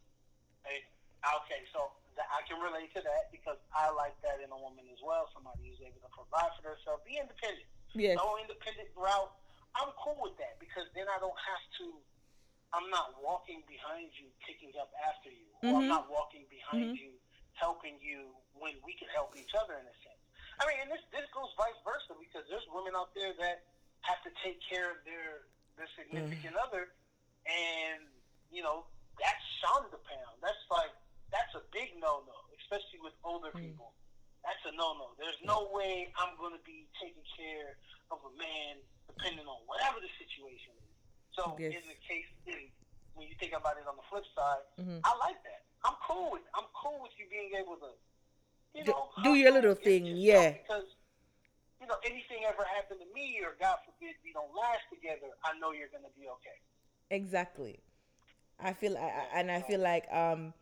okay, 0.65 1.61
so 1.75 1.91
I 2.17 2.47
can 2.47 2.63
relate 2.63 2.95
to 2.95 3.03
that 3.03 3.35
because 3.35 3.59
I 3.75 3.91
like 3.91 4.15
that 4.23 4.39
in 4.39 4.55
a 4.55 4.57
woman 4.57 4.87
as 4.93 5.03
well. 5.03 5.27
Somebody 5.35 5.67
who's 5.67 5.83
able 5.83 5.99
to 6.07 6.13
provide 6.15 6.55
for 6.57 6.63
themselves, 6.63 7.03
be 7.03 7.19
independent. 7.19 7.67
Yes. 7.93 8.17
No 8.17 8.39
independent 8.39 8.89
route. 8.95 9.35
I'm 9.75 9.91
cool 9.99 10.17
with 10.23 10.39
that 10.39 10.63
because 10.63 10.87
then 10.95 11.11
I 11.11 11.19
don't 11.19 11.37
have 11.37 11.65
to. 11.83 11.97
I'm 12.73 12.89
not 12.89 13.21
walking 13.21 13.61
behind 13.69 14.09
you, 14.17 14.33
picking 14.41 14.73
up 14.81 14.89
after 15.05 15.29
you, 15.29 15.49
or 15.61 15.77
I'm 15.77 15.85
mm-hmm. 15.85 15.93
not 15.93 16.09
walking 16.09 16.49
behind 16.49 16.97
mm-hmm. 16.97 17.05
you, 17.05 17.13
helping 17.53 18.01
you 18.01 18.33
when 18.57 18.81
we 18.81 18.97
can 18.97 19.13
help 19.13 19.37
each 19.37 19.53
other 19.53 19.77
in 19.77 19.85
a 19.85 19.97
sense. 20.01 20.23
I 20.57 20.69
mean, 20.69 20.81
and 20.85 20.89
this 20.89 21.05
this 21.13 21.29
goes 21.37 21.53
vice 21.57 21.77
versa 21.85 22.17
because 22.17 22.49
there's 22.49 22.65
women 22.73 22.97
out 22.97 23.13
there 23.13 23.33
that 23.45 23.69
have 24.09 24.21
to 24.25 24.33
take 24.41 24.61
care 24.65 24.89
of 24.89 25.05
their 25.05 25.49
their 25.77 25.89
significant 25.97 26.57
mm-hmm. 26.57 26.69
other, 26.69 26.93
and 27.45 28.09
you 28.49 28.65
know 28.65 28.89
that's 29.21 29.45
shonda 29.61 30.01
pound. 30.09 30.37
That's 30.41 30.65
like 30.73 30.93
that's 31.29 31.53
a 31.57 31.65
big 31.73 31.97
no 32.01 32.25
no, 32.25 32.37
especially 32.65 33.05
with 33.05 33.17
older 33.21 33.53
people. 33.53 33.93
That's 34.45 34.61
a 34.65 34.73
no 34.73 34.97
no. 34.97 35.13
There's 35.21 35.39
no 35.45 35.69
way 35.73 36.09
I'm 36.17 36.37
going 36.41 36.57
to 36.57 36.65
be 36.65 36.89
taking 37.01 37.25
care 37.37 37.77
of 38.09 38.21
a 38.25 38.33
man 38.37 38.81
depending 39.09 39.45
on 39.45 39.61
whatever 39.69 40.01
the 40.01 40.13
situation 40.21 40.73
is. 40.77 40.92
So 41.35 41.57
Yes. 41.59 41.75
in 41.75 41.89
the 41.89 41.95
case, 42.07 42.27
in, 42.47 42.71
when 43.15 43.29
you 43.29 43.35
think 43.41 43.53
about 43.53 43.79
it 43.79 43.87
on 43.87 43.97
the 43.97 44.03
flip 44.11 44.25
side, 44.35 44.63
Mhm. 44.79 45.01
I 45.05 45.17
like 45.17 45.43
that. 45.45 45.63
I'm 45.85 45.97
cool 46.07 46.31
with 46.33 46.43
I'm 46.55 46.67
cool 46.75 47.01
with 47.03 47.13
you 47.19 47.29
being 47.29 47.55
able 47.55 47.77
to, 47.79 47.91
you 48.75 48.85
Do- 48.85 48.93
know, 48.93 49.11
do 49.23 49.35
your 49.35 49.51
little 49.51 49.75
thing, 49.75 50.07
yeah. 50.07 50.53
Because 50.53 50.85
you 51.81 51.87
know, 51.89 51.99
anything 52.05 52.45
ever 52.45 52.63
happened 52.65 53.01
to 53.01 53.07
me, 53.13 53.41
or 53.43 53.57
God 53.59 53.79
forbid 53.85 54.15
we 54.23 54.33
don't 54.33 54.55
last 54.55 54.85
together, 54.89 55.27
I 55.45 55.59
know 55.59 55.73
you're 55.73 55.89
going 55.89 56.05
to 56.05 56.11
be 56.11 56.29
okay. 56.29 56.59
Exactly. 57.11 57.81
I 58.61 58.73
feel 58.73 58.97
I, 58.97 59.27
and 59.35 59.51
I 59.51 59.61
feel 59.63 59.81
like 59.81 60.07
um 60.13 60.55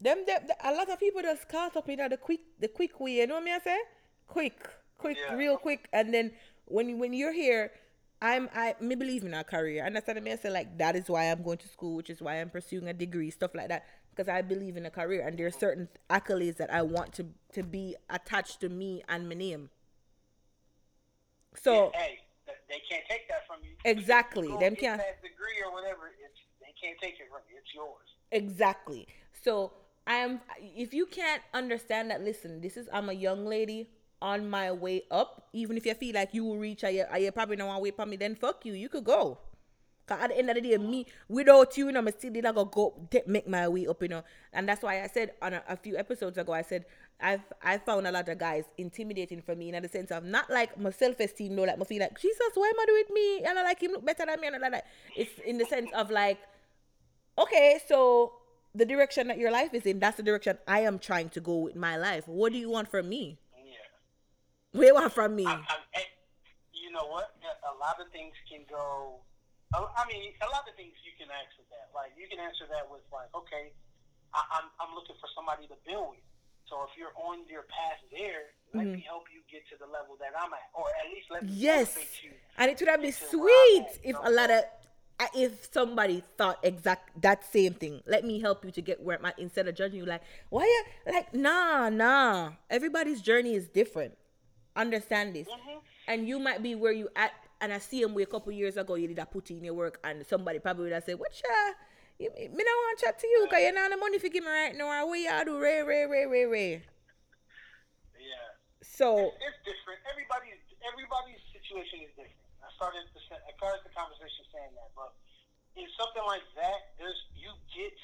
them, 0.00 0.24
them 0.26 0.48
a 0.64 0.72
lot 0.72 0.88
of 0.90 0.98
people 0.98 1.22
just 1.22 1.48
caught 1.48 1.76
up 1.76 1.88
in 1.88 2.08
the 2.08 2.16
quick 2.16 2.40
the 2.58 2.68
quick 2.68 2.98
way, 2.98 3.12
you 3.20 3.26
know 3.26 3.34
what 3.34 3.42
I 3.42 3.44
mean? 3.44 3.54
I 3.54 3.58
say? 3.60 3.78
Quick, 4.26 4.58
quick, 4.98 5.16
Yeah. 5.16 5.34
real 5.36 5.56
quick 5.56 5.88
and 5.92 6.12
then 6.12 6.32
when 6.66 6.98
when 6.98 7.12
you're 7.12 7.32
here 7.32 7.72
I'm 8.20 8.48
I 8.54 8.74
me 8.80 8.94
believe 8.94 9.24
in 9.24 9.34
our 9.34 9.44
career. 9.44 9.84
And 9.84 9.94
that's 9.94 10.06
what 10.06 10.16
I 10.16 10.20
mean. 10.20 10.32
I 10.32 10.36
say 10.36 10.50
like 10.50 10.78
that 10.78 10.96
is 10.96 11.08
why 11.08 11.24
I'm 11.30 11.42
going 11.42 11.58
to 11.58 11.68
school, 11.68 11.94
which 11.94 12.10
is 12.10 12.20
why 12.20 12.40
I'm 12.40 12.50
pursuing 12.50 12.88
a 12.88 12.92
degree, 12.92 13.30
stuff 13.30 13.54
like 13.54 13.68
that. 13.68 13.84
Because 14.10 14.28
I 14.28 14.42
believe 14.42 14.76
in 14.76 14.86
a 14.86 14.90
career 14.90 15.26
and 15.26 15.38
there 15.38 15.46
are 15.46 15.50
certain 15.50 15.88
accolades 16.10 16.56
that 16.56 16.72
I 16.72 16.82
want 16.82 17.12
to 17.14 17.26
to 17.52 17.62
be 17.62 17.96
attached 18.10 18.60
to 18.60 18.68
me 18.68 19.02
and 19.08 19.28
my 19.28 19.34
name. 19.34 19.70
So 21.54 21.92
hey, 21.94 22.18
they 22.68 22.82
can't 22.90 23.04
take 23.08 23.28
that 23.28 23.46
from 23.46 23.58
you. 23.62 23.76
Exactly. 23.84 24.48
Them 24.48 24.74
can't- 24.74 25.00
that 25.00 25.22
degree 25.22 25.62
or 25.64 25.72
whatever. 25.72 26.08
It's 26.08 26.40
they 26.60 26.74
can't 26.80 26.98
take 27.00 27.14
it 27.20 27.28
from 27.30 27.40
you. 27.50 27.58
It's 27.58 27.74
yours. 27.74 28.08
Exactly. 28.32 29.06
So 29.32 29.72
I 30.06 30.14
am. 30.14 30.40
If 30.58 30.92
you 30.92 31.06
can't 31.06 31.42
understand 31.54 32.10
that, 32.10 32.22
listen. 32.22 32.60
This 32.60 32.76
is. 32.76 32.88
I'm 32.92 33.08
a 33.08 33.12
young 33.12 33.46
lady 33.46 33.90
on 34.20 34.48
my 34.48 34.72
way 34.72 35.02
up. 35.10 35.48
Even 35.52 35.76
if 35.76 35.86
you 35.86 35.94
feel 35.94 36.14
like 36.14 36.34
you 36.34 36.44
will 36.44 36.58
reach, 36.58 36.84
I 36.84 37.18
you 37.18 37.32
probably 37.32 37.56
don't 37.56 37.68
want 37.68 37.78
to 37.78 37.82
wait 37.82 37.96
for 37.96 38.06
me. 38.06 38.16
Then 38.16 38.34
fuck 38.34 38.64
you. 38.64 38.74
You 38.74 38.88
could 38.88 39.04
go. 39.04 39.38
Cause 40.06 40.18
at 40.22 40.30
the 40.30 40.38
end 40.38 40.48
of 40.48 40.54
the 40.54 40.62
day, 40.62 40.78
me 40.78 41.06
without 41.28 41.76
you, 41.76 41.86
you 41.86 41.92
know, 41.92 42.02
I 42.06 42.10
still 42.10 42.32
did 42.32 42.44
not 42.44 42.54
go 42.54 42.64
go 42.64 42.94
make 43.26 43.46
my 43.46 43.68
way 43.68 43.86
up, 43.86 44.00
you 44.00 44.08
know. 44.08 44.24
And 44.54 44.66
that's 44.66 44.82
why 44.82 45.02
I 45.02 45.06
said 45.06 45.32
on 45.42 45.52
a, 45.52 45.62
a 45.68 45.76
few 45.76 45.98
episodes 45.98 46.38
ago, 46.38 46.54
I 46.54 46.62
said 46.62 46.86
I've 47.20 47.42
I 47.62 47.76
found 47.76 48.06
a 48.06 48.10
lot 48.10 48.26
of 48.26 48.38
guys 48.38 48.64
intimidating 48.78 49.42
for 49.42 49.54
me 49.54 49.70
in 49.70 49.82
the 49.82 49.88
sense 49.88 50.10
of 50.10 50.24
not 50.24 50.48
like 50.48 50.80
my 50.80 50.90
self 50.90 51.20
esteem, 51.20 51.54
no, 51.54 51.64
like 51.64 51.78
I 51.78 51.84
feel 51.84 52.00
like 52.00 52.18
Jesus, 52.18 52.52
why 52.54 52.68
am 52.68 52.80
I 52.80 52.86
doing 52.86 53.04
me? 53.12 53.44
And 53.44 53.58
I 53.58 53.62
like 53.62 53.82
him 53.82 53.92
look 53.92 54.06
better 54.06 54.24
than 54.24 54.40
me, 54.40 54.46
and 54.46 54.64
all 54.64 54.70
that. 54.70 54.86
It's 55.14 55.38
in 55.44 55.58
the 55.58 55.66
sense 55.66 55.90
of 55.94 56.10
like 56.10 56.38
okay, 57.36 57.78
so 57.86 58.32
the 58.74 58.86
direction 58.86 59.28
that 59.28 59.38
your 59.38 59.50
life 59.50 59.74
is 59.74 59.84
in, 59.84 59.98
that's 59.98 60.16
the 60.16 60.22
direction 60.22 60.56
I 60.66 60.80
am 60.80 60.98
trying 60.98 61.28
to 61.30 61.40
go 61.40 61.58
with 61.58 61.76
my 61.76 61.96
life. 61.96 62.26
What 62.26 62.52
do 62.52 62.58
you 62.58 62.70
want 62.70 62.90
from 62.90 63.08
me? 63.10 63.38
What 64.72 65.02
do 65.02 65.08
from 65.08 65.36
me? 65.36 65.46
I, 65.46 65.60
I, 65.64 66.02
you 66.72 66.90
know 66.92 67.06
what? 67.08 67.34
A- 67.42 67.58
lot 67.78 68.00
of 68.02 68.10
things 68.10 68.34
can 68.50 68.66
go. 68.68 69.22
I 69.72 70.02
mean, 70.10 70.34
a 70.42 70.48
lot 70.50 70.66
of 70.66 70.74
things 70.74 70.96
you 71.06 71.12
can 71.14 71.28
answer 71.30 71.62
that. 71.70 71.94
Like 71.94 72.10
you 72.18 72.26
can 72.26 72.40
answer 72.42 72.66
that 72.74 72.90
with 72.90 73.06
like, 73.12 73.30
okay, 73.36 73.70
I, 74.34 74.40
I'm 74.58 74.66
I'm 74.82 74.92
looking 74.98 75.14
for 75.22 75.28
somebody 75.36 75.68
to 75.70 75.76
build 75.86 76.18
with. 76.18 76.24
So 76.66 76.82
if 76.84 76.92
you're 76.98 77.14
on 77.16 77.46
your 77.48 77.64
path 77.70 78.02
there, 78.12 78.52
let 78.74 78.84
me 78.84 79.00
help 79.06 79.24
you 79.32 79.40
get 79.48 79.62
to 79.72 79.78
the 79.80 79.86
level 79.88 80.16
that 80.20 80.34
I'm 80.36 80.52
at, 80.52 80.68
or 80.74 80.84
at 81.00 81.06
least 81.14 81.30
let 81.30 81.44
me 81.46 81.54
Mm-hmm. 81.54 81.62
Yes. 81.62 81.94
motivate 81.94 82.18
you. 82.24 82.32
And 82.58 82.66
it 82.72 82.80
would 82.80 82.88
have 82.88 83.00
been 83.00 83.08
This 83.08 83.22
is 83.22 83.32
where 83.32 83.46
I'm 83.46 83.86
sweet 83.88 84.00
if 84.02 84.16
a 84.20 84.30
lot 84.30 84.50
of 84.50 84.62
uh, 85.20 85.26
if 85.38 85.68
somebody 85.72 86.22
thought 86.36 86.58
exact 86.66 87.14
that 87.22 87.46
same 87.46 87.74
thing. 87.74 88.02
Let 88.10 88.24
me 88.26 88.40
help 88.40 88.64
you 88.66 88.72
to 88.72 88.82
get 88.82 89.00
where 89.00 89.16
I'm 89.18 89.24
at 89.24 89.38
instead 89.38 89.68
of 89.68 89.74
judging 89.78 90.00
you 90.00 90.06
like, 90.06 90.22
why 90.50 90.64
you 90.66 91.12
like 91.14 91.32
nah, 91.32 91.88
nah. 91.88 92.58
Everybody's 92.68 93.22
journey 93.22 93.54
is 93.54 93.68
different. 93.68 94.17
Understand 94.78 95.34
this. 95.34 95.48
Mhm. 95.48 95.82
And 96.06 96.28
you 96.28 96.38
might 96.38 96.62
be 96.62 96.74
where 96.74 96.92
you 96.92 97.10
at 97.16 97.32
and 97.60 97.72
I 97.72 97.78
see 97.78 98.00
him 98.00 98.14
way 98.14 98.22
a 98.22 98.30
couple 98.30 98.52
years 98.52 98.76
ago 98.76 98.94
you 98.94 99.08
did 99.08 99.18
a 99.18 99.26
put 99.26 99.50
in 99.50 99.64
your 99.64 99.74
work 99.74 99.98
and 100.04 100.24
somebody 100.24 100.60
probably 100.60 100.84
would 100.84 100.92
have 100.92 101.02
said, 101.02 101.18
What 101.18 101.34
ya? 101.42 101.74
You, 102.18 102.30
me 102.30 102.62
don't 102.62 102.82
want 102.82 102.98
to 102.98 103.04
chat 103.04 103.18
to 103.18 103.26
you 103.26 103.46
because 103.46 103.62
you 103.62 103.72
not 103.72 103.90
the 103.90 103.96
money 103.96 104.18
for 104.18 104.28
give 104.28 104.42
me 104.42 104.50
right 104.50 104.74
now. 104.74 105.06
What 105.06 105.18
you 105.18 105.30
do? 105.44 105.58
Ray, 105.58 105.82
ray, 105.82 106.06
ray, 106.06 106.26
ray, 106.26 106.46
ray. 106.46 106.72
Yeah. 108.18 108.34
So 108.82 109.18
It's, 109.18 109.34
it's 109.42 109.58
different. 109.74 109.98
Everybody's 110.10 110.62
everybody's 110.86 111.42
situation 111.50 112.06
is 112.06 112.10
different. 112.14 112.38
I 112.62 112.70
started 112.78 113.06
the 113.14 113.22
I 113.34 113.50
started 113.58 113.82
the 113.82 113.94
conversation 113.94 114.46
saying 114.54 114.74
that, 114.78 114.90
but 114.94 115.14
in 115.74 115.86
something 115.98 116.26
like 116.26 116.46
that, 116.58 116.94
there's 116.98 117.18
you 117.34 117.50
get 117.74 117.94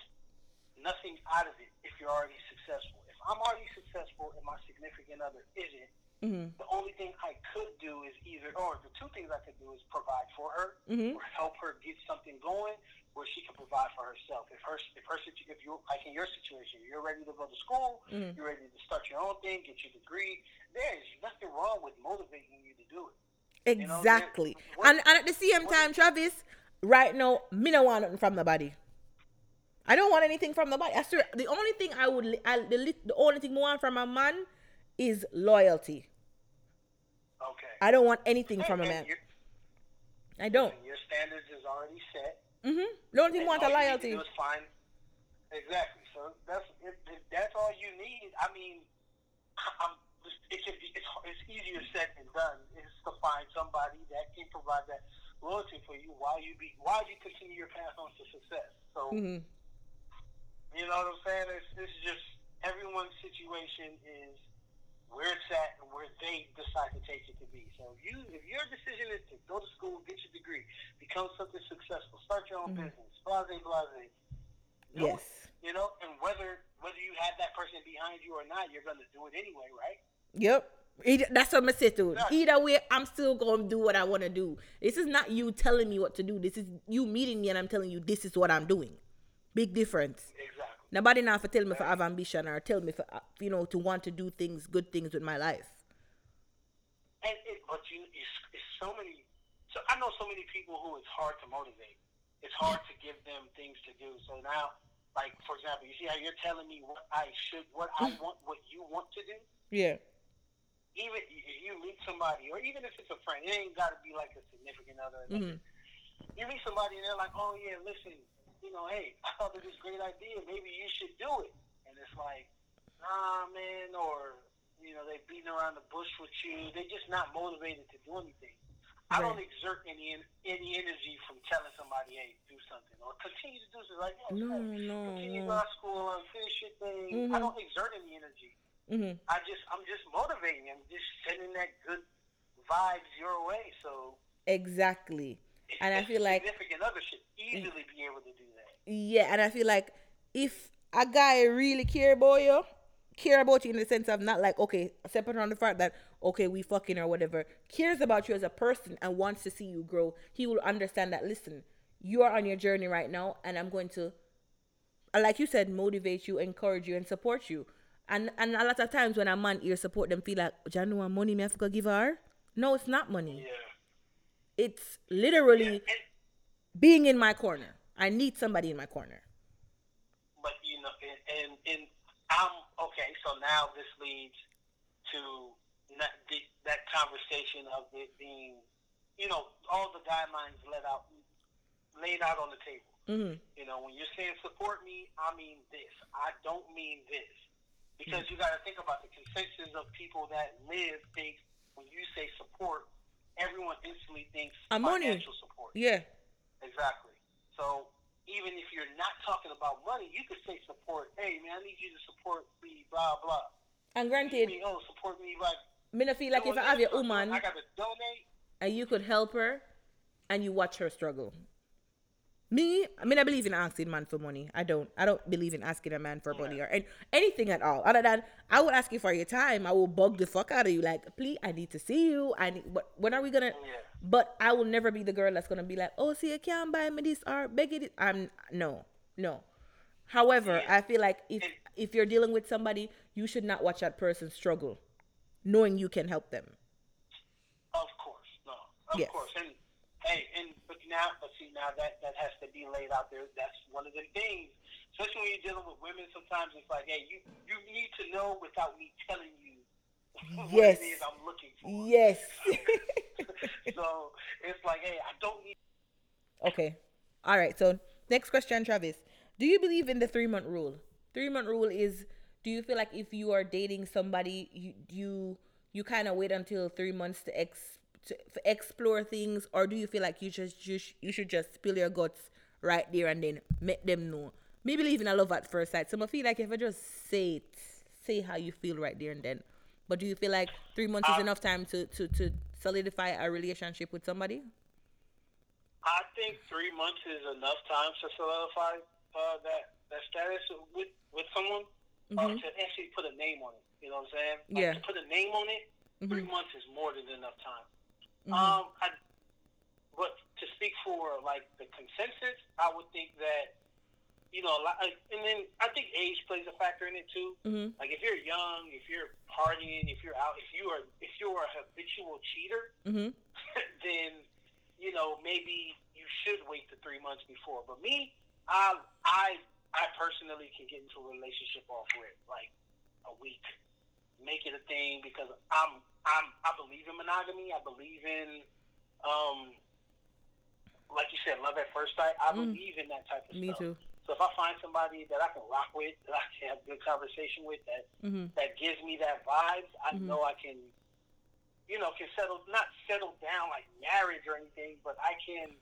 nothing 0.78 1.18
out 1.30 1.46
of 1.46 1.54
it 1.62 1.70
if 1.86 1.94
you're 1.98 2.10
already 2.10 2.38
successful. 2.50 3.02
If 3.06 3.18
I'm 3.22 3.38
already 3.38 3.66
successful 3.74 4.34
and 4.34 4.42
my 4.46 4.58
significant 4.66 5.22
other 5.22 5.42
isn't, 5.54 5.90
mhm, 6.24 6.56
the 6.58 6.66
only 6.72 6.92
thing 6.96 7.12
I 7.22 7.36
could 7.52 7.68
do 7.80 8.02
is 8.08 8.14
either, 8.24 8.50
or 8.56 8.80
the 8.82 8.88
two 8.98 9.08
things 9.12 9.28
I 9.30 9.38
could 9.44 9.58
do 9.60 9.72
is 9.76 9.82
provide 9.92 10.28
for 10.36 10.50
her 10.56 10.76
Mhm. 10.88 11.14
or 11.14 11.22
help 11.36 11.56
her 11.60 11.76
get 11.84 11.96
something 12.06 12.38
going 12.40 12.74
where 13.12 13.26
she 13.34 13.42
can 13.42 13.54
provide 13.54 13.90
for 13.94 14.04
herself. 14.04 14.50
If 14.50 14.60
her, 14.62 14.74
if 14.96 15.04
her, 15.06 15.18
if 15.22 15.64
you, 15.64 15.78
like 15.88 16.04
in 16.06 16.14
your 16.14 16.26
situation, 16.26 16.80
you're 16.88 17.00
ready 17.02 17.22
to 17.24 17.32
go 17.32 17.46
to 17.46 17.56
school, 17.56 18.02
Mhm. 18.10 18.36
you're 18.36 18.46
ready 18.46 18.66
to 18.66 18.78
start 18.86 19.08
your 19.10 19.20
own 19.20 19.36
thing, 19.40 19.62
get 19.62 19.76
your 19.84 19.92
degree. 19.92 20.42
There's 20.72 21.04
nothing 21.22 21.50
wrong 21.52 21.80
with 21.82 21.94
motivating 21.98 22.64
you 22.64 22.74
to 22.74 22.84
do 22.90 23.08
it. 23.08 23.78
You 23.78 23.86
know, 23.86 23.98
exactly. 23.98 24.56
what- 24.74 24.88
and 24.88 24.98
and 25.06 25.18
at 25.18 25.26
the 25.26 25.32
same 25.32 25.66
time, 25.66 25.92
Travis, 25.92 26.44
right 26.82 27.14
now, 27.14 27.42
me 27.52 27.70
no 27.70 27.82
want 27.84 28.02
nothing 28.02 28.18
from 28.18 28.34
nobody. 28.34 28.74
I 29.86 29.96
don't 29.96 30.10
want 30.10 30.24
anything 30.24 30.52
from 30.54 30.70
nobody. 30.70 30.94
I 30.94 31.02
swear, 31.02 31.28
the 31.34 31.46
only 31.46 31.72
thing 31.72 31.92
I 31.94 32.08
would, 32.08 32.40
I, 32.44 32.60
the, 32.60 32.94
the 33.04 33.14
only 33.14 33.38
thing 33.38 33.56
I 33.56 33.60
want 33.60 33.80
from 33.80 33.96
a 33.98 34.06
man 34.06 34.46
is 34.98 35.24
loyalty. 35.32 36.06
I 37.84 37.92
don't 37.92 38.08
want 38.08 38.24
anything 38.24 38.64
from 38.64 38.80
a 38.80 38.88
man. 38.88 39.04
I 40.40 40.48
don't. 40.48 40.72
Your 40.88 40.96
standards 41.04 41.44
is 41.52 41.60
already 41.68 42.00
set. 42.16 42.32
Mm-hmm. 42.64 42.90
The 43.12 43.20
only 43.20 43.32
thing 43.36 43.44
I 43.44 43.52
And 43.52 43.52
want 43.52 43.62
a 43.62 43.68
you 43.68 43.76
loyalty. 43.76 44.10
is 44.16 44.30
find 44.32 44.64
exactly. 45.52 46.00
So 46.16 46.32
that's 46.48 46.64
if, 46.80 46.96
if 47.12 47.20
that's 47.28 47.52
all 47.52 47.68
you 47.76 47.92
need. 48.00 48.32
I 48.40 48.48
mean, 48.56 48.80
I'm, 49.84 49.92
it 50.48 50.64
can 50.64 50.74
be. 50.80 50.88
It's, 50.96 51.10
it's 51.28 51.42
easier 51.44 51.84
said 51.92 52.08
than 52.16 52.24
done. 52.32 52.56
Is 52.80 52.88
to 53.04 53.12
find 53.20 53.44
somebody 53.52 54.00
that 54.08 54.32
can 54.32 54.48
provide 54.48 54.88
that 54.88 55.04
loyalty 55.44 55.76
for 55.84 55.92
you 55.94 56.16
while 56.16 56.40
you 56.40 56.56
be 56.56 56.72
while 56.80 57.04
you 57.04 57.20
continue 57.20 57.52
your 57.68 57.70
path 57.76 57.92
on 58.00 58.08
to 58.16 58.24
success. 58.32 58.72
So 58.96 59.12
Mm-hmm. 59.12 59.44
you 60.72 60.84
know 60.88 60.96
what 61.04 61.12
I'm 61.12 61.20
saying? 61.28 61.46
It's, 61.52 61.68
it's 61.84 61.96
just 62.00 62.24
everyone's 62.64 63.12
situation 63.20 64.00
is 64.08 64.34
where 65.12 65.30
it's 65.30 65.48
at 65.52 65.78
and 65.80 65.88
where 65.92 66.08
they 66.20 66.48
decide 66.54 66.92
to 66.96 67.00
take 67.04 67.24
it 67.28 67.36
to 67.40 67.46
be. 67.50 67.66
So 67.76 67.92
if 67.94 68.00
you 68.04 68.16
if 68.32 68.42
your 68.46 68.64
decision 68.70 69.12
is 69.14 69.22
to 69.32 69.36
go 69.48 69.60
to 69.60 69.68
school, 69.76 70.00
get 70.08 70.16
your 70.24 70.32
degree, 70.34 70.64
become 71.00 71.28
something 71.36 71.60
successful, 71.68 72.20
start 72.24 72.48
your 72.48 72.64
own 72.64 72.74
mm-hmm. 72.74 72.88
business, 72.88 73.10
blase 73.24 73.62
blase. 73.62 74.14
do 74.96 75.04
it, 75.04 75.18
Yes. 75.18 75.22
You 75.62 75.72
know, 75.72 75.90
and 76.04 76.12
whether 76.20 76.60
whether 76.84 77.00
you 77.00 77.16
have 77.18 77.34
that 77.40 77.56
person 77.56 77.80
behind 77.82 78.20
you 78.20 78.36
or 78.36 78.44
not, 78.44 78.68
you're 78.70 78.84
gonna 78.84 79.06
do 79.12 79.26
it 79.26 79.34
anyway, 79.34 79.68
right? 79.72 80.00
Yep. 80.36 80.60
Either, 81.04 81.26
that's 81.30 81.52
what 81.52 81.58
I'm 81.58 81.64
gonna 81.64 81.78
say 81.78 81.90
to 81.90 82.14
Yeah. 82.14 82.24
Either 82.30 82.58
way, 82.62 82.78
I'm 82.90 83.06
still 83.06 83.34
gonna 83.34 83.64
do 83.64 83.78
what 83.78 83.96
I 83.96 84.04
want 84.04 84.22
to 84.22 84.28
do. 84.28 84.58
This 84.80 84.96
is 84.96 85.06
not 85.06 85.30
you 85.30 85.50
telling 85.52 85.88
me 85.88 85.98
what 85.98 86.14
to 86.16 86.22
do. 86.22 86.38
This 86.38 86.56
is 86.56 86.66
you 86.86 87.06
meeting 87.06 87.40
me 87.40 87.48
and 87.48 87.58
I'm 87.58 87.68
telling 87.68 87.90
you 87.90 88.00
this 88.00 88.24
is 88.24 88.36
what 88.36 88.50
I'm 88.50 88.66
doing. 88.66 88.92
Big 89.54 89.74
difference. 89.74 90.22
Exactly. 90.38 90.73
Nobody 90.94 91.26
now 91.26 91.42
for 91.42 91.50
tell 91.50 91.66
me 91.66 91.74
for 91.74 91.82
have 91.82 91.98
ambition 91.98 92.46
or 92.46 92.62
tell 92.62 92.78
me 92.78 92.94
for 92.94 93.02
uh, 93.10 93.18
you 93.42 93.50
know 93.50 93.66
to 93.66 93.78
want 93.82 94.06
to 94.06 94.14
do 94.14 94.30
things, 94.30 94.70
good 94.70 94.94
things 94.94 95.10
with 95.10 95.26
my 95.26 95.34
life. 95.34 95.66
And 97.26 97.34
it, 97.50 97.66
but 97.66 97.82
you, 97.90 98.06
it's, 98.14 98.34
it's 98.54 98.70
so 98.78 98.94
many. 98.94 99.26
So 99.74 99.82
I 99.90 99.98
know 99.98 100.14
so 100.22 100.30
many 100.30 100.46
people 100.54 100.78
who 100.78 100.94
it's 101.02 101.10
hard 101.10 101.34
to 101.42 101.50
motivate. 101.50 101.98
It's 102.46 102.54
hard 102.54 102.78
to 102.78 102.94
give 103.02 103.18
them 103.26 103.50
things 103.58 103.74
to 103.90 103.92
do. 103.98 104.14
So 104.30 104.38
now, 104.46 104.70
like 105.18 105.34
for 105.50 105.58
example, 105.58 105.90
you 105.90 105.98
see 105.98 106.06
how 106.06 106.14
you're 106.14 106.38
telling 106.46 106.70
me 106.70 106.86
what 106.86 107.10
I 107.10 107.26
should, 107.50 107.66
what 107.74 107.90
I 107.98 108.14
want, 108.22 108.38
what 108.46 108.62
you 108.70 108.86
want 108.86 109.10
to 109.18 109.22
do. 109.26 109.34
Yeah. 109.74 109.98
Even 110.94 111.18
if 111.26 111.58
you 111.58 111.74
meet 111.82 111.98
somebody, 112.06 112.54
or 112.54 112.62
even 112.62 112.86
if 112.86 112.94
it's 113.02 113.10
a 113.10 113.18
friend, 113.26 113.42
it 113.42 113.50
ain't 113.50 113.74
got 113.74 113.90
to 113.90 113.98
be 114.06 114.14
like 114.14 114.30
a 114.38 114.42
significant 114.54 115.02
other. 115.02 115.26
Mhm. 115.26 115.58
You 116.38 116.46
meet 116.46 116.62
somebody 116.62 117.02
and 117.02 117.02
they're 117.02 117.18
like, 117.18 117.34
"Oh 117.34 117.58
yeah, 117.58 117.82
listen, 117.82 118.14
you 118.64 118.72
know, 118.72 118.88
hey, 118.88 119.12
I 119.22 119.30
thought 119.36 119.52
of 119.52 119.60
this 119.60 119.76
great 119.84 120.00
idea. 120.00 120.40
Maybe 120.48 120.72
you 120.72 120.88
should 120.96 121.12
do 121.20 121.30
it." 121.44 121.52
And 121.84 121.92
it's 122.00 122.16
like, 122.16 122.48
"Nah, 123.04 123.46
man," 123.52 123.92
or 123.94 124.40
you 124.80 124.96
know, 124.96 125.04
they're 125.06 125.22
beating 125.28 125.48
around 125.52 125.76
the 125.76 125.86
bush 125.92 126.08
with 126.18 126.32
you. 126.42 126.72
They're 126.72 126.88
just 126.90 127.08
not 127.12 127.32
motivated 127.36 127.84
to 127.92 127.98
do 128.08 128.18
anything. 128.18 128.56
I 129.12 129.20
don't 129.20 129.38
exert 129.38 129.84
any 129.86 130.16
any 130.48 130.80
energy 130.80 131.14
from 131.28 131.36
telling 131.46 131.70
somebody, 131.76 132.16
"Hey, 132.16 132.34
do 132.48 132.56
something," 132.72 132.96
or 133.04 133.12
continue 133.20 133.60
to 133.60 133.68
do 133.70 133.80
something. 133.84 134.00
Like, 134.00 134.16
yeah, 134.32 134.48
No, 134.48 134.48
hey, 134.56 134.88
no, 134.88 134.96
continue 135.12 135.44
no. 135.44 135.46
to 135.46 135.52
go 135.52 135.60
to 135.60 135.70
school 135.78 136.04
and 136.16 136.24
finish 136.32 136.56
your 136.64 136.74
thing. 136.80 137.04
Mhm. 137.12 137.34
I 137.36 137.38
don't 137.38 137.58
exert 137.60 137.92
any 137.94 138.16
energy. 138.16 138.56
Mm-hmm. 138.90 139.16
I 139.28 139.38
just, 139.48 139.64
I'm 139.72 139.80
just 139.88 140.04
motivating. 140.12 140.68
I'm 140.68 140.82
just 140.92 141.04
sending 141.24 141.52
that 141.54 141.72
good 141.86 142.02
vibes 142.68 143.08
your 143.18 143.46
way. 143.46 143.72
So, 143.82 144.16
Exactly. 144.46 145.38
And 145.80 145.94
I 145.94 146.04
feel 146.04 146.22
like 146.22 146.42
significant 146.42 146.82
other 146.82 147.00
should 147.10 147.20
easily 147.38 147.84
be 147.94 148.04
able 148.04 148.20
to 148.20 148.32
do 148.32 148.44
that. 148.56 148.92
Yeah, 148.92 149.28
and 149.30 149.40
I 149.40 149.50
feel 149.50 149.66
like 149.66 149.92
if 150.32 150.70
a 150.92 151.06
guy 151.06 151.44
really 151.44 151.84
care 151.84 152.12
about 152.12 152.42
you, 152.42 152.62
care 153.16 153.40
about 153.40 153.64
you 153.64 153.70
in 153.70 153.76
the 153.76 153.86
sense 153.86 154.08
of 154.08 154.20
not 154.20 154.40
like 154.40 154.58
okay, 154.58 154.92
separate 155.10 155.36
on 155.36 155.48
the 155.48 155.56
fact 155.56 155.78
that 155.78 155.94
okay 156.22 156.48
we 156.48 156.62
fucking 156.62 156.98
or 156.98 157.06
whatever, 157.06 157.44
cares 157.68 158.00
about 158.00 158.28
you 158.28 158.34
as 158.34 158.42
a 158.42 158.48
person 158.48 158.98
and 159.02 159.16
wants 159.16 159.42
to 159.44 159.50
see 159.50 159.64
you 159.64 159.82
grow, 159.82 160.14
he 160.32 160.46
will 160.46 160.60
understand 160.60 161.12
that. 161.12 161.24
Listen, 161.24 161.62
you 162.00 162.22
are 162.22 162.36
on 162.36 162.46
your 162.46 162.56
journey 162.56 162.86
right 162.86 163.10
now, 163.10 163.36
and 163.44 163.58
I'm 163.58 163.70
going 163.70 163.88
to, 163.90 164.12
uh, 165.14 165.20
like 165.20 165.38
you 165.38 165.46
said, 165.46 165.68
motivate 165.70 166.28
you, 166.28 166.38
encourage 166.38 166.86
you, 166.86 166.96
and 166.96 167.06
support 167.06 167.48
you. 167.48 167.66
And 168.08 168.30
and 168.36 168.54
a 168.54 168.64
lot 168.64 168.78
of 168.80 168.90
times 168.90 169.16
when 169.16 169.28
a 169.28 169.36
man 169.36 169.60
here 169.60 169.76
support 169.76 170.10
them, 170.10 170.20
feel 170.20 170.38
like, 170.38 170.52
"Jah 170.68 170.84
know 170.84 170.96
what 170.96 171.10
money 171.10 171.34
me 171.34 171.42
have 171.42 171.56
to 171.58 171.68
give 171.70 171.86
her." 171.86 172.18
No, 172.56 172.74
it's 172.74 172.86
not 172.86 173.10
money. 173.10 173.42
Yeah. 173.44 173.63
It's 174.56 174.98
literally 175.10 175.82
And, 175.82 176.02
being 176.78 177.06
in 177.06 177.18
my 177.18 177.34
corner. 177.34 177.76
I 177.96 178.08
need 178.10 178.36
somebody 178.38 178.70
in 178.70 178.76
my 178.76 178.86
corner. 178.86 179.22
but 180.42 180.54
you 180.62 180.82
know, 180.82 180.90
and, 180.98 181.18
and 181.38 181.50
and 181.70 181.82
I'm 182.30 182.54
okay. 182.90 183.10
So 183.24 183.38
now 183.38 183.70
this 183.74 183.86
leads 184.02 184.34
to 185.14 185.20
not 185.94 186.10
the, 186.26 186.42
that 186.66 186.82
conversation 186.90 187.70
of 187.70 187.86
it 187.94 188.10
being, 188.18 188.58
you 189.18 189.28
know, 189.30 189.54
all 189.70 189.94
the 189.94 190.02
guidelines 190.02 190.58
let 190.66 190.82
out, 190.82 191.06
laid 191.94 192.18
out 192.22 192.38
on 192.42 192.50
the 192.50 192.58
table. 192.66 192.90
Mm-hmm. 193.06 193.36
You 193.54 193.64
know, 193.68 193.78
when 193.84 193.94
you're 193.94 194.10
saying 194.18 194.34
support 194.42 194.82
me, 194.82 195.06
I 195.14 195.30
mean 195.36 195.62
this. 195.70 195.92
I 196.16 196.34
don't 196.42 196.66
mean 196.74 197.04
this. 197.06 197.30
Because 197.94 198.26
you 198.26 198.34
got 198.34 198.50
to 198.50 198.58
think 198.66 198.82
about 198.82 199.06
the 199.06 199.10
consensus 199.14 199.70
of 199.78 199.86
people 199.94 200.26
that 200.34 200.58
live 200.66 200.98
think 201.14 201.38
when 201.78 201.86
you 201.94 202.02
say 202.18 202.26
support, 202.34 202.90
everyone 203.38 203.76
instantly 203.84 204.26
thinks 204.32 204.54
money. 204.70 205.06
financial 205.06 205.34
support. 205.40 205.72
Yeah. 205.74 206.00
Exactly. 206.62 207.14
So 207.58 207.86
even 208.26 208.56
if 208.56 208.72
you're 208.72 208.90
not 208.96 209.14
talking 209.24 209.52
about 209.52 209.84
money, 209.84 210.08
you 210.10 210.24
could 210.28 210.40
say 210.46 210.58
support. 210.66 211.12
Hey 211.16 211.38
man, 211.44 211.60
I 211.60 211.62
need 211.62 211.78
you 211.78 211.92
to 211.92 212.00
support 212.08 212.46
me. 212.62 212.84
Blah 212.90 213.20
blah. 213.22 213.44
And 213.94 214.10
granted, 214.10 214.48
mean, 214.48 214.62
oh, 214.64 214.80
support 214.88 215.20
me 215.20 215.36
like. 215.40 215.58
me 215.92 216.04
no 216.04 216.14
feel 216.14 216.32
like 216.32 216.46
if 216.46 216.56
I 216.56 216.64
have 216.64 216.80
your 216.80 216.90
woman 216.92 217.30
I 217.30 217.38
got 217.40 217.54
to 217.54 217.64
donate. 217.76 218.26
and 218.60 218.74
you 218.74 218.86
could 218.86 219.02
help 219.02 219.32
her 219.34 219.62
and 220.28 220.42
you 220.42 220.52
watch 220.52 220.78
her 220.78 220.90
struggle. 220.90 221.32
Me, 222.56 222.86
I 223.00 223.04
mean, 223.04 223.18
I 223.18 223.24
believe 223.24 223.46
in 223.46 223.54
asking 223.54 223.90
man 223.90 224.06
for 224.06 224.18
money. 224.18 224.48
I 224.54 224.62
don't. 224.62 224.88
I 224.96 225.04
don't 225.08 225.24
believe 225.28 225.54
in 225.58 225.62
asking 225.64 225.92
a 225.92 225.98
man 225.98 226.20
for 226.20 226.34
money 226.34 226.60
or 226.60 226.66
any, 226.66 226.86
anything 227.12 227.50
at 227.50 227.62
all. 227.62 227.82
Other 227.84 228.00
than 228.02 228.22
I 228.48 228.60
would 228.62 228.74
ask 228.74 228.92
you 228.92 229.00
for 229.00 229.12
your 229.12 229.24
time. 229.24 229.66
I 229.66 229.72
will 229.72 229.88
bug 229.88 230.18
the 230.18 230.26
fuck 230.26 230.52
out 230.52 230.66
of 230.66 230.72
you. 230.72 230.80
Like, 230.80 231.02
please, 231.16 231.38
I 231.42 231.50
need 231.50 231.70
to 231.70 231.80
see 231.80 232.10
you. 232.12 232.32
I 232.38 232.50
need. 232.50 232.64
But 232.72 232.84
when 232.96 233.12
are 233.12 233.22
we 233.22 233.30
gonna? 233.30 233.46
Yeah. 233.46 233.82
But 234.02 234.36
I 234.38 234.52
will 234.52 234.64
never 234.76 234.92
be 234.92 235.02
the 235.02 235.12
girl 235.12 235.32
that's 235.34 235.48
gonna 235.48 235.64
be 235.64 235.74
like, 235.74 235.92
oh, 235.98 236.14
see, 236.14 236.30
you 236.30 236.38
can't 236.38 236.70
buy 236.72 236.88
me 236.90 237.02
this 237.02 237.24
or 237.26 237.48
beg 237.48 237.72
it. 237.72 237.92
I'm 237.98 238.30
no, 238.52 238.84
no. 239.16 239.42
However, 240.06 240.62
I 240.68 240.80
feel 240.82 241.00
like 241.00 241.18
if 241.28 241.42
if 241.74 241.92
you're 241.94 242.06
dealing 242.06 242.32
with 242.32 242.46
somebody, 242.46 242.88
you 243.16 243.26
should 243.26 243.42
not 243.44 243.64
watch 243.64 243.80
that 243.80 243.98
person 243.98 244.30
struggle, 244.30 244.78
knowing 245.44 245.76
you 245.76 245.88
can 245.88 246.06
help 246.06 246.30
them. 246.30 246.44
Of 247.74 247.88
course, 247.98 248.30
no, 248.46 248.52
of 248.92 249.00
Yes. 249.00 249.10
course, 249.10 249.32
and 249.42 249.48
hey, 250.06 250.26
and 250.38 250.54
now, 250.94 251.10
but 251.18 251.34
see, 251.34 251.50
now 251.50 251.74
that 251.74 251.98
that 252.06 252.14
has 252.14 252.30
to 252.38 252.46
be 252.54 252.62
laid 252.70 252.94
out 252.94 253.10
there. 253.10 253.26
That's 253.34 253.58
one 253.74 253.82
of 253.90 253.94
the 253.98 254.06
things, 254.14 254.54
especially 254.94 255.26
when 255.26 255.30
you're 255.34 255.46
dealing 255.50 255.66
with 255.66 255.82
women. 255.82 256.06
Sometimes 256.14 256.54
it's 256.54 256.70
like, 256.70 256.86
hey, 256.86 257.02
you 257.10 257.18
you 257.50 257.58
need 257.74 257.90
to 257.98 258.04
know 258.14 258.38
without 258.38 258.78
me 258.78 258.94
telling 259.10 259.34
you 259.42 259.58
what 260.38 260.54
Yes. 260.54 260.78
it 260.78 260.94
is 260.94 261.00
I'm 261.02 261.18
looking 261.26 261.50
for. 261.58 261.66
Yes. 261.66 262.22
so 263.74 264.14
it's 264.46 264.62
like, 264.62 264.86
hey, 264.86 265.02
I 265.02 265.12
don't 265.18 265.42
need. 265.42 265.58
Okay. 266.46 266.78
All 267.26 267.38
right. 267.38 267.58
So 267.58 267.78
next 268.08 268.30
question, 268.30 268.62
Travis. 268.64 268.96
Do 269.38 269.46
you 269.46 269.58
believe 269.58 269.90
in 269.90 269.98
the 269.98 270.06
three 270.06 270.30
month 270.30 270.46
rule? 270.46 270.78
Three 271.12 271.28
month 271.28 271.48
rule 271.48 271.66
is 271.70 272.06
do 272.46 272.50
you 272.50 272.62
feel 272.62 272.76
like 272.76 272.94
if 272.94 273.12
you 273.12 273.32
are 273.32 273.42
dating 273.42 273.86
somebody, 273.86 274.48
you 274.52 274.72
you 274.88 275.38
you 275.72 275.82
kind 275.82 276.06
of 276.06 276.14
wait 276.14 276.30
until 276.30 276.68
three 276.68 276.92
months 276.92 277.22
to 277.24 277.34
ex 277.34 277.58
to, 278.06 278.16
explore 278.44 279.02
things, 279.04 279.48
or 279.52 279.66
do 279.66 279.76
you 279.76 279.86
feel 279.86 280.02
like 280.02 280.20
you 280.20 280.30
just 280.30 280.66
you, 280.66 280.78
sh- 280.78 280.94
you 281.00 281.12
should 281.12 281.28
just 281.28 281.54
spill 281.54 281.76
your 281.76 281.90
guts 281.90 282.30
right 282.60 282.86
there 282.92 283.06
and 283.08 283.22
then 283.22 283.40
make 283.60 283.84
them 283.84 284.10
know? 284.10 284.32
Me 284.64 284.76
believe 284.76 285.00
in 285.00 285.08
a 285.08 285.14
love 285.14 285.32
at 285.32 285.50
first 285.50 285.72
sight. 285.72 285.90
So 285.90 286.02
I 286.02 286.06
feel 286.06 286.24
like 286.24 286.40
if 286.40 286.50
I 286.50 286.56
just 286.56 287.08
say 287.10 287.36
it, 287.36 287.54
say 288.06 288.20
how 288.20 288.36
you 288.36 288.52
feel 288.52 288.76
right 288.76 288.98
there 288.98 289.12
and 289.12 289.22
then. 289.22 289.42
But 289.88 290.00
do 290.00 290.06
you 290.06 290.14
feel 290.16 290.32
like 290.32 290.48
three 290.74 290.86
months 290.86 291.08
is 291.08 291.18
enough 291.18 291.40
time 291.40 291.66
to, 291.66 291.84
to, 291.86 292.08
to 292.08 292.30
solidify 292.60 293.08
a 293.20 293.30
relationship 293.30 293.92
with 293.92 294.04
somebody? 294.04 294.42
I 295.84 296.00
think 296.16 296.40
three 296.48 296.72
months 296.72 297.04
is 297.04 297.20
enough 297.36 297.60
time 297.68 297.92
to 298.00 298.06
solidify 298.16 298.80
uh, 299.12 299.36
that 299.44 299.76
that 299.92 300.00
status 300.08 300.40
with 300.72 300.88
with 301.12 301.28
someone, 301.36 301.68
uh, 302.16 302.32
to 302.40 302.48
actually 302.56 302.88
put 302.96 303.04
a 303.04 303.12
name 303.20 303.44
on 303.44 303.52
it. 303.52 303.64
You 303.84 303.92
know 303.92 304.00
what 304.00 304.08
I'm 304.08 304.16
saying? 304.16 304.38
Like, 304.48 304.48
Mm-hmm. 304.48 304.64
Yeah. 304.64 304.72
To 304.80 304.82
put 304.88 304.96
a 304.96 305.06
name 305.12 305.30
on 305.36 305.46
it, 305.52 305.62
three 306.08 306.24
months 306.24 306.56
is 306.56 306.64
more 306.72 306.96
than 306.96 307.04
enough 307.12 307.36
time. 307.44 307.68
Um, 308.32 308.72
I, 308.80 308.88
but 309.96 310.16
to 310.40 310.46
speak 310.56 310.72
for 310.80 311.20
like 311.20 311.44
the 311.60 311.68
consensus, 311.76 312.40
I 312.56 312.72
would 312.72 312.88
think 312.92 313.12
that 313.20 313.52
you 314.34 314.42
know, 314.42 314.58
like, 314.66 314.98
and 315.14 315.22
then 315.22 315.46
I 315.62 315.70
think 315.70 315.94
age 315.94 316.18
plays 316.26 316.42
a 316.50 316.54
factor 316.58 316.90
in 316.90 316.98
it 316.98 317.06
too. 317.14 317.38
Mm-hmm. 317.46 317.78
Like 317.78 317.94
if 317.94 318.02
you're 318.02 318.18
young, 318.18 318.66
if 318.74 318.90
you're 318.90 319.14
partying, 319.30 319.86
if 319.86 320.02
you're 320.02 320.18
out, 320.18 320.34
if 320.42 320.50
you 320.50 320.66
are 320.74 320.82
if 320.98 321.12
you're 321.22 321.38
a 321.38 321.50
habitual 321.54 322.18
cheater, 322.34 322.74
Mm-hmm. 322.82 323.14
then 323.86 324.10
you 324.82 324.90
know 324.90 325.22
maybe 325.22 325.78
you 325.94 326.02
should 326.26 326.42
wait 326.50 326.66
the 326.68 326.76
three 326.82 326.98
months 326.98 327.22
before. 327.30 327.62
But 327.62 327.78
me, 327.78 328.10
I 328.50 328.74
I 329.06 329.38
I 329.70 329.84
personally 329.94 330.50
can 330.58 330.66
get 330.66 330.82
into 330.82 330.98
a 330.98 331.06
relationship 331.06 331.62
off 331.70 331.86
with 331.94 332.18
like 332.26 332.50
a 333.06 333.14
week, 333.22 333.46
make 334.22 334.46
it 334.46 334.54
a 334.54 334.62
thing 334.70 335.00
because 335.02 335.28
I'm 335.50 335.82
I'm 336.06 336.26
I 336.46 336.52
believe 336.60 336.86
in 336.86 336.94
monogamy. 336.96 337.50
I 337.50 337.60
believe 337.64 338.02
in 338.04 338.42
um 339.02 339.54
like 340.92 341.10
you 341.10 341.18
said, 341.26 341.40
love 341.42 341.58
at 341.58 341.66
first 341.74 341.96
sight. 341.98 342.14
I 342.22 342.30
Mm. 342.30 342.54
believe 342.54 342.78
in 342.78 342.86
that 342.92 343.08
type 343.08 343.26
of 343.26 343.34
Me 343.34 343.50
stuff. 343.50 343.58
too. 343.58 343.74
So 344.06 344.12
if 344.14 344.20
I 344.20 344.28
find 344.36 344.54
somebody 344.60 345.08
that 345.08 345.18
I 345.18 345.32
can 345.32 345.42
rock 345.48 345.72
with, 345.74 345.96
that 346.06 346.14
I 346.14 346.22
can 346.38 346.48
have 346.54 346.60
good 346.68 346.78
conversation 346.84 347.42
with, 347.48 347.64
that 347.66 347.88
Mhm. 348.04 348.30
that 348.36 348.56
gives 348.58 348.80
me 348.84 348.96
that 348.98 349.24
vibes, 349.24 349.72
I 349.82 349.94
Mhm. 349.96 350.06
know 350.06 350.22
I 350.22 350.34
can, 350.34 350.60
you 351.66 351.78
know, 351.78 351.90
can 351.92 352.08
settle 352.14 352.44
not 352.48 352.68
settle 352.86 353.16
down 353.22 353.48
like 353.50 353.66
marriage 353.80 354.26
or 354.28 354.36
anything, 354.36 354.78
but 354.84 354.96
I 355.00 355.14
can, 355.24 355.56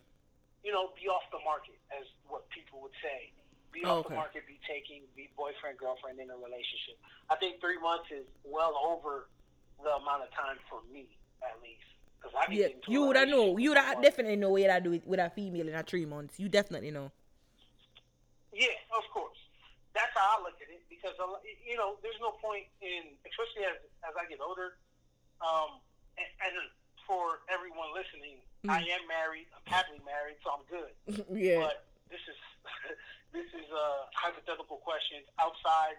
you 0.62 0.72
know, 0.72 0.88
be 0.98 1.08
off 1.08 1.22
the 1.30 1.38
market 1.40 1.78
as 1.90 2.06
what 2.26 2.48
people 2.50 2.80
would 2.82 2.94
say. 3.00 3.32
Be 3.72 3.80
Oh, 3.84 4.04
off 4.04 4.06
okay. 4.06 4.14
the 4.14 4.20
market, 4.20 4.46
be 4.46 4.60
taking, 4.68 5.02
be 5.16 5.30
boyfriend 5.36 5.78
girlfriend 5.78 6.20
in 6.20 6.28
a 6.28 6.36
relationship. 6.36 7.00
I 7.30 7.36
think 7.36 7.60
three 7.60 7.80
months 7.80 8.12
is 8.12 8.28
well 8.44 8.76
over 8.76 9.28
the 9.82 9.96
amount 9.96 10.22
of 10.22 10.30
time 10.36 10.60
for 10.68 10.80
me, 10.92 11.08
at 11.42 11.56
least. 11.64 11.80
Because 12.20 12.36
I 12.36 12.52
Yeah, 12.52 12.68
get 12.68 12.76
into 12.76 12.90
a 12.90 12.92
you 12.92 13.00
would 13.08 13.16
I 13.16 13.24
know. 13.24 13.56
You 13.56 13.70
would 13.70 13.78
I 13.80 13.96
definitely 14.00 14.36
know 14.36 14.50
what 14.50 14.70
I 14.70 14.78
do 14.78 14.90
with, 14.90 15.06
with 15.06 15.18
a 15.18 15.30
female 15.30 15.66
in 15.68 15.74
a 15.74 15.82
three 15.82 16.04
months. 16.04 16.38
You 16.38 16.48
definitely 16.48 16.92
know. 16.92 17.10
Yeah, 18.52 18.76
of 18.94 19.08
course. 19.10 19.40
That's 19.96 20.12
how 20.14 20.38
I 20.38 20.42
look 20.44 20.60
at 20.60 20.68
it 20.68 20.84
because 20.88 21.16
you 21.66 21.76
know, 21.76 21.96
there's 22.04 22.20
no 22.20 22.32
point 22.38 22.68
in, 22.80 23.16
especially 23.24 23.64
as 23.66 23.80
as 24.04 24.14
I 24.14 24.28
get 24.28 24.40
older. 24.40 24.76
Um, 25.40 25.80
and, 26.20 26.28
and 26.44 26.54
for 27.08 27.40
everyone 27.50 27.90
listening, 27.96 28.38
I 28.68 28.78
am 28.94 29.02
married. 29.08 29.48
I'm 29.56 29.66
happily 29.66 30.00
married, 30.06 30.36
so 30.44 30.54
I'm 30.54 30.64
good. 30.70 30.92
yeah. 31.34 31.58
But 31.58 31.88
this 32.08 32.22
is 32.28 32.38
this 33.32 33.46
is 33.56 33.68
a 33.72 33.86
hypothetical 34.14 34.76
question 34.84 35.20
outside 35.40 35.96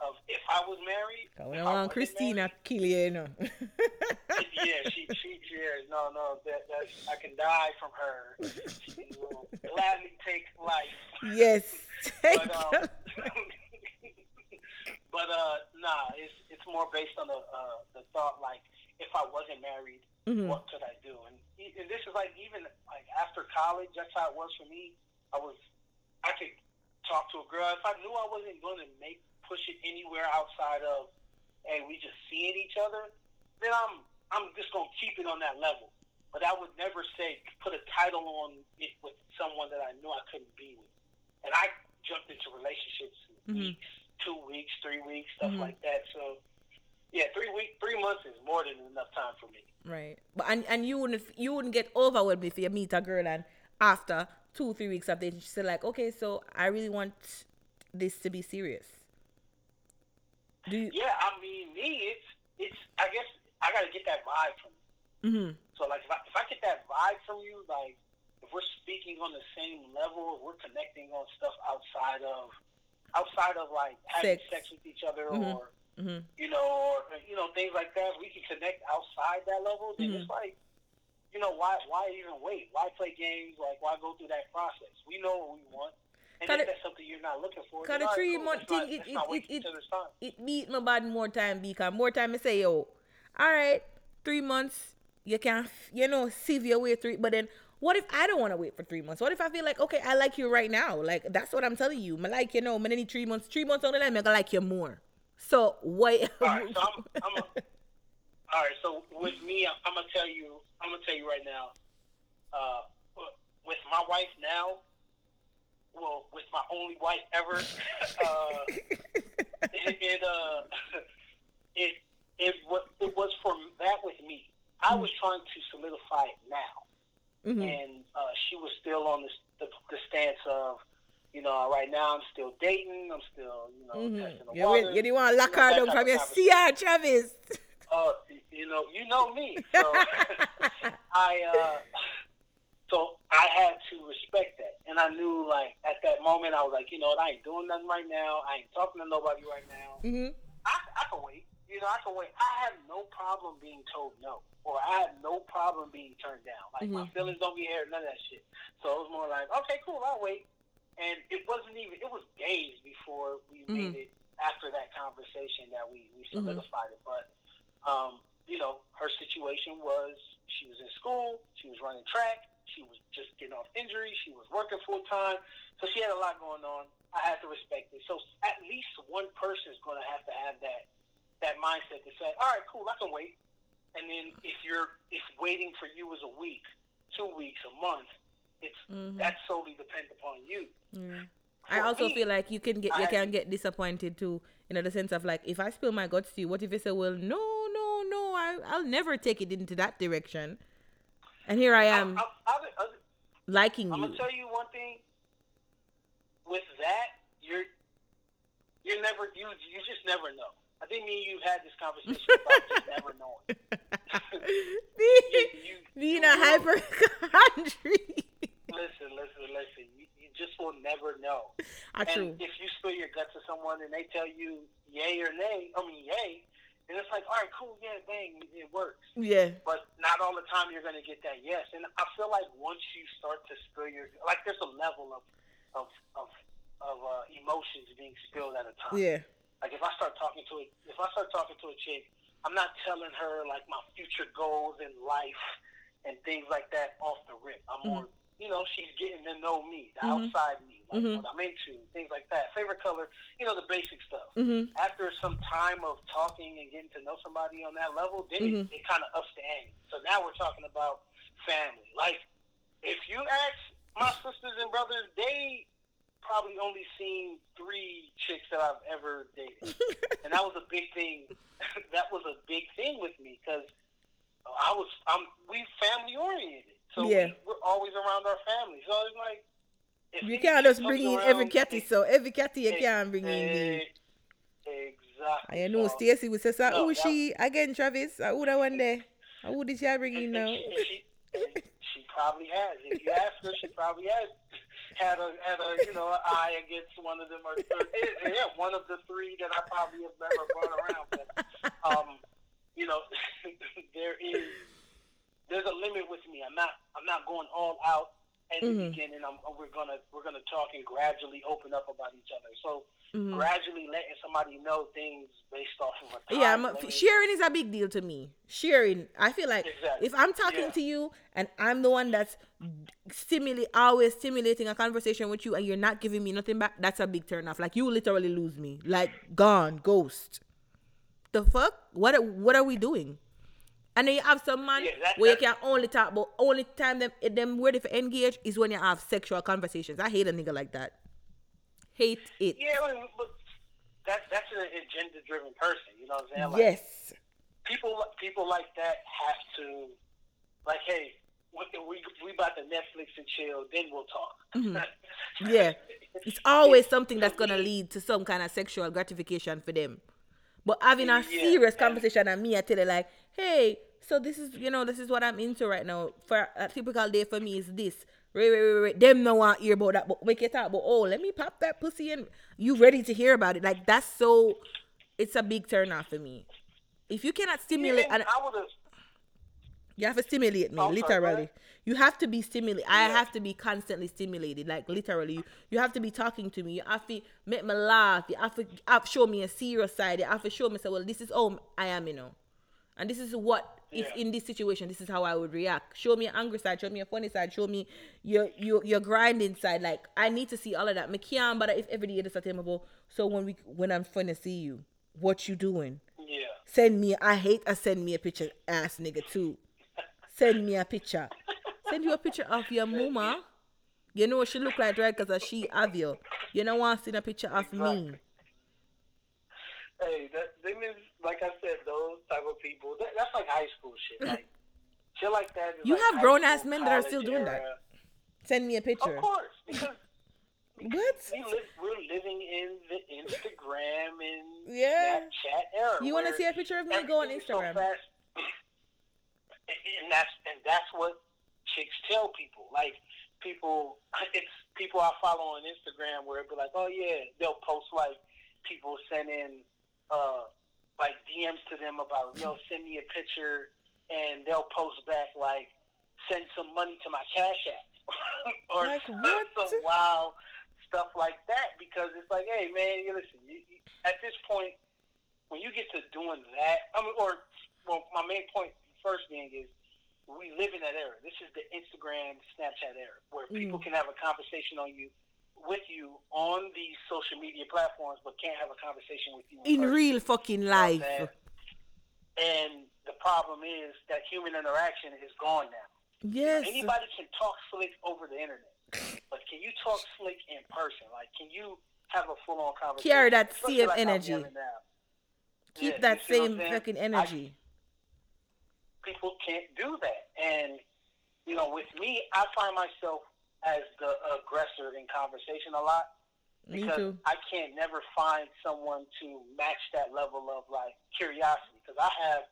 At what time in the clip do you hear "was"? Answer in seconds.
0.66-0.78, 24.38-24.50, 25.38-25.54, 123.16-123.30, 124.96-125.08, 128.56-128.70, 146.64-146.72, 159.04-159.10, 162.12-162.24, 169.82-170.14, 170.68-170.78, 171.70-171.78, 172.82-172.94, 174.34-174.46, 270.44-270.56, 272.10-272.24, 274.72-274.88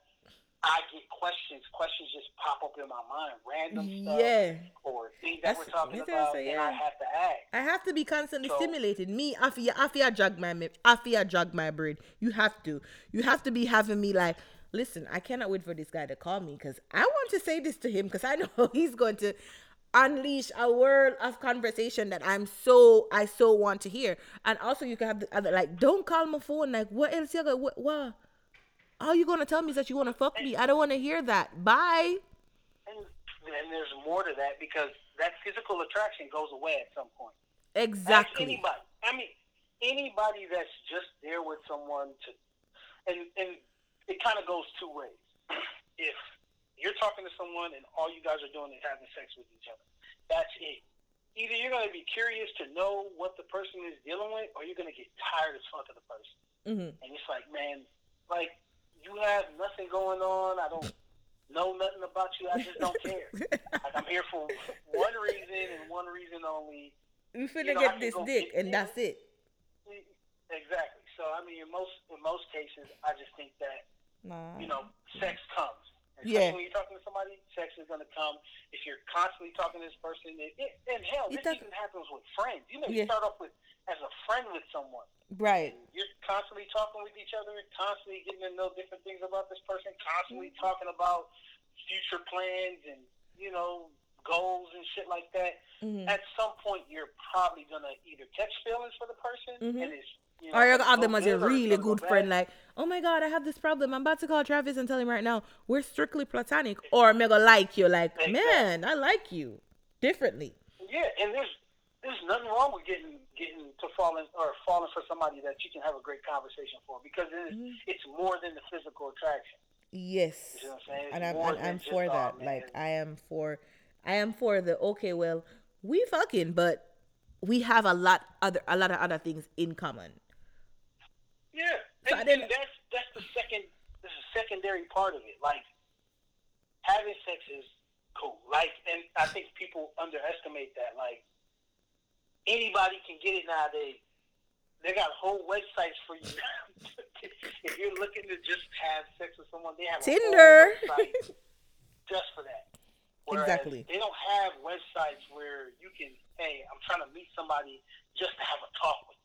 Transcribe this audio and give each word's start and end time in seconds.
I 0.63 0.77
get 0.93 1.09
questions. 1.09 1.63
Questions 1.73 2.11
just 2.13 2.29
pop 2.37 2.61
up 2.63 2.77
in 2.77 2.87
my 2.87 3.01
mind, 3.09 3.41
random 3.49 4.05
stuff, 4.05 4.21
Yeah. 4.21 4.59
or 4.85 5.11
things 5.23 5.41
that 5.41 5.57
That's- 5.57 5.67
we're 5.67 5.73
talking 5.73 6.01
about, 6.01 6.35
say, 6.35 6.51
and 6.51 6.61
I 6.61 6.71
have 6.71 6.99
to 6.99 7.05
ask. 7.17 7.39
I 7.55 7.61
have 7.63 7.83
to 7.85 7.95
be 7.95 8.05
constantly 8.05 8.51
So- 8.51 8.57
stimulated. 8.57 9.09
Me, 9.09 9.35
I 9.41 9.49
feel, 9.49 9.73
I 9.75 10.11
jog 10.11 10.39
my, 10.39 10.53
me- 10.53 10.69
I 10.85 11.25
jog 11.25 11.55
my 11.55 11.71
brain. 11.71 11.97
You 12.19 12.33
have 12.33 12.63
to, 12.65 12.83
you 13.11 13.23
have 13.23 13.43
to 13.45 13.51
be 13.51 13.65
having 13.65 14.03
me 14.03 14.13
like, 14.13 14.37
listen, 14.73 15.07
I 15.11 15.21
cannot 15.21 15.51
wait 15.51 15.65
for 15.65 15.75
this 15.75 15.91
guy 15.91 16.07
to 16.07 16.17
call 16.17 16.41
me 16.41 16.55
because 16.57 16.79
I 16.93 17.01
want 17.01 17.31
to 17.31 17.41
say 17.41 17.61
this 17.61 17.77
to 17.79 17.91
him 17.91 18.07
because 18.07 18.25
I 18.25 18.37
know 18.59 18.71
he's 18.73 18.95
going 18.95 19.17
to. 19.17 19.35
unleash 19.93 20.53
a 20.57 20.71
world 20.73 21.15
of 21.21 21.41
conversation 21.41 22.11
that 22.11 22.23
I'm 22.25 22.47
so 22.47 23.09
I 23.11 23.27
so 23.27 23.53
want 23.53 23.81
to 23.83 23.89
hear. 23.89 24.17
And 24.45 24.57
also 24.61 24.85
you 24.85 24.97
can 24.97 25.09
have 25.09 25.21
the 25.21 25.29
other 25.37 25.51
like 25.51 25.79
don't 25.81 26.07
call 26.07 26.27
my 26.27 26.39
phone 26.39 26.71
like 26.71 26.89
what 26.91 27.13
else 27.13 27.35
you 27.35 27.43
got 27.43 27.59
what, 27.59 27.77
what 27.77 28.15
all 29.01 29.15
you 29.17 29.27
gonna 29.27 29.45
tell 29.47 29.63
me 29.63 29.71
is 29.71 29.77
that 29.77 29.91
you 29.91 29.97
wanna 29.97 30.13
fuck 30.13 30.41
me. 30.41 30.55
I 30.57 30.67
don't 30.67 30.79
wanna 30.79 30.95
hear 30.97 31.21
that. 31.23 31.65
Bye. 31.65 32.19
And, 32.87 32.99
and 33.03 33.67
there's 33.73 33.93
more 34.07 34.23
to 34.23 34.33
that 34.37 34.61
because 34.61 34.91
that 35.19 35.33
physical 35.45 35.81
attraction 35.83 36.29
goes 36.31 36.49
away 36.53 36.77
at 36.81 36.89
some 36.95 37.09
point. 37.19 37.35
Ask 37.75 37.85
Exactly. 37.89 38.45
anybody. 38.45 38.83
I 39.03 39.17
mean, 39.17 39.33
anybody 39.83 40.47
that's 40.53 40.71
just 40.91 41.11
there 41.23 41.43
with 41.43 41.59
someone 41.69 42.09
to, 42.27 42.31
and 43.11 43.27
and 43.37 43.57
it 44.11 44.19
kind 44.23 44.37
of 44.37 44.45
goes 44.45 44.67
two 44.83 44.91
ways. 44.91 45.21
If 46.01 46.17
you're 46.81 46.97
talking 46.97 47.29
to 47.29 47.33
someone 47.37 47.77
and 47.77 47.85
all 47.93 48.09
you 48.09 48.25
guys 48.25 48.41
are 48.41 48.49
doing 48.57 48.73
is 48.73 48.81
having 48.81 49.05
sex 49.13 49.37
with 49.37 49.45
each 49.53 49.69
other, 49.69 49.85
that's 50.33 50.49
it. 50.65 50.81
Either 51.37 51.53
you're 51.61 51.69
going 51.69 51.85
to 51.85 51.93
be 51.93 52.09
curious 52.09 52.49
to 52.57 52.73
know 52.73 53.13
what 53.21 53.37
the 53.37 53.45
person 53.53 53.85
is 53.85 54.01
dealing 54.01 54.33
with, 54.33 54.49
or 54.57 54.65
you're 54.65 54.79
going 54.81 54.89
to 54.89 54.97
get 54.97 55.05
tired 55.21 55.53
as 55.53 55.61
fuck 55.69 55.85
of 55.93 55.97
the 56.01 56.07
person. 56.09 56.37
Mhm. 56.65 56.89
And 57.05 57.09
it's 57.13 57.29
like, 57.29 57.45
man, 57.53 57.85
like 58.33 58.49
you 59.05 59.13
have 59.21 59.45
nothing 59.61 59.93
going 59.93 60.25
on. 60.25 60.57
I 60.57 60.73
don't 60.73 60.89
know 61.53 61.77
nothing 61.77 62.01
about 62.01 62.33
you. 62.41 62.49
I 62.49 62.65
just 62.65 62.81
don't 62.81 62.97
care. 63.05 63.29
like 63.85 63.93
I'm 63.93 64.09
here 64.09 64.25
for 64.33 64.49
one 64.97 65.13
reason 65.21 65.53
and 65.77 65.85
one 65.93 66.09
reason 66.09 66.49
only. 66.49 66.97
We 67.37 67.45
finna 67.45 67.77
know, 67.77 67.85
I 67.85 67.93
get 67.93 68.01
this 68.01 68.17
dick 68.25 68.57
and 68.57 68.73
you. 68.73 68.73
that's 68.73 68.97
it. 68.97 69.21
Exactly. 70.49 71.05
So 71.21 71.29
I 71.29 71.45
mean, 71.45 71.61
in 71.61 71.69
most 71.69 71.93
in 72.09 72.17
most 72.25 72.49
cases, 72.57 72.89
I 73.05 73.13
just 73.21 73.37
think 73.37 73.53
that 73.61 73.85
Nah. 74.25 74.59
you 74.61 74.67
know, 74.69 74.85
sex 75.19 75.41
comes. 75.57 75.73
Mm-hmm. 76.21 76.29
Especially 76.29 76.37
Yeah. 76.37 76.53
when 76.53 76.63
you're 76.69 76.77
talking 76.77 76.97
to 76.99 77.05
somebody, 77.05 77.41
sex 77.57 77.73
is 77.81 77.89
going 77.89 78.05
to 78.05 78.11
come. 78.13 78.37
If 78.77 78.85
you're 78.85 79.01
constantly 79.09 79.57
talking 79.57 79.81
to 79.81 79.89
this 79.89 79.97
person, 80.05 80.37
it, 80.37 80.53
it, 80.61 80.77
and 80.93 81.01
hell, 81.09 81.33
It 81.33 81.41
this 81.41 81.57
even 81.57 81.73
happens 81.73 82.05
with 82.13 82.25
friends. 82.37 82.69
You 82.69 82.85
know, 82.85 82.89
Yeah. 82.93 83.05
you 83.05 83.09
start 83.09 83.25
off 83.25 83.41
with 83.41 83.53
as 83.89 83.97
a 84.05 84.11
friend 84.29 84.45
with 84.53 84.63
someone. 84.69 85.09
Right. 85.41 85.73
You're 85.97 86.11
constantly 86.21 86.69
talking 86.69 87.01
with 87.01 87.17
each 87.17 87.33
other, 87.33 87.57
constantly 87.73 88.21
getting 88.29 88.45
to 88.45 88.53
know 88.53 88.69
different 88.77 89.01
things 89.09 89.25
about 89.25 89.49
this 89.49 89.61
person, 89.65 89.97
constantly 90.05 90.53
Mm-hmm. 90.53 90.61
talking 90.61 90.89
about 90.93 91.33
future 91.89 92.21
plans 92.29 92.85
and 92.85 93.01
you 93.41 93.49
know 93.51 93.89
goals 94.29 94.69
and 94.77 94.85
shit 94.95 95.09
like 95.09 95.33
that. 95.33 95.65
Mhm. 95.81 96.05
At 96.07 96.21
some 96.37 96.53
point, 96.61 96.85
you're 96.93 97.09
probably 97.33 97.65
gonna 97.65 97.97
either 98.05 98.27
catch 98.37 98.53
feelings 98.63 98.93
for 99.01 99.07
the 99.09 99.15
person, 99.17 99.57
Mhm. 99.57 99.83
and 99.83 99.93
it's 99.97 100.13
you 100.43 100.53
know, 100.53 100.59
Or 100.59 100.67
you're 100.67 100.79
gonna 100.79 100.85
gonna 100.85 100.91
have 100.91 101.01
them 101.01 101.15
as 101.15 101.27
a 101.27 101.31
good 101.31 101.43
or 101.43 101.51
it's 101.51 101.55
really 101.55 101.77
good 101.77 102.01
friend, 102.01 102.29
like, 102.29 102.49
oh 102.77 102.87
my 102.87 103.01
god, 103.01 103.23
I 103.23 103.29
have 103.29 103.45
this 103.45 103.59
problem. 103.59 103.95
I'm 103.95 104.03
about 104.03 104.21
to 104.21 104.27
call 104.27 104.45
Travis 104.45 104.77
and 104.77 104.89
tell 104.89 104.99
him 104.99 105.09
right 105.09 105.25
now 105.25 105.43
we're 105.67 105.83
strictly 105.83 106.25
platonic. 106.25 106.79
Or 106.93 107.13
mega 107.15 107.39
like 107.39 107.77
you, 107.77 107.89
like, 107.89 108.13
Exactly. 108.15 108.33
man, 108.33 108.85
I 108.85 108.95
like 108.95 109.31
you 109.33 109.61
differently. 110.01 110.55
Yeah, 110.91 111.05
and 111.23 111.35
there's 111.35 111.49
there's 112.03 112.19
nothing 112.27 112.49
wrong 112.49 112.73
with 112.75 112.87
getting 112.87 113.19
getting 113.37 113.73
to 113.81 113.87
falling 113.97 114.27
or 114.35 114.53
falling 114.67 114.91
for 114.93 115.03
somebody 115.09 115.41
that 115.43 115.57
you 115.65 115.71
can 115.73 115.83
have 115.83 115.95
a 115.95 116.01
great 116.03 116.25
conversation 116.25 116.79
for 116.87 117.01
because 117.03 117.29
it 117.33 117.53
is, 117.53 117.59
Mm-hmm. 117.59 117.71
it's 117.87 118.05
more 118.19 118.37
than 118.43 118.55
the 118.55 118.61
physical 118.71 119.11
attraction. 119.11 119.59
Yes, 119.93 120.57
You 120.63 120.71
I'm 120.73 120.79
saying? 120.87 121.09
And 121.13 121.25
I'm 121.25 121.37
and 121.37 121.59
I'm 121.67 121.79
for 121.81 122.05
oh, 122.05 122.09
that. 122.09 122.41
Like, 122.45 122.71
I 122.75 122.89
am 122.91 123.17
for, 123.29 123.59
I 124.05 124.15
am 124.15 124.33
for 124.33 124.61
the 124.61 124.79
okay. 124.79 125.13
Well, 125.13 125.45
we 125.83 126.05
fucking, 126.11 126.53
but 126.53 126.87
we 127.41 127.61
have 127.63 127.85
a 127.85 127.95
lot 127.95 128.23
other 128.41 128.61
a 128.69 128.77
lot 128.77 128.91
of 128.91 128.99
other 128.99 129.19
things 129.19 129.49
in 129.57 129.75
common. 129.75 130.13
And, 132.21 132.29
I 132.29 132.33
didn't- 132.37 132.51
that's 132.53 132.75
that's 132.93 133.11
the 133.17 133.25
second 133.33 133.65
this 134.03 134.13
is 134.13 134.25
secondary 134.33 134.85
part 134.93 135.15
of 135.15 135.23
it. 135.25 135.37
Like 135.43 135.65
having 136.83 137.15
sex 137.25 137.41
is 137.53 137.65
cool. 138.15 138.41
Like, 138.51 138.73
and 138.89 139.05
I 139.17 139.27
think 139.27 139.53
people 139.55 139.93
underestimate 140.01 140.75
that. 140.77 140.97
Like 140.97 141.25
anybody 142.47 143.01
can 143.07 143.17
get 143.23 143.35
it 143.41 143.47
nowadays. 143.47 144.01
They 144.83 144.93
got 144.97 145.13
whole 145.13 145.45
websites 145.45 145.97
for 146.09 146.17
you. 146.17 146.25
if 147.65 147.77
you're 147.77 147.97
looking 148.01 148.25
to 148.33 148.37
just 148.41 148.65
have 148.81 149.05
sex 149.21 149.37
with 149.37 149.49
someone, 149.53 149.75
they 149.77 149.85
have 149.85 150.01
Tinder. 150.01 150.73
just 152.09 152.29
for 152.35 152.43
that. 152.45 152.73
Whereas 153.29 153.45
Exactly. 153.45 153.85
They 153.87 154.01
don't 154.01 154.17
have 154.41 154.57
websites 154.65 155.21
where 155.31 155.77
you 155.79 155.93
can, 155.95 156.17
hey, 156.41 156.65
I'm 156.73 156.81
trying 156.83 157.05
to 157.05 157.11
meet 157.13 157.29
somebody 157.37 157.85
just 158.17 158.33
to 158.41 158.43
have 158.43 158.61
a 158.65 158.71
talk 158.81 159.05
with. 159.07 159.20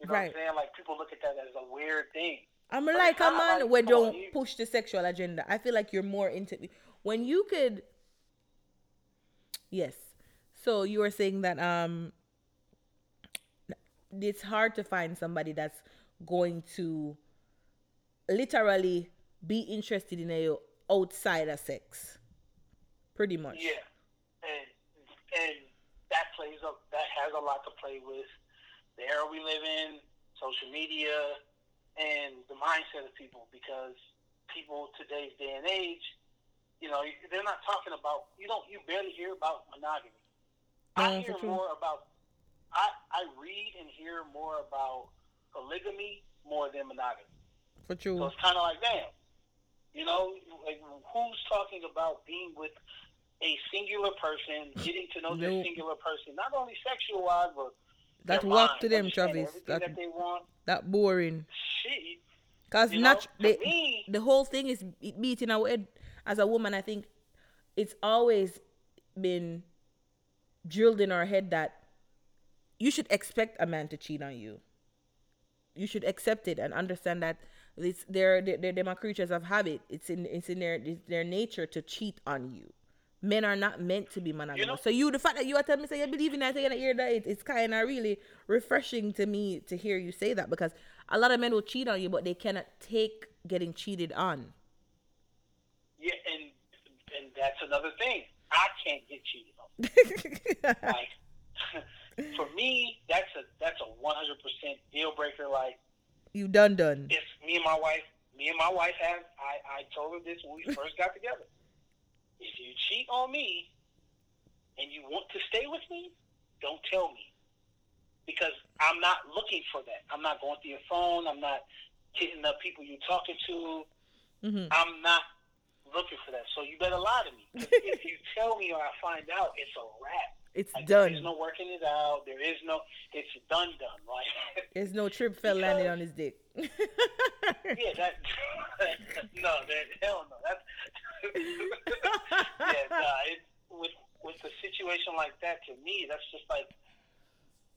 You 0.00 0.06
know 0.06 0.12
Right. 0.12 0.28
what 0.32 0.36
I'm 0.40 0.42
saying? 0.46 0.54
Like 0.56 0.74
people 0.76 0.96
look 0.96 1.12
at 1.12 1.20
that 1.22 1.36
as 1.42 1.54
a 1.56 1.72
weird 1.72 2.12
thing. 2.12 2.38
I'm 2.70 2.84
But 2.84 2.96
like 2.96 3.18
a 3.18 3.22
not 3.24 3.32
man 3.36 3.70
like, 3.70 3.86
come 3.86 3.96
on, 3.96 4.10
don't 4.12 4.14
you- 4.16 4.30
push 4.32 4.54
the 4.54 4.66
sexual 4.66 5.04
agenda. 5.04 5.44
I 5.48 5.58
feel 5.58 5.74
like 5.74 5.92
you're 5.92 6.02
more 6.02 6.28
into 6.28 6.68
when 7.02 7.24
you 7.24 7.44
could. 7.48 7.82
Yes, 9.70 9.94
so 10.54 10.82
you 10.82 11.00
were 11.00 11.10
saying 11.10 11.42
that 11.42 11.58
um, 11.58 12.12
it's 14.20 14.42
hard 14.42 14.74
to 14.76 14.84
find 14.84 15.16
somebody 15.16 15.52
that's 15.52 15.82
going 16.24 16.62
to 16.76 17.16
literally 18.28 19.10
be 19.46 19.60
interested 19.60 20.20
in 20.20 20.30
you 20.30 20.58
outside 20.90 21.48
of 21.48 21.60
sex. 21.60 22.18
Pretty 23.14 23.36
much. 23.36 23.56
Yeah, 23.60 23.82
and 24.42 24.66
and 25.42 25.56
that 26.10 26.26
plays 26.36 26.58
up. 26.64 26.80
That 26.92 27.04
has 27.22 27.32
a 27.36 27.40
lot 27.44 27.64
to 27.64 27.70
play 27.80 28.00
with 28.06 28.26
the 28.98 29.06
era 29.06 29.22
we 29.30 29.38
live 29.38 29.62
in, 29.62 30.02
social 30.34 30.66
media, 30.74 31.38
and 31.94 32.42
the 32.50 32.58
mindset 32.58 33.06
of 33.06 33.14
people. 33.14 33.46
Because 33.54 33.94
people 34.50 34.90
today's 34.98 35.32
day 35.38 35.54
and 35.54 35.64
age, 35.70 36.02
you 36.82 36.90
know, 36.90 37.00
they're 37.30 37.46
not 37.46 37.62
talking 37.62 37.94
about. 37.94 38.34
You 38.36 38.50
don't. 38.50 38.66
You 38.66 38.82
barely 38.90 39.14
hear 39.14 39.32
about 39.32 39.70
monogamy. 39.70 40.18
I 40.98 41.22
hear 41.22 41.38
more 41.46 41.70
about. 41.70 42.10
I 42.74 42.90
I 43.14 43.22
read 43.38 43.78
and 43.78 43.88
hear 43.94 44.26
more 44.34 44.60
about 44.66 45.14
polygamy 45.54 46.26
more 46.42 46.68
than 46.74 46.90
monogamy. 46.90 47.30
For 47.86 47.94
true. 47.94 48.18
So 48.18 48.26
it's 48.28 48.42
kind 48.42 48.58
of 48.58 48.66
like, 48.66 48.82
damn, 48.84 49.08
you 49.94 50.04
know, 50.04 50.34
like 50.66 50.82
who's 50.82 51.40
talking 51.48 51.86
about 51.88 52.26
being 52.26 52.52
with 52.52 52.74
a 53.40 53.56
singular 53.72 54.10
person, 54.18 54.74
getting 54.82 55.06
to 55.14 55.22
know 55.22 55.38
this 55.38 55.62
singular 55.62 55.94
person, 55.96 56.34
not 56.34 56.50
only 56.52 56.74
sexual 56.82 57.24
wise, 57.24 57.54
but 57.54 57.72
That 58.24 58.42
their 58.42 58.50
walk 58.50 58.70
mind, 58.70 58.80
to 58.82 58.88
them, 58.88 59.10
Travis. 59.10 59.50
That 59.66 59.80
that 59.80 59.96
want. 60.14 60.44
that 60.66 60.90
boring. 60.90 61.46
Shit, 61.82 62.18
Cause 62.70 62.92
You 62.92 63.00
natu- 63.00 63.28
the, 63.38 63.58
me- 63.64 64.04
the 64.08 64.20
whole 64.20 64.44
thing 64.44 64.68
is 64.68 64.84
beating 65.18 65.50
our 65.50 65.66
head. 65.68 65.86
As 66.26 66.38
a 66.38 66.46
woman, 66.46 66.74
I 66.74 66.82
think 66.82 67.06
it's 67.76 67.94
always 68.02 68.60
been 69.18 69.62
drilled 70.66 71.00
in 71.00 71.10
our 71.10 71.24
head 71.24 71.50
that 71.50 71.76
you 72.78 72.90
should 72.90 73.06
expect 73.10 73.56
a 73.60 73.66
man 73.66 73.88
to 73.88 73.96
cheat 73.96 74.22
on 74.22 74.36
you. 74.36 74.60
You 75.74 75.86
should 75.86 76.04
accept 76.04 76.48
it 76.48 76.58
and 76.58 76.74
understand 76.74 77.22
that 77.22 77.38
it's 77.76 78.04
they're 78.08 78.42
they're, 78.42 78.58
they're, 78.58 78.72
they're 78.72 78.94
creatures 78.94 79.30
of 79.30 79.44
habit. 79.44 79.80
It's 79.88 80.10
in 80.10 80.26
it's 80.26 80.50
in 80.50 80.58
their 80.58 80.74
it's 80.74 81.04
their 81.08 81.24
nature 81.24 81.66
to 81.66 81.80
cheat 81.80 82.20
on 82.26 82.50
you. 82.50 82.72
Men 83.20 83.44
are 83.44 83.56
not 83.56 83.80
meant 83.80 84.10
to 84.12 84.20
be 84.20 84.32
monogamous. 84.32 84.66
know- 84.66 84.76
so 84.76 84.90
you, 84.90 85.10
the 85.10 85.18
fact 85.18 85.36
that 85.36 85.46
you 85.46 85.56
are 85.56 85.62
telling 85.62 85.82
me 85.82 85.88
say 85.88 85.98
you 86.00 86.06
believe 86.06 86.34
in 86.34 86.40
that, 86.40 86.54
saying 86.54 86.68
that 86.68 86.78
hear 86.78 86.94
that, 86.94 87.12
it, 87.12 87.26
it's 87.26 87.42
kind 87.42 87.74
of 87.74 87.86
really 87.88 88.18
refreshing 88.46 89.12
to 89.14 89.26
me 89.26 89.58
to 89.66 89.76
hear 89.76 89.98
you 89.98 90.12
say 90.12 90.34
that 90.34 90.48
because 90.50 90.72
a 91.08 91.18
lot 91.18 91.30
of 91.32 91.40
men 91.40 91.52
will 91.52 91.62
cheat 91.62 91.88
on 91.88 92.00
you, 92.00 92.08
but 92.08 92.24
they 92.24 92.34
cannot 92.34 92.66
take 92.78 93.26
getting 93.46 93.72
cheated 93.74 94.12
on. 94.12 94.52
yeah, 95.98 96.12
and 96.32 96.50
and 97.16 97.32
that's 97.36 97.56
another 97.66 97.90
thing. 97.98 98.22
I 98.52 98.66
can't 98.86 99.02
get 99.08 99.20
cheated 99.24 99.54
on. 99.58 100.76
Like 100.94 101.08
for 102.36 102.46
me, 102.54 102.98
that's 103.08 103.28
a 103.36 103.42
that's 103.60 103.80
a 103.80 103.84
one 104.00 104.14
hundred 104.16 104.38
percent 104.38 104.78
deal 104.92 105.12
breaker. 105.16 105.48
Like 105.50 105.78
you 106.32 106.46
done 106.46 106.76
done. 106.76 107.08
if 107.10 107.24
me 107.46 107.56
and 107.56 107.64
my 107.64 107.78
wife, 107.80 108.02
me 108.36 108.48
and 108.48 108.56
my 108.58 108.70
wife 108.70 108.94
have, 109.00 109.20
I, 109.38 109.80
I 109.80 109.82
told 109.94 110.12
her 110.14 110.20
this 110.24 110.38
when 110.44 110.56
we 110.64 110.72
first 110.74 110.96
got 110.96 111.14
together. 111.14 111.46
If 112.40 112.54
you 112.58 112.70
cheat 112.88 113.06
on 113.10 113.30
me 113.32 113.70
and 114.78 114.90
you 114.92 115.02
want 115.02 115.26
to 115.32 115.38
stay 115.48 115.66
with 115.66 115.82
me, 115.90 116.12
don't 116.62 116.80
tell 116.90 117.08
me. 117.08 117.32
Because 118.26 118.54
I'm 118.80 119.00
not 119.00 119.18
looking 119.34 119.62
for 119.72 119.82
that. 119.82 120.04
I'm 120.12 120.22
not 120.22 120.40
going 120.40 120.56
through 120.62 120.72
your 120.78 120.86
phone. 120.88 121.26
I'm 121.26 121.40
not 121.40 121.64
hitting 122.12 122.42
the 122.42 122.54
people 122.62 122.84
you're 122.84 123.02
talking 123.08 123.36
to. 123.46 123.82
hmm 124.42 124.66
I'm 124.70 125.02
not 125.02 125.22
looking 125.94 126.18
for 126.24 126.30
that. 126.32 126.44
So 126.54 126.62
you 126.62 126.78
better 126.78 126.98
lie 126.98 127.24
to 127.26 127.32
me. 127.34 127.66
if 127.82 128.04
you 128.04 128.16
tell 128.36 128.56
me 128.58 128.70
or 128.72 128.78
I 128.78 128.92
find 129.02 129.26
out, 129.34 129.50
it's 129.56 129.74
a 129.76 129.84
wrap. 129.98 130.37
It's 130.60 130.74
Like, 130.74 130.86
done. 130.86 131.12
There's 131.12 131.22
no 131.22 131.36
working 131.38 131.68
it 131.70 131.84
out. 131.86 132.22
There 132.26 132.40
is 132.50 132.58
no, 132.66 132.80
it's 133.12 133.28
done, 133.48 133.70
done. 133.78 134.00
right? 134.08 134.64
There's 134.74 134.92
no 134.92 135.08
trip 135.08 135.38
fell 135.38 135.54
landing 135.54 135.84
Because- 135.84 135.92
on 135.92 136.00
his 136.06 136.12
dick. 136.22 136.34
Yeah, 137.84 137.92
that 137.96 138.14
no, 139.46 139.52
that 139.70 139.86
hell 140.02 140.26
no. 140.30 140.36
That's 140.46 140.62
yeah, 141.34 142.86
nah, 142.90 143.20
it, 143.30 143.40
with 143.70 143.90
with 144.22 144.36
a 144.44 144.50
situation 144.64 145.12
like 145.16 145.34
that, 145.42 145.58
to 145.66 145.72
me, 145.84 146.06
that's 146.08 146.24
just 146.30 146.44
like 146.50 146.68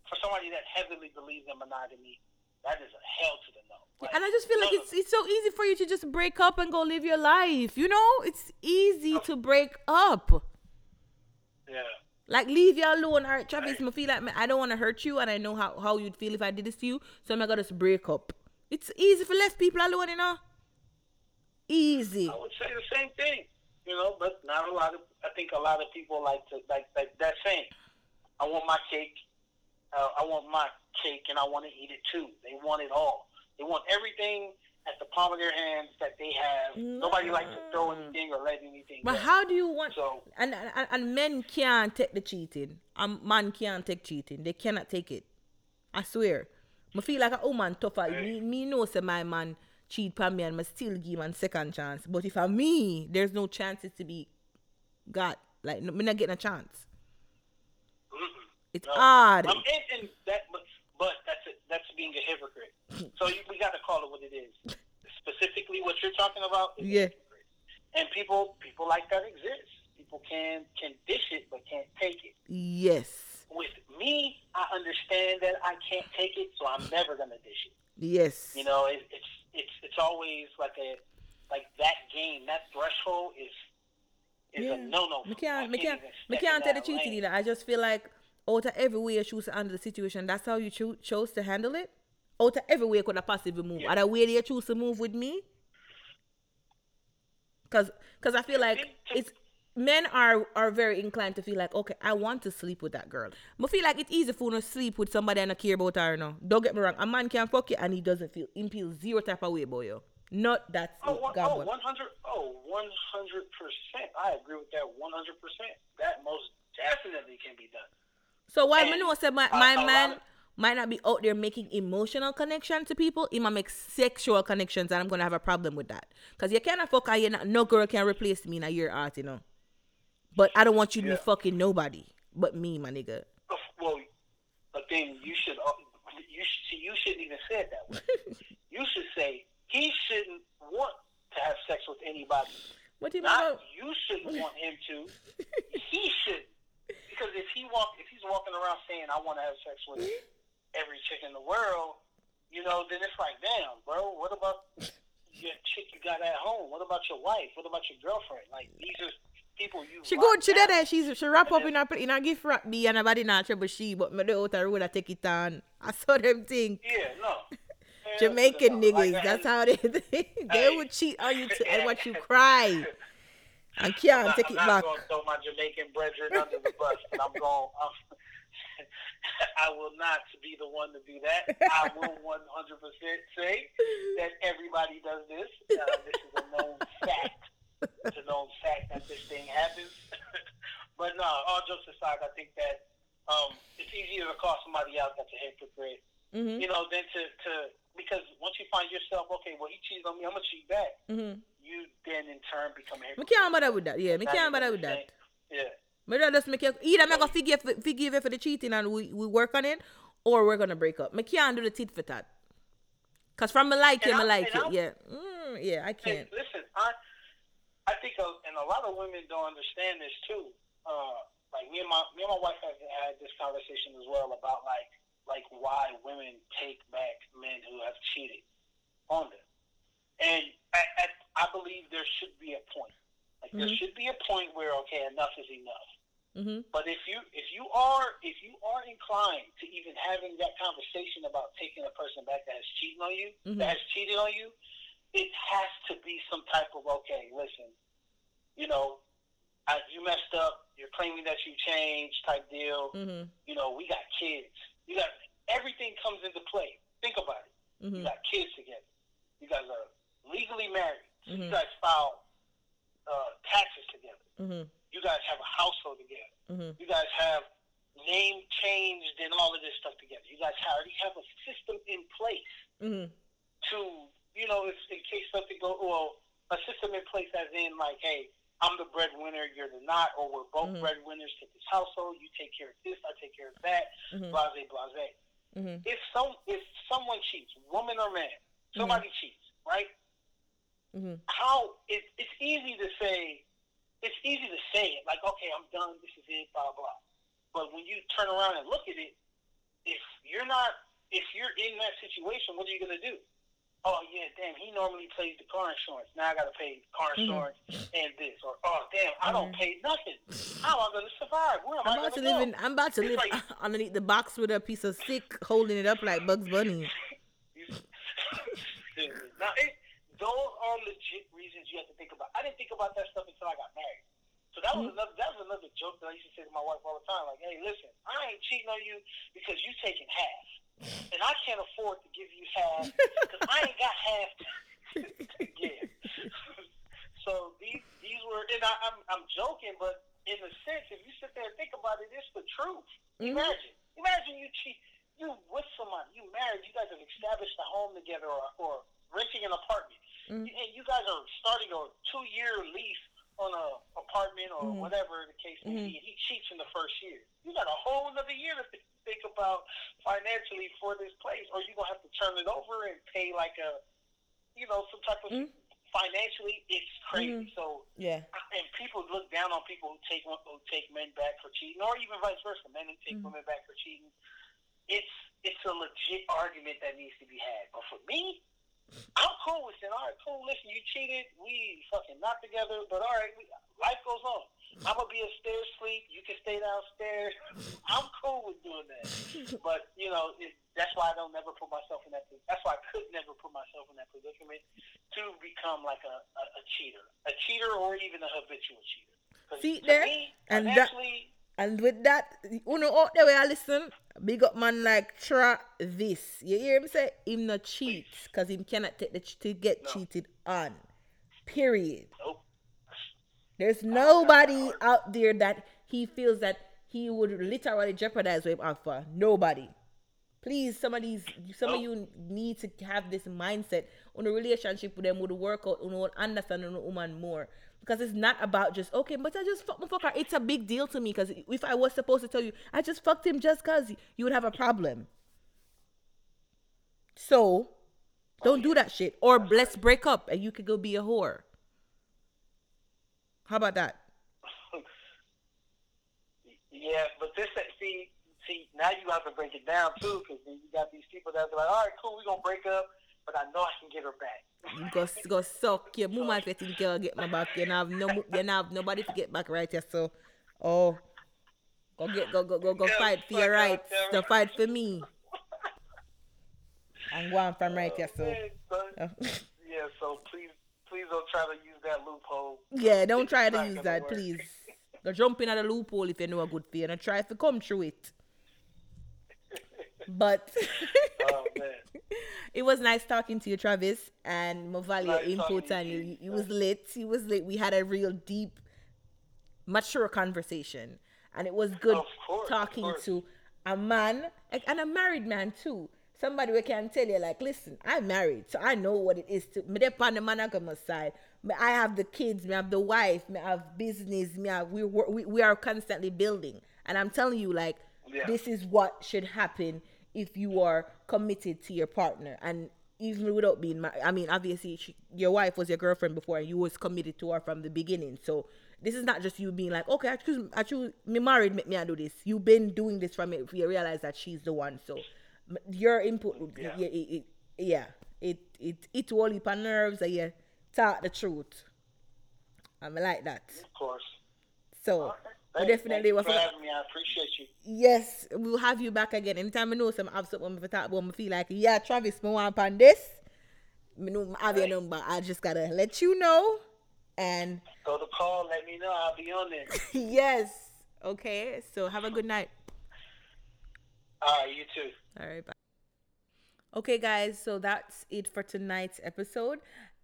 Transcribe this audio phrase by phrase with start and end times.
[0.10, 2.20] for somebody that heavily believes in monogamy,
[2.66, 3.78] that is a hell to the no.
[4.02, 6.40] Like, and I just feel like it's it's so easy for you to just break
[6.40, 7.78] up and go live your life.
[7.78, 10.32] You know, it's easy to break up.
[11.70, 11.82] yeah,
[12.32, 13.26] Like leave y'all alone.
[13.26, 15.54] All right, Travis, I feel like I don't want to hurt you, and I know
[15.54, 17.02] how, how you'd feel if I did this to you.
[17.26, 18.32] So I'm gonna just break up.
[18.70, 20.38] It's easy for left people alone, you know.
[21.68, 22.30] Easy.
[22.30, 23.44] I would say the same thing,
[23.86, 25.02] you know, but not a lot of.
[25.26, 27.66] I think a lot of people like to like like that saying.
[28.40, 29.14] I want my cake.
[29.92, 30.68] Uh, I want my
[31.04, 32.28] cake, and I want to eat it too.
[32.46, 33.28] They want it all.
[33.60, 34.54] They want everything
[34.88, 36.76] at the palm of their hands that they have.
[36.78, 39.02] Nobody likes to throw anything or let anything.
[39.04, 39.20] But go.
[39.20, 39.94] how do you want?
[39.96, 42.80] So- and, and and men can't take the cheating.
[42.96, 44.44] And man can't take cheating.
[44.44, 45.26] They cannot take it.
[45.94, 46.48] I swear.
[46.98, 48.10] I feel like a woman tougher.
[48.10, 49.56] Me, me know say my man
[49.88, 52.04] cheat for me and I still give him second chance.
[52.08, 54.28] But if I me, there's no chances to be
[55.12, 55.38] got.
[55.64, 56.86] Like me not getting a chance.
[58.12, 58.48] Mm-mm.
[58.74, 58.94] It's No.
[58.94, 59.46] hard.
[59.48, 60.42] Um, and, and that,
[61.02, 61.58] but, that's it.
[61.66, 62.78] That's being a hypocrite.
[63.18, 64.54] So you, we got to call it what it is.
[65.18, 66.78] Specifically, what you're talking about.
[66.78, 67.10] Is Yeah.
[67.10, 67.50] hypocrite.
[67.98, 69.72] And people, people like that exist.
[69.98, 72.36] People can can dish it, but can't take it.
[72.48, 73.10] Yes.
[73.50, 77.74] With me, I understand that I can't take it, so I'm never gonna dish it.
[77.98, 78.54] Yes.
[78.56, 80.98] You know, it, it's it's it's always like a
[81.50, 82.46] like that game.
[82.46, 83.54] That threshold is
[84.54, 84.74] is Yeah.
[84.74, 85.24] a no no.
[85.26, 87.32] Me can't, me can't, even me step in can't take the either.
[87.32, 88.10] I just feel like
[88.56, 91.32] out of every way you choose to handle the situation, that's how you cho- chose
[91.34, 91.90] to handle it.
[92.42, 93.82] Out of every way you could have possibly move.
[93.82, 93.92] Yeah.
[93.92, 95.42] Other way you choose to move with me.
[97.70, 97.90] Cause,
[98.20, 98.80] cause I feel like
[99.16, 99.32] it's
[99.76, 103.08] men are are very inclined to feel like okay, I want to sleep with that
[103.10, 103.32] girl.
[103.58, 105.96] But feel like it's easy for you to sleep with somebody and not care about
[105.96, 106.18] her.
[106.18, 106.96] No, don't get me wrong.
[106.98, 109.62] A man can fuck you and he doesn't feel he feels zero type of way
[109.62, 110.02] about you.
[110.32, 112.80] Not that's Oh, one, oh, 100, oh, 100%.
[114.16, 114.96] I agree with that 100%.
[116.00, 117.92] That most definitely can be done.
[118.54, 120.16] So while And me know say my, my lot man
[120.58, 124.92] might not be out there making emotional connection to people, he might make sexual connections,
[124.92, 126.06] and I'm gonna have a problem with that.
[126.38, 129.18] Cause you cannot fuck you not, no girl can replace me in a year art,
[129.18, 129.40] you know.
[130.36, 131.14] But I don't want you to Yeah.
[131.16, 133.24] be fucking nobody but me, my nigga.
[133.82, 134.00] Well,
[134.74, 135.72] but then you should, uh,
[136.30, 138.00] you should, see, you shouldn't even say it that way.
[138.70, 140.42] you should say he shouldn't
[140.72, 140.94] want
[141.36, 142.52] to have sex with anybody.
[143.00, 143.58] What do you Not mean?
[143.84, 145.46] you shouldn't want him to.
[145.92, 146.44] He should.
[147.22, 150.02] Because if he walk, if he's walking around saying I want to have sex with
[150.74, 152.02] every chick in the world,
[152.50, 154.10] you know, then it's like, damn, bro.
[154.18, 154.66] What about
[155.30, 156.74] your chick you got at home?
[156.74, 157.54] What about your wife?
[157.54, 158.50] What about your girlfriend?
[158.50, 159.14] Like these are
[159.54, 160.02] people you.
[160.02, 160.88] She rock good, she out did that.
[160.90, 163.70] She's she wrap up in a in a gift wrap me and nobody not trouble
[163.70, 165.62] she, but me the out the road I take it on.
[165.78, 166.82] I saw them think.
[166.82, 167.46] Yeah, no.
[168.20, 170.02] Jamaican no, like, niggas, that's how they think.
[170.50, 170.76] They Hey.
[170.76, 172.86] would cheat on you to, and watch you cry.
[173.80, 174.68] And can't I'm take not, it I'm back.
[174.68, 177.70] not going to throw my Jamaican brethren under the bus, but I'm going.
[177.80, 177.94] I'm,
[179.58, 181.56] I will not be the one to do that.
[181.72, 182.42] I will 100%
[183.38, 183.70] say
[184.18, 185.50] that everybody does this.
[185.72, 187.42] Uh, this is a known fact.
[188.06, 189.94] It's a known fact that this thing happens.
[191.00, 192.92] but no, all jokes aside, I think that
[193.30, 196.04] um, it's easier to call somebody out that's a hypocrite.
[196.34, 196.64] Mm-hmm.
[196.64, 197.54] You know, than to, to
[197.98, 200.92] because once you find yourself, okay, well he cheated on me, I'm gonna cheat back.
[201.10, 201.40] Mm-hmm.
[201.64, 203.30] You then in turn become a Me hypocrite.
[203.30, 204.00] can't bother with that.
[204.00, 205.12] Yeah, me can't bother the with that.
[205.52, 205.72] Yeah.
[206.08, 209.12] Me just make you either me go forgive forgive you for the cheating and we,
[209.14, 209.80] we work on it,
[210.24, 211.14] or we're gonna break up.
[211.14, 212.28] Me can't do the tit for that.
[213.38, 214.62] Cause from me like And me I'm- like and it.
[214.64, 216.28] I'm- Yeah, mm, yeah, I can't.
[216.32, 216.92] listen, I
[217.90, 220.54] I think, uh, and a lot of women don't understand this too.
[220.86, 221.18] Uh,
[221.54, 224.62] like me and my me and my wife have had this conversation as well about
[224.66, 224.90] like
[225.32, 228.44] like why women take back men who have cheated
[229.08, 229.48] on them,
[230.20, 230.44] and
[230.76, 232.92] at, at, I believe there should be a point.
[233.40, 233.78] Like there Mhm.
[233.80, 235.90] should be a point where okay, enough is enough.
[236.36, 236.60] Mm-hmm.
[236.72, 241.24] But if you if you are if you are inclined to even having that conversation
[241.28, 243.58] about taking a person back that has cheated on you, Mhm.
[243.60, 244.52] that has cheated on you,
[245.16, 247.32] it has to be some type of okay.
[247.36, 247.68] Listen,
[248.56, 249.00] you know,
[249.68, 250.68] I, you messed up.
[250.78, 252.92] You're claiming that you changed, type deal.
[252.96, 253.28] Mm-hmm.
[253.46, 254.56] You know, we got kids.
[254.92, 255.08] You got
[255.48, 256.76] everything comes into play.
[257.00, 257.52] Think about it.
[257.80, 258.04] You Mm-hmm.
[258.06, 258.84] got kids together.
[259.40, 259.88] You guys are
[260.30, 261.02] legally married.
[261.26, 262.28] So You guys file
[263.10, 264.26] uh, taxes together.
[264.38, 264.64] Mm-hmm.
[264.94, 266.76] You guys have a household together Mm-hmm.
[266.84, 267.48] you guys have
[267.96, 270.28] name changed and all of this stuff together.
[270.28, 273.08] You guys already have a system in place Mm-hmm.
[273.08, 273.80] to,
[274.36, 276.20] you know, if in case something go well,
[276.52, 278.28] a system in place as in like, hey,
[278.62, 280.82] I'm the breadwinner, you're the not, or we're both Mhm.
[280.82, 282.18] breadwinners to this household.
[282.22, 283.90] You take care of this, I take care of that.
[284.14, 284.30] Mm-hmm.
[284.32, 285.18] Blase, blase.
[285.58, 285.78] Mm-hmm.
[285.86, 288.30] If some, if someone cheats, woman or man,
[288.78, 289.90] somebody cheats, right?
[290.96, 291.24] Mm-hmm.
[291.28, 293.46] how it, it's easy to say
[294.04, 297.00] it's easy to say it like okay i'm done this is it blah blah
[297.56, 299.16] but when you turn around and look at it
[299.88, 300.84] if you're not
[301.16, 303.16] if you're in that situation what are you going to do
[303.86, 306.10] oh yeah, damn, he normally pays the car insurance.
[306.16, 307.22] Now I gotta pay car Mm-hmm.
[307.32, 307.58] insurance
[307.98, 308.38] and this.
[308.46, 310.18] Or oh damn, I don't pay nothing.
[310.62, 311.60] How am I gonna survive?
[311.66, 312.44] Where am I'm I about to live go?
[312.46, 312.56] in.
[312.62, 315.78] I'm about to It's live like- underneath the box with a piece of stick holding
[315.78, 316.86] it up like Bugs Bunny.
[319.42, 319.72] now, it,
[320.22, 322.30] those are legit reasons you have to think about.
[322.38, 324.06] I didn't think about that stuff until I got married.
[324.54, 326.60] So that was another that was another joke that I used to say to my
[326.60, 327.24] wife all the time.
[327.24, 329.00] Like, hey, listen, I ain't cheating on you
[329.32, 330.46] because you taking half,
[331.14, 335.90] and I can't afford to give you half because I ain't got half to give.
[337.26, 341.14] so these these were, and I, I'm I'm joking, but in a sense, if you
[341.22, 342.86] sit there and think about it, it's the truth.
[343.22, 343.38] Mhm.
[343.38, 344.78] Imagine, imagine you cheat,
[345.18, 348.74] you with somebody, you married, you guys have established a home together, or, or
[349.14, 350.46] renting an apartment, Mhm.
[350.50, 351.82] and you guys are starting a
[352.14, 353.06] two-year lease
[353.42, 353.68] on a
[353.98, 354.78] apartment or Mhm.
[354.82, 357.22] whatever the case may be, and he cheats in the first year.
[357.46, 359.66] You got a whole another year to th- think about
[360.06, 363.58] financially for this place, or you're gonna have to turn it over and pay like
[363.58, 363.82] a,
[364.56, 365.50] you know, some type of Mhm.
[365.92, 366.64] financially.
[366.70, 367.50] It's crazy.
[367.50, 367.56] Mhm.
[367.56, 368.22] So Yeah.
[368.52, 371.98] and people look down on people who take who take men back for cheating, or
[371.98, 373.26] even vice versa, men who take Mhm.
[373.34, 374.12] women back for cheating.
[374.88, 375.10] It's
[375.44, 377.66] it's a legit argument that needs to be had.
[377.74, 378.44] But for me,
[379.18, 379.90] I'm cool with it.
[379.90, 380.46] All right, cool.
[380.46, 381.26] Listen, you cheated.
[381.42, 383.50] We fucking not together, but all right, we,
[383.82, 384.44] life goes on.
[384.86, 386.06] I'm gonna be upstairs sleep.
[386.14, 387.34] You can stay downstairs.
[387.90, 389.08] I'm cool with doing that.
[389.66, 392.28] But you know, it, that's why I don't never put myself in that.
[392.48, 394.62] That's why I could never put myself in that predicament
[395.18, 399.10] to become like a, a, a cheater, a cheater, or even a habitual cheater.
[399.60, 400.06] See there?
[400.06, 400.78] me, And that-
[401.62, 403.90] And with that, you know, out there where I listen,
[404.26, 406.42] big up man like Travis.
[406.42, 409.84] You hear him say him not cheat because him cannot take the ch- to get
[409.84, 409.90] No.
[409.92, 410.74] cheated on.
[411.46, 412.08] Period.
[412.26, 412.42] nope.
[413.60, 416.58] There's nobody out there that he feels that
[416.88, 419.06] he would literally jeopardize with offer.
[419.14, 419.70] Nobody.
[420.42, 421.24] Please, some of these,
[421.56, 423.84] some of you need to have this mindset
[424.18, 427.48] on a relationship with them would work out, on understand a woman more.
[427.82, 430.12] Because it's not about just okay, but I just fuck my fucker.
[430.16, 432.82] It's a big deal to me because if I was supposed to tell you I
[432.82, 435.08] just fucked him just cause you would have a problem.
[437.16, 437.70] So,
[438.44, 439.18] don't do that shit.
[439.22, 441.40] Or let's break up and you could go be a whore.
[443.44, 443.98] How about that?
[446.72, 447.46] Yeah, but this
[447.80, 448.10] see
[448.48, 451.32] see now you have to break it down too because then you got these people
[451.32, 452.90] that are like, all right, cool, we're gonna break up,
[453.26, 454.44] but I know I can get her back.
[454.78, 457.50] You go go suck your mama if you think you'll get my back.
[457.56, 459.84] You have no you have nobody to get back right here.
[459.92, 460.12] So
[460.62, 460.98] oh
[461.98, 463.92] go get go go go go fight for your rights.
[464.12, 465.02] To fight for me.
[467.14, 468.34] I'm going from right here, so
[468.72, 469.10] oh.
[469.72, 470.50] Yeah, so please
[470.90, 472.60] please don't try to use that loophole.
[472.72, 474.12] yeah, don't try to use that, work.
[474.12, 474.40] please.
[475.04, 476.84] Go jump in at a loophole if you know a good thing.
[476.84, 478.12] and try to come through it.
[480.08, 480.52] But
[481.30, 481.70] Oh man.
[482.54, 485.98] it was nice talking to you, Travis, and my value Nice talking you.
[486.00, 486.18] you.
[486.22, 486.90] It was lit.
[486.96, 487.46] It was lit.
[487.46, 488.60] We had a real deep,
[489.66, 491.00] mature conversation,
[491.36, 491.98] and it was good
[492.28, 493.24] course, talking to
[493.66, 494.26] a man
[494.68, 495.90] and a married man too.
[496.20, 499.48] Somebody who can tell you, like, listen, I'm married, so I know what it is
[499.54, 499.80] to me.
[500.00, 501.14] On the monogamous side.
[501.60, 505.26] I have the kids, me have the wife, me have business, me have we we
[505.26, 507.78] we are constantly building, and I'm telling you, like,
[508.14, 508.26] Yeah.
[508.28, 509.82] this is what should happen
[510.14, 514.76] if you are committed to your partner and even without being married i mean obviously
[514.76, 517.70] she, your wife was your girlfriend before and you was committed to her from the
[517.70, 518.46] beginning so
[518.82, 521.68] this is not just you being like okay i choose i choose me married make
[521.68, 524.54] me I do this you've been doing this from it you realize that she's the
[524.54, 524.98] one so
[525.70, 526.86] your input yeah Yeah.
[526.88, 527.26] it, it, it,
[527.58, 527.86] yeah
[528.22, 530.32] it it it will leap on nerves and you
[530.76, 531.64] talk the truth
[532.82, 534.04] i'm like that Of course.
[534.84, 535.30] so Okay.
[535.60, 536.68] We definitely thank was you for having me.
[536.70, 537.46] I appreciate you.
[537.64, 539.38] Yes, we'll have you back again.
[539.38, 542.30] Anytime I know some have something for talk about, I feel like, yeah, Travis, me
[542.30, 543.00] want on this.
[543.98, 545.02] Me know I have your number.
[545.06, 546.58] I just gotta let you know.
[547.18, 548.48] And Go to call.
[548.50, 548.92] Let me know.
[548.92, 549.66] I'll be on there.
[549.94, 550.50] yes,
[551.04, 551.62] okay.
[551.76, 552.50] So have a good night.
[554.22, 554.90] All right, you too.
[555.20, 555.54] All right, bye.
[556.74, 559.60] Okay, guys, so that's it for tonight's episode.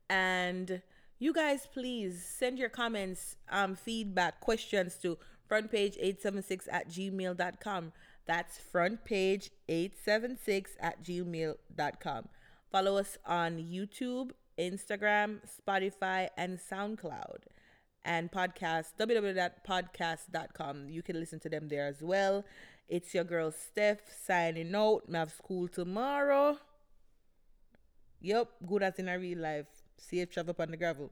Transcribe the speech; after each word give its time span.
And 0.10 0.82
you 1.20 1.32
guys, 1.32 1.68
please 1.72 2.24
send 2.24 2.60
your 2.60 2.70
comments, 2.70 3.38
um, 3.50 3.76
feedback, 3.76 4.42
questions 4.42 4.96
to 5.02 5.18
frontpage876 5.50 6.68
at 6.72 6.90
gmail.com. 6.90 7.94
That's 8.26 8.60
frontpage876 8.74 10.66
at 10.80 11.04
gmail.com. 11.04 12.30
Follow 12.72 12.98
us 12.98 13.18
on 13.26 13.58
YouTube, 13.58 14.32
Instagram, 14.60 15.40
Spotify, 15.48 16.30
and 16.38 16.60
SoundCloud. 16.60 17.46
And 18.04 18.32
podcast, 18.32 18.94
www.podcast.com. 19.00 20.90
You 20.90 21.02
can 21.02 21.20
listen 21.20 21.40
to 21.42 21.50
them 21.50 21.68
there 21.68 21.88
as 21.88 22.02
well. 22.02 22.46
It's 22.88 23.14
your 23.14 23.26
girl 23.26 23.52
Steph 23.52 24.00
signing 24.26 24.74
out. 24.74 25.04
I 25.14 25.18
have 25.18 25.32
school 25.32 25.68
tomorrow. 25.68 26.58
Yep, 28.22 28.50
good 28.66 28.84
as 28.84 28.98
in 28.98 29.10
a 29.10 29.20
real 29.20 29.40
life. 29.40 29.68
Safe 29.98 30.30
travel 30.30 30.56
on 30.60 30.72
the 30.72 30.78
gravel. 30.78 31.12